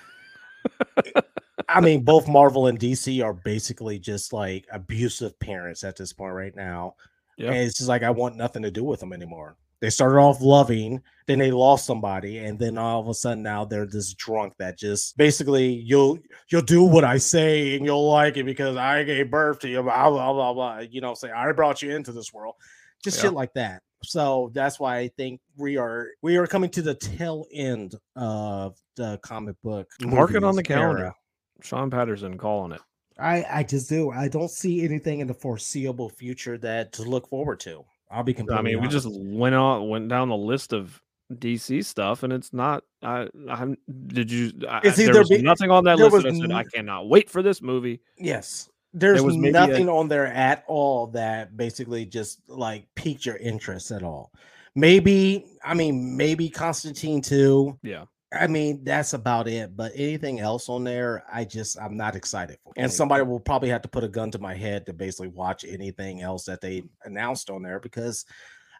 I 1.68 1.80
mean, 1.80 2.04
both 2.04 2.28
Marvel 2.28 2.66
and 2.66 2.78
DC 2.78 3.24
are 3.24 3.32
basically 3.34 3.98
just 3.98 4.32
like 4.32 4.66
abusive 4.72 5.38
parents 5.40 5.82
at 5.84 5.96
this 5.96 6.12
point 6.12 6.34
right 6.34 6.54
now. 6.54 6.94
Yeah. 7.36 7.48
And 7.48 7.56
it's 7.56 7.76
just 7.78 7.88
like 7.88 8.02
I 8.02 8.10
want 8.10 8.36
nothing 8.36 8.62
to 8.62 8.70
do 8.70 8.84
with 8.84 9.00
them 9.00 9.12
anymore. 9.12 9.56
They 9.80 9.90
started 9.90 10.18
off 10.18 10.40
loving, 10.40 11.02
then 11.26 11.38
they 11.38 11.50
lost 11.50 11.84
somebody, 11.84 12.38
and 12.38 12.58
then 12.58 12.78
all 12.78 13.00
of 13.00 13.08
a 13.08 13.12
sudden 13.14 13.42
now 13.42 13.64
they're 13.64 13.86
this 13.86 14.14
drunk 14.14 14.54
that 14.58 14.78
just 14.78 15.16
basically 15.18 15.66
you'll 15.68 16.18
you'll 16.48 16.62
do 16.62 16.84
what 16.84 17.04
I 17.04 17.18
say 17.18 17.76
and 17.76 17.84
you'll 17.84 18.08
like 18.08 18.36
it 18.36 18.44
because 18.44 18.76
I 18.76 19.02
gave 19.02 19.30
birth 19.30 19.58
to 19.60 19.68
you, 19.68 19.82
blah 19.82 20.08
blah 20.10 20.32
blah 20.32 20.54
blah. 20.54 20.78
You 20.78 21.00
know, 21.00 21.14
say 21.14 21.30
I 21.30 21.50
brought 21.52 21.82
you 21.82 21.94
into 21.94 22.12
this 22.12 22.32
world, 22.32 22.54
just 23.02 23.18
Yeah. 23.18 23.24
shit 23.24 23.32
like 23.34 23.52
that. 23.54 23.82
So 24.04 24.50
that's 24.54 24.78
why 24.78 24.98
I 24.98 25.08
think 25.08 25.40
we 25.56 25.76
are 25.76 26.08
we 26.22 26.36
are 26.36 26.46
coming 26.46 26.70
to 26.70 26.82
the 26.82 26.94
tail 26.94 27.46
end 27.52 27.94
of 28.16 28.78
the 28.96 29.18
comic 29.22 29.56
book. 29.62 29.88
Mark 30.02 30.32
it 30.34 30.44
on 30.44 30.56
the 30.56 30.62
calendar. 30.62 30.98
era. 30.98 31.14
Shawn 31.62 31.90
Patterson 31.90 32.36
calling 32.38 32.72
it. 32.72 32.80
I 33.18 33.44
I 33.50 33.62
just 33.62 33.88
do. 33.88 34.10
I 34.10 34.28
don't 34.28 34.50
see 34.50 34.84
anything 34.84 35.20
in 35.20 35.26
the 35.26 35.34
foreseeable 35.34 36.08
future 36.10 36.58
that 36.58 36.92
to 36.94 37.02
look 37.02 37.28
forward 37.28 37.60
to. 37.60 37.84
I'll 38.10 38.22
be 38.22 38.32
I 38.32 38.36
completely. 38.36 38.74
mean, 38.74 38.82
we 38.82 38.88
just 38.88 39.08
went 39.10 39.54
on 39.54 39.88
went 39.88 40.08
down 40.08 40.28
the 40.28 40.36
list 40.36 40.72
of 40.72 41.00
DC 41.32 41.84
stuff, 41.84 42.22
and 42.22 42.32
it's 42.32 42.52
not. 42.52 42.84
I, 43.02 43.28
I'm. 43.48 43.76
Did 44.08 44.30
you? 44.30 44.52
I, 44.68 44.80
there 44.90 45.18
was 45.18 45.28
be- 45.28 45.42
nothing 45.42 45.70
on 45.70 45.84
that 45.84 45.98
list 45.98 46.16
that 46.16 46.26
I 46.26 46.38
said 46.38 46.52
I 46.52 46.64
cannot 46.64 47.08
wait 47.08 47.30
for 47.30 47.42
this 47.42 47.62
movie. 47.62 48.00
yes. 48.18 48.68
There's 48.94 49.20
was 49.20 49.36
maybe 49.36 49.48
a- 49.48 49.52
nothing 49.52 49.88
on 49.88 50.08
there 50.08 50.26
at 50.26 50.64
all 50.68 51.08
that 51.08 51.56
basically 51.56 52.06
just 52.06 52.40
like 52.48 52.86
piqued 52.94 53.26
your 53.26 53.36
interest 53.36 53.90
at 53.90 54.02
all. 54.02 54.32
Maybe 54.74 55.46
I 55.64 55.74
mean 55.74 56.16
maybe 56.16 56.48
Constantine 56.48 57.20
too. 57.20 57.78
Yeah, 57.82 58.04
I 58.32 58.46
mean 58.46 58.82
that's 58.84 59.12
about 59.12 59.48
it. 59.48 59.76
But 59.76 59.92
anything 59.94 60.40
else 60.40 60.68
on 60.68 60.84
there, 60.84 61.24
I 61.32 61.44
just 61.44 61.78
I'm 61.80 61.96
not 61.96 62.16
excited 62.16 62.58
for. 62.62 62.72
And 62.76 62.92
somebody 62.92 63.24
will 63.24 63.40
probably 63.40 63.68
have 63.68 63.82
to 63.82 63.88
put 63.88 64.04
a 64.04 64.08
gun 64.08 64.30
to 64.32 64.38
my 64.38 64.54
head 64.54 64.86
to 64.86 64.92
basically 64.92 65.28
watch 65.28 65.64
anything 65.64 66.22
else 66.22 66.44
that 66.46 66.60
they 66.60 66.84
announced 67.04 67.50
on 67.50 67.62
there 67.62 67.80
because 67.80 68.24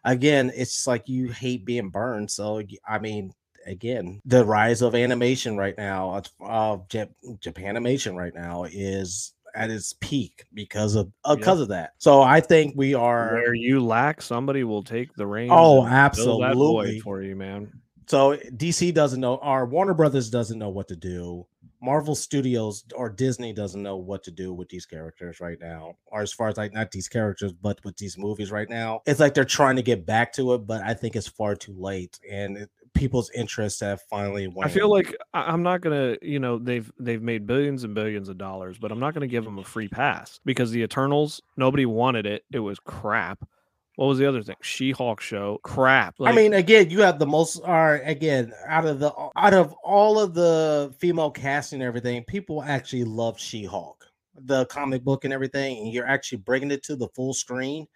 again, 0.03 0.51
it's 0.55 0.73
just 0.73 0.87
like 0.87 1.09
you 1.09 1.29
hate 1.29 1.65
being 1.65 1.89
burned. 1.89 2.31
So 2.31 2.61
I 2.87 2.99
mean, 2.99 3.33
again, 3.65 4.21
the 4.25 4.45
rise 4.45 4.81
of 4.81 4.95
animation 4.95 5.57
right 5.57 5.77
now, 5.77 6.21
of 6.39 6.87
Jap- 6.89 7.13
Japanimation 7.39 8.15
right 8.15 8.33
now 8.33 8.65
is 8.65 9.33
at 9.55 9.69
its 9.69 9.93
peak 9.93 10.45
because 10.53 10.95
of 10.95 11.11
uh, 11.23 11.35
because 11.35 11.59
of 11.59 11.69
that. 11.69 11.93
So 11.97 12.21
I 12.21 12.39
think 12.39 12.73
we 12.75 12.93
are. 12.93 13.33
where 13.33 13.53
you 13.53 13.83
lack, 13.83 14.21
somebody 14.21 14.63
will 14.63 14.83
take 14.83 15.13
the 15.15 15.25
reins. 15.25 15.51
Oh, 15.53 15.85
and 15.85 16.15
fill 16.15 16.39
that 16.39 16.55
void 16.55 16.81
absolutely. 16.83 16.99
for 16.99 17.21
you, 17.21 17.35
man. 17.35 17.71
So 18.07 18.37
DC 18.37 18.93
doesn't 18.93 19.19
know, 19.19 19.35
or 19.35 19.65
Warner 19.65 19.93
Brothers 19.93 20.29
doesn't 20.29 20.59
know 20.59 20.69
what 20.69 20.87
to 20.89 20.95
do. 20.95 21.47
Marvel 21.81 22.15
Studios 22.15 22.83
or 22.95 23.09
Disney 23.09 23.53
doesn't 23.53 23.81
know 23.81 23.97
what 23.97 24.23
to 24.23 24.31
do 24.31 24.53
with 24.53 24.69
these 24.69 24.85
characters 24.85 25.39
right 25.39 25.57
now, 25.59 25.95
or 26.07 26.21
as 26.21 26.33
far 26.33 26.47
as 26.47 26.57
like 26.57 26.73
not 26.73 26.91
these 26.91 27.07
characters, 27.07 27.51
but 27.53 27.83
with 27.83 27.97
these 27.97 28.17
movies 28.17 28.51
right 28.51 28.69
now. 28.69 29.01
It's 29.05 29.19
like 29.19 29.33
they're 29.33 29.45
trying 29.45 29.75
to 29.75 29.83
get 29.83 30.05
back 30.05 30.33
to 30.33 30.53
it, 30.53 30.65
but 30.65 30.81
I 30.81 30.93
think 30.93 31.15
it's 31.15 31.27
far 31.27 31.55
too 31.55 31.75
late, 31.77 32.19
and 32.29 32.57
it, 32.57 32.69
people's 32.95 33.29
interests 33.31 33.81
have 33.81 34.01
finally. 34.09 34.47
Won. 34.47 34.65
I 34.65 34.69
feel 34.69 34.89
like 34.89 35.15
I'm 35.33 35.61
not 35.61 35.81
gonna, 35.81 36.17
you 36.21 36.39
know, 36.39 36.57
they've 36.57 36.91
they've 36.99 37.21
made 37.21 37.45
billions 37.45 37.83
and 37.83 37.93
billions 37.93 38.29
of 38.29 38.39
dollars, 38.39 38.79
but 38.79 38.91
I'm 38.91 38.99
not 38.99 39.13
gonna 39.13 39.27
give 39.27 39.43
them 39.43 39.59
a 39.59 39.63
free 39.63 39.87
pass 39.87 40.39
because 40.45 40.71
the 40.71 40.81
Eternals, 40.81 41.41
nobody 41.57 41.85
wanted 41.85 42.25
it. 42.25 42.43
It 42.51 42.59
was 42.59 42.79
crap. 42.79 43.47
What 43.97 44.07
was 44.07 44.17
the 44.17 44.27
other 44.27 44.43
thing? 44.43 44.57
She-Hulk 44.61 45.21
show, 45.21 45.59
crap. 45.63 46.15
I 46.19 46.33
mean, 46.33 46.53
again, 46.53 46.89
you 46.89 47.01
have 47.01 47.19
the 47.19 47.27
most. 47.27 47.61
Are 47.63 47.97
again 47.97 48.51
out 48.67 48.85
of 48.85 48.99
the 48.99 49.13
out 49.35 49.53
of 49.53 49.73
all 49.83 50.19
of 50.19 50.33
the 50.33 50.93
female 50.97 51.31
casting 51.31 51.81
and 51.81 51.87
everything, 51.87 52.23
people 52.23 52.63
actually 52.63 53.03
love 53.03 53.39
She-Hulk, 53.39 54.03
the 54.33 54.65
comic 54.65 55.03
book 55.03 55.23
and 55.23 55.33
everything, 55.33 55.77
and 55.77 55.93
you're 55.93 56.07
actually 56.07 56.39
bringing 56.39 56.71
it 56.71 56.83
to 56.83 56.95
the 56.95 57.07
full 57.09 57.33
screen, 57.33 57.87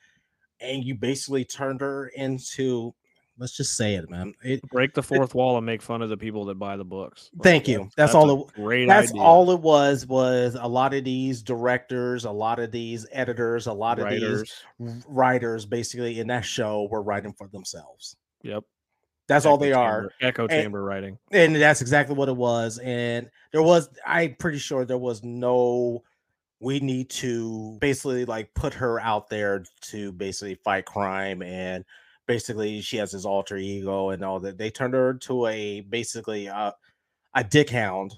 and 0.60 0.84
you 0.84 0.96
basically 0.96 1.46
turned 1.46 1.82
her 1.82 2.08
into. 2.16 2.94
Let's 3.40 3.56
just 3.56 3.78
say 3.78 3.96
it, 3.96 4.10
man. 4.10 4.34
It, 4.44 4.62
break 4.70 4.94
the 4.94 5.02
fourth 5.02 5.34
wall 5.34 5.56
and 5.58 5.66
make 5.66 5.82
fun 5.82 6.02
of 6.02 6.10
the 6.10 6.18
people 6.18 6.44
that 6.46 6.56
buy 6.56 6.76
the 6.76 6.84
books. 6.84 7.30
Like, 7.34 7.44
Thank 7.44 7.68
you. 7.70 7.90
That's 7.96 8.14
all 8.14 8.30
a 8.30 8.42
it- 8.42 8.54
great 8.54 8.88
that's 8.88 9.12
idea. 9.12 9.22
all 9.22 9.50
it 9.52 9.62
was. 9.62 10.06
Was 10.06 10.58
a 10.60 10.68
lot 10.68 10.94
of 10.94 11.04
these 11.06 11.42
directors, 11.42 12.26
a 12.26 12.32
lot 12.32 12.60
of 12.60 12.72
these 12.72 13.08
editors, 13.14 13.68
a 13.68 13.74
lot 13.74 13.98
of 14.00 14.06
writers. 14.06 14.64
these 14.80 15.06
writers, 15.08 15.66
basically 15.66 16.20
in 16.20 16.28
that 16.28 16.44
show, 16.44 16.88
were 16.92 17.02
writing 17.02 17.32
for 17.34 17.48
themselves. 17.48 18.18
Yep. 18.44 18.64
That's 19.28 19.46
all 19.46 19.56
Echo 19.56 19.64
they 19.64 19.74
are. 19.74 20.00
chamber- 20.02 20.14
Echo 20.22 20.42
And- 20.44 20.52
chamber 20.52 20.84
writing. 20.84 21.18
and 21.32 21.56
that's 21.56 21.82
exactly 21.82 22.16
what 22.16 22.28
it 22.30 22.36
was 22.36 22.80
and 22.80 23.30
there 23.52 23.62
was 23.62 23.88
i'm 24.06 24.34
pretty 24.40 24.58
sure 24.58 24.86
there 24.86 24.98
was 24.98 25.24
no 25.24 26.04
we 26.60 26.80
need 26.80 27.10
to 27.12 27.78
basically 27.80 28.26
like 28.26 28.52
put 28.56 28.74
her 28.74 29.00
out 29.00 29.30
there 29.30 29.64
to 29.82 30.12
basically 30.14 30.56
fight 30.56 30.86
crime 30.86 31.42
and 31.44 31.86
basically 32.30 32.80
she 32.80 32.96
has 32.98 33.12
this 33.14 33.26
alter 33.26 33.58
ego 33.58 34.12
and 34.12 34.24
all 34.24 34.40
that 34.40 34.56
they 34.56 34.70
turned 34.70 34.94
her 34.94 35.16
to 35.16 35.48
a 35.48 35.82
basically 35.82 36.48
uh, 36.48 36.72
a 37.34 37.44
dick 37.44 37.72
hound 37.72 38.14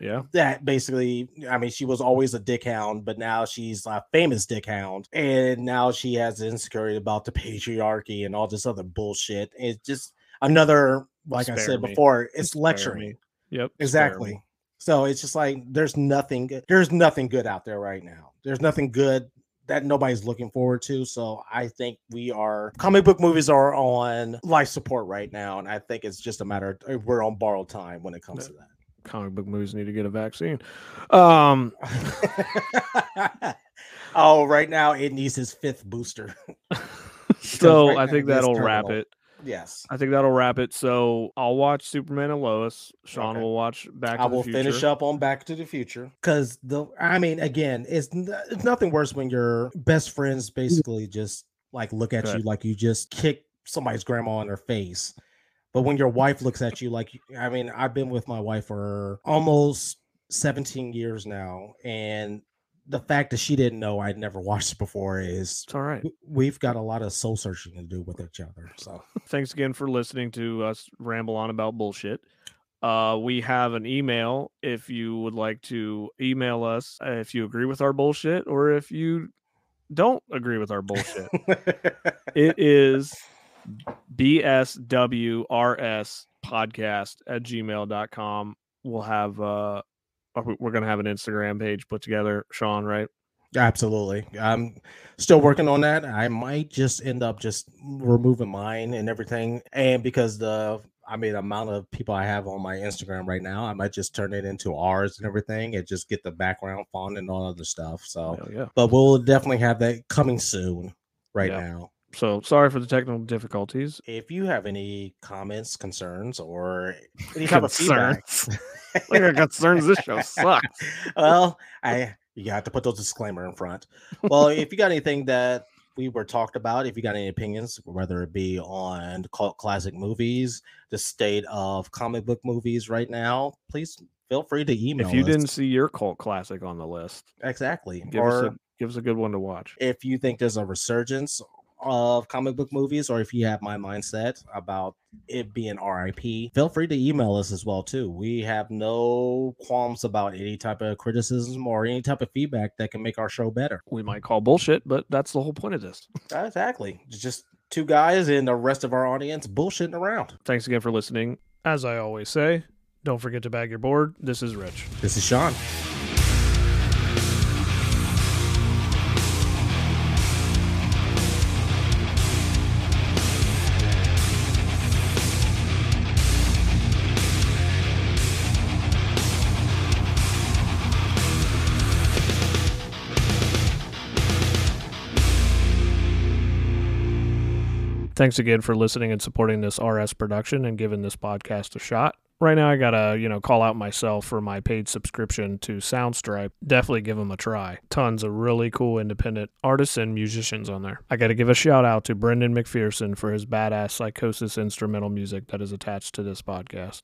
Yeah. 0.00 0.22
that 0.32 0.64
basically 0.64 1.28
i 1.50 1.58
mean 1.58 1.68
she 1.70 1.84
was 1.84 2.00
always 2.00 2.32
a 2.32 2.38
dick 2.40 2.64
hound 2.64 3.04
but 3.04 3.18
now 3.18 3.44
she's 3.44 3.84
a 3.84 4.02
famous 4.12 4.46
dick 4.46 4.64
hound 4.64 5.10
and 5.12 5.62
now 5.62 5.92
she 5.92 6.14
has 6.14 6.40
insecurity 6.40 6.96
about 6.96 7.26
the 7.26 7.32
patriarchy 7.42 8.24
and 8.24 8.34
all 8.34 8.46
this 8.46 8.64
other 8.64 8.82
bullshit 8.82 9.52
it's 9.58 9.86
just 9.86 10.14
another 10.40 11.04
like 11.28 11.50
i 11.50 11.54
said 11.54 11.82
me. 11.82 11.88
before 11.90 12.30
it's 12.32 12.52
Spare 12.52 12.62
lecturing 12.62 13.08
me. 13.10 13.14
Yep. 13.50 13.72
exactly 13.78 14.42
so 14.78 15.04
it's 15.04 15.20
just 15.20 15.34
like 15.34 15.58
there's 15.66 15.98
nothing 15.98 16.50
there's 16.66 16.90
nothing 16.90 17.28
good 17.28 17.46
out 17.46 17.66
there 17.66 17.78
right 17.78 18.02
now 18.02 18.32
there's 18.42 18.62
nothing 18.62 18.90
good 18.90 19.30
that 19.66 19.84
nobody's 19.84 20.24
looking 20.24 20.50
forward 20.50 20.82
to 20.82 21.04
so 21.04 21.42
i 21.52 21.66
think 21.66 21.98
we 22.10 22.30
are 22.30 22.72
comic 22.78 23.04
book 23.04 23.20
movies 23.20 23.48
are 23.48 23.74
on 23.74 24.38
life 24.42 24.68
support 24.68 25.06
right 25.06 25.32
now 25.32 25.58
and 25.58 25.68
i 25.68 25.78
think 25.78 26.04
it's 26.04 26.18
just 26.18 26.40
a 26.40 26.44
matter 26.44 26.78
of 26.86 27.04
we're 27.04 27.24
on 27.24 27.36
borrowed 27.36 27.68
time 27.68 28.02
when 28.02 28.14
it 28.14 28.22
comes 28.22 28.46
to 28.46 28.52
that 28.52 28.68
Comic 29.04 29.32
book 29.32 29.46
movies 29.46 29.74
need 29.74 29.84
to 29.84 29.92
get 29.92 30.06
a 30.06 30.10
vaccine. 30.10 30.58
Um, 31.10 31.72
oh, 34.14 34.44
right 34.44 34.68
now 34.68 34.92
it 34.92 35.12
needs 35.12 35.36
his 35.36 35.52
fifth 35.52 35.84
booster. 35.84 36.34
so 37.40 37.88
right 37.88 37.98
I 37.98 38.10
think 38.10 38.26
that'll 38.26 38.58
wrap 38.58 38.90
it. 38.90 39.06
Yes. 39.46 39.86
I 39.90 39.96
think 39.96 40.10
that'll 40.10 40.30
wrap 40.30 40.58
it. 40.58 40.72
So 40.72 41.32
I'll 41.36 41.56
watch 41.56 41.86
Superman 41.86 42.30
and 42.30 42.40
Lois. 42.42 42.92
Shawn 43.04 43.36
Okay. 43.36 43.42
will 43.42 43.54
watch 43.54 43.88
Back 43.94 44.18
to 44.18 44.24
I 44.24 44.28
the 44.28 44.34
will 44.34 44.42
Future. 44.42 44.58
finish 44.58 44.84
up 44.84 45.02
on 45.02 45.18
Back 45.18 45.44
to 45.44 45.54
the 45.54 45.64
Future 45.64 46.10
because 46.20 46.58
the 46.62 46.86
I 47.00 47.18
mean 47.18 47.40
again 47.40 47.84
it's 47.88 48.08
n- 48.14 48.28
it's 48.50 48.64
nothing 48.64 48.90
worse 48.90 49.14
when 49.14 49.30
your 49.30 49.70
best 49.74 50.10
friends 50.10 50.50
basically 50.50 51.06
just 51.06 51.44
like 51.72 51.92
look 51.92 52.12
at 52.12 52.24
Go 52.24 52.30
you 52.30 52.34
ahead. 52.36 52.46
like 52.46 52.64
you 52.64 52.74
just 52.74 53.10
kick 53.10 53.44
somebody's 53.64 54.04
grandma 54.04 54.40
in 54.40 54.48
her 54.48 54.56
face, 54.56 55.14
but 55.72 55.82
when 55.82 55.96
your 55.96 56.08
wife 56.08 56.42
looks 56.42 56.62
at 56.62 56.80
you 56.80 56.90
like 56.90 57.10
I 57.38 57.48
mean 57.48 57.70
I've 57.70 57.94
been 57.94 58.10
with 58.10 58.28
my 58.28 58.40
wife 58.40 58.66
for 58.66 59.20
almost 59.24 59.98
17 60.30 60.92
years 60.92 61.26
now 61.26 61.74
and 61.84 62.42
the 62.86 63.00
fact 63.00 63.30
that 63.30 63.38
she 63.38 63.56
didn't 63.56 63.80
know 63.80 63.98
I'd 63.98 64.18
never 64.18 64.40
watched 64.40 64.72
it 64.72 64.78
before 64.78 65.20
is 65.20 65.64
It's 65.66 65.74
all 65.74 65.82
right. 65.82 66.02
we've 66.26 66.58
got 66.58 66.76
a 66.76 66.80
lot 66.80 67.02
of 67.02 67.12
soul 67.12 67.36
searching 67.36 67.74
to 67.74 67.82
do 67.82 68.02
with 68.02 68.20
each 68.20 68.40
other. 68.40 68.70
So 68.76 69.02
Thanks 69.28 69.52
again 69.54 69.72
for 69.72 69.88
listening 69.88 70.30
to 70.32 70.64
us 70.64 70.88
ramble 70.98 71.36
on 71.36 71.48
about 71.50 71.76
bullshit. 71.78 72.20
Uh, 72.82 73.16
we 73.18 73.40
have 73.40 73.72
an 73.72 73.86
email 73.86 74.52
if 74.62 74.90
you 74.90 75.16
would 75.16 75.32
like 75.32 75.62
to 75.62 76.10
email 76.20 76.64
us 76.64 76.98
uh, 77.04 77.12
if 77.12 77.34
you 77.34 77.46
agree 77.46 77.64
with 77.64 77.80
our 77.80 77.94
bullshit 77.94 78.46
or 78.46 78.72
if 78.72 78.92
you 78.92 79.28
don't 79.92 80.22
agree 80.30 80.58
with 80.58 80.70
our 80.70 80.82
bullshit. 80.82 81.28
it 82.34 82.54
is 82.58 83.14
bswrs 84.14 86.26
podcast 86.44 87.16
at 87.26 87.42
gmail.com. 87.42 88.56
We'll 88.82 89.02
have 89.02 89.40
uh 89.40 89.82
Uh, 90.36 90.40
are- 90.42 90.56
we're 90.58 90.70
gonna 90.70 90.86
have 90.86 91.00
an 91.00 91.06
Instagram 91.06 91.60
page 91.60 91.86
put 91.88 92.02
together, 92.02 92.44
Shawn, 92.52 92.84
right? 92.84 93.08
Absolutely. 93.56 94.26
I'm 94.40 94.74
still 95.16 95.40
working 95.40 95.68
on 95.68 95.80
that. 95.82 96.04
I 96.04 96.26
might 96.28 96.70
just 96.70 97.04
end 97.06 97.22
up 97.22 97.38
just 97.38 97.68
removing 97.84 98.48
mine 98.48 98.94
and 98.94 99.08
everything. 99.08 99.62
And 99.72 100.02
because 100.02 100.38
the 100.38 100.80
I 101.06 101.16
mean 101.16 101.32
the 101.34 101.38
amount 101.38 101.70
of 101.70 101.88
people 101.90 102.14
I 102.14 102.24
have 102.24 102.48
on 102.48 102.62
my 102.62 102.76
Instagram 102.76 103.26
right 103.28 103.42
now, 103.42 103.64
I 103.66 103.74
might 103.74 103.92
just 103.92 104.14
turn 104.14 104.32
it 104.32 104.44
into 104.44 104.74
ours 104.74 105.18
and 105.18 105.26
everything 105.26 105.76
and 105.76 105.86
just 105.86 106.08
get 106.08 106.22
the 106.24 106.30
background 106.32 106.86
font 106.92 107.18
and 107.18 107.28
all 107.30 107.46
other 107.46 107.64
stuff. 107.64 108.02
So 108.04 108.34
Hell 108.36 108.48
yeah. 108.52 108.66
but 108.74 108.90
we'll 108.90 109.18
definitely 109.18 109.58
have 109.58 109.78
that 109.80 110.08
coming 110.08 110.38
soon 110.40 110.94
right 111.34 111.50
Yeah. 111.52 111.60
now. 111.60 111.90
So 112.14 112.40
sorry 112.40 112.70
for 112.70 112.80
the 112.80 112.86
technical 112.86 113.18
difficulties. 113.24 114.00
If 114.06 114.30
you 114.30 114.44
have 114.44 114.66
any 114.66 115.14
comments, 115.20 115.76
concerns, 115.76 116.40
or 116.40 116.94
any 117.36 117.46
type 117.46 117.62
of 117.62 117.72
feedback, 117.72 118.24
Concerns. 118.26 118.58
Look 119.10 119.22
at 119.22 119.34
concerns. 119.36 119.86
This 119.86 119.98
show 119.98 120.20
sucks. 120.20 120.78
well, 121.16 121.58
I 121.82 122.14
you 122.34 122.50
have 122.50 122.64
to 122.64 122.70
put 122.70 122.84
those 122.84 122.96
disclaimer 122.96 123.44
in 123.46 123.54
front. 123.54 123.86
Well, 124.22 124.48
if 124.48 124.70
you 124.72 124.78
got 124.78 124.90
anything 124.90 125.24
that 125.26 125.66
we 125.96 126.08
were 126.08 126.24
talked 126.24 126.56
about, 126.56 126.86
if 126.86 126.96
you 126.96 127.02
got 127.02 127.16
any 127.16 127.28
opinions, 127.28 127.80
whether 127.84 128.22
it 128.22 128.32
be 128.32 128.58
on 128.58 129.26
cult 129.32 129.56
classic 129.58 129.94
movies, 129.94 130.62
the 130.90 130.98
state 130.98 131.44
of 131.50 131.90
comic 131.90 132.24
book 132.24 132.40
movies 132.44 132.88
right 132.88 133.08
now, 133.08 133.54
please 133.68 133.96
feel 134.28 134.42
free 134.42 134.64
to 134.64 134.88
email. 134.88 135.08
If 135.08 135.14
you 135.14 135.20
us. 135.20 135.26
didn't 135.26 135.46
see 135.48 135.66
your 135.66 135.88
cult 135.88 136.18
classic 136.18 136.62
on 136.62 136.78
the 136.78 136.86
list, 136.86 137.32
exactly, 137.42 138.04
give 138.10 138.22
or 138.22 138.46
us 138.46 138.52
a 138.52 138.56
give 138.78 138.90
us 138.90 138.96
a 138.96 139.02
good 139.02 139.16
one 139.16 139.32
to 139.32 139.38
watch. 139.38 139.76
if 139.80 140.04
you 140.04 140.18
think 140.18 140.38
there's 140.38 140.56
a 140.56 140.64
resurgence 140.64 141.40
of 141.84 142.28
comic 142.28 142.56
book 142.56 142.72
movies, 142.72 143.10
or 143.10 143.20
if 143.20 143.32
you 143.32 143.46
have 143.46 143.62
my 143.62 143.76
mindset 143.76 144.42
about 144.54 144.96
it 145.28 145.52
being 145.54 145.76
RIP, 145.76 146.52
feel 146.54 146.68
free 146.68 146.86
to 146.86 146.94
email 146.94 147.36
us 147.36 147.52
as 147.52 147.64
well 147.64 147.82
too. 147.82 148.10
We 148.10 148.40
have 148.42 148.70
no 148.70 149.54
qualms 149.60 150.04
about 150.04 150.34
any 150.34 150.56
type 150.56 150.80
of 150.80 150.98
criticism 150.98 151.66
or 151.66 151.86
any 151.86 152.02
type 152.02 152.22
of 152.22 152.30
feedback 152.32 152.76
that 152.78 152.90
can 152.90 153.02
make 153.02 153.18
our 153.18 153.28
show 153.28 153.50
better. 153.50 153.82
We 153.90 154.02
might 154.02 154.22
call 154.22 154.40
bullshit, 154.40 154.82
but 154.86 155.04
that's 155.10 155.32
the 155.32 155.42
whole 155.42 155.52
point 155.54 155.74
of 155.74 155.80
this. 155.80 156.08
Exactly, 156.34 157.00
It's 157.08 157.18
just 157.18 157.44
two 157.70 157.84
guys 157.84 158.28
and 158.28 158.46
the 158.46 158.54
rest 158.54 158.84
of 158.84 158.92
our 158.92 159.06
audience 159.06 159.46
bullshitting 159.46 159.94
around. 159.94 160.34
Thanks 160.44 160.66
again 160.66 160.80
for 160.80 160.90
listening. 160.90 161.38
As 161.64 161.84
I 161.84 161.98
always 161.98 162.28
say, 162.28 162.64
don't 163.04 163.18
forget 163.18 163.42
to 163.44 163.50
bag 163.50 163.70
your 163.70 163.78
board. 163.78 164.14
This 164.20 164.42
is 164.42 164.54
Rich. 164.56 164.86
This 165.00 165.16
is 165.16 165.24
Shawn. 165.24 165.54
Thanks 188.16 188.38
again 188.38 188.60
for 188.60 188.76
listening 188.76 189.10
and 189.10 189.20
supporting 189.20 189.60
this 189.60 189.78
RS 189.78 190.12
production 190.12 190.64
and 190.64 190.78
giving 190.78 191.02
this 191.02 191.16
podcast 191.16 191.74
a 191.74 191.80
shot. 191.80 192.16
Right 192.40 192.54
now, 192.54 192.68
I 192.68 192.76
gotta, 192.76 193.18
you 193.18 193.28
know, 193.28 193.40
call 193.40 193.62
out 193.62 193.74
myself 193.74 194.26
for 194.26 194.40
my 194.40 194.60
paid 194.60 194.88
subscription 194.88 195.58
to 195.60 195.78
Soundstripe. 195.78 196.50
Definitely 196.66 197.02
give 197.02 197.16
them 197.16 197.30
a 197.30 197.36
try. 197.36 197.78
Tons 197.90 198.22
of 198.22 198.32
really 198.32 198.70
cool 198.70 198.98
independent 198.98 199.50
artists 199.62 199.96
and 199.96 200.14
musicians 200.14 200.68
on 200.68 200.82
there. 200.82 201.00
I 201.10 201.16
gotta 201.16 201.34
give 201.34 201.48
a 201.48 201.54
shout 201.54 201.84
out 201.84 202.04
to 202.04 202.14
Brendan 202.14 202.54
McPherson 202.54 203.16
for 203.16 203.32
his 203.32 203.46
badass 203.46 203.92
psychosis 203.92 204.58
instrumental 204.58 205.10
music 205.10 205.46
that 205.48 205.62
is 205.62 205.72
attached 205.72 206.14
to 206.16 206.22
this 206.22 206.42
podcast. 206.42 207.02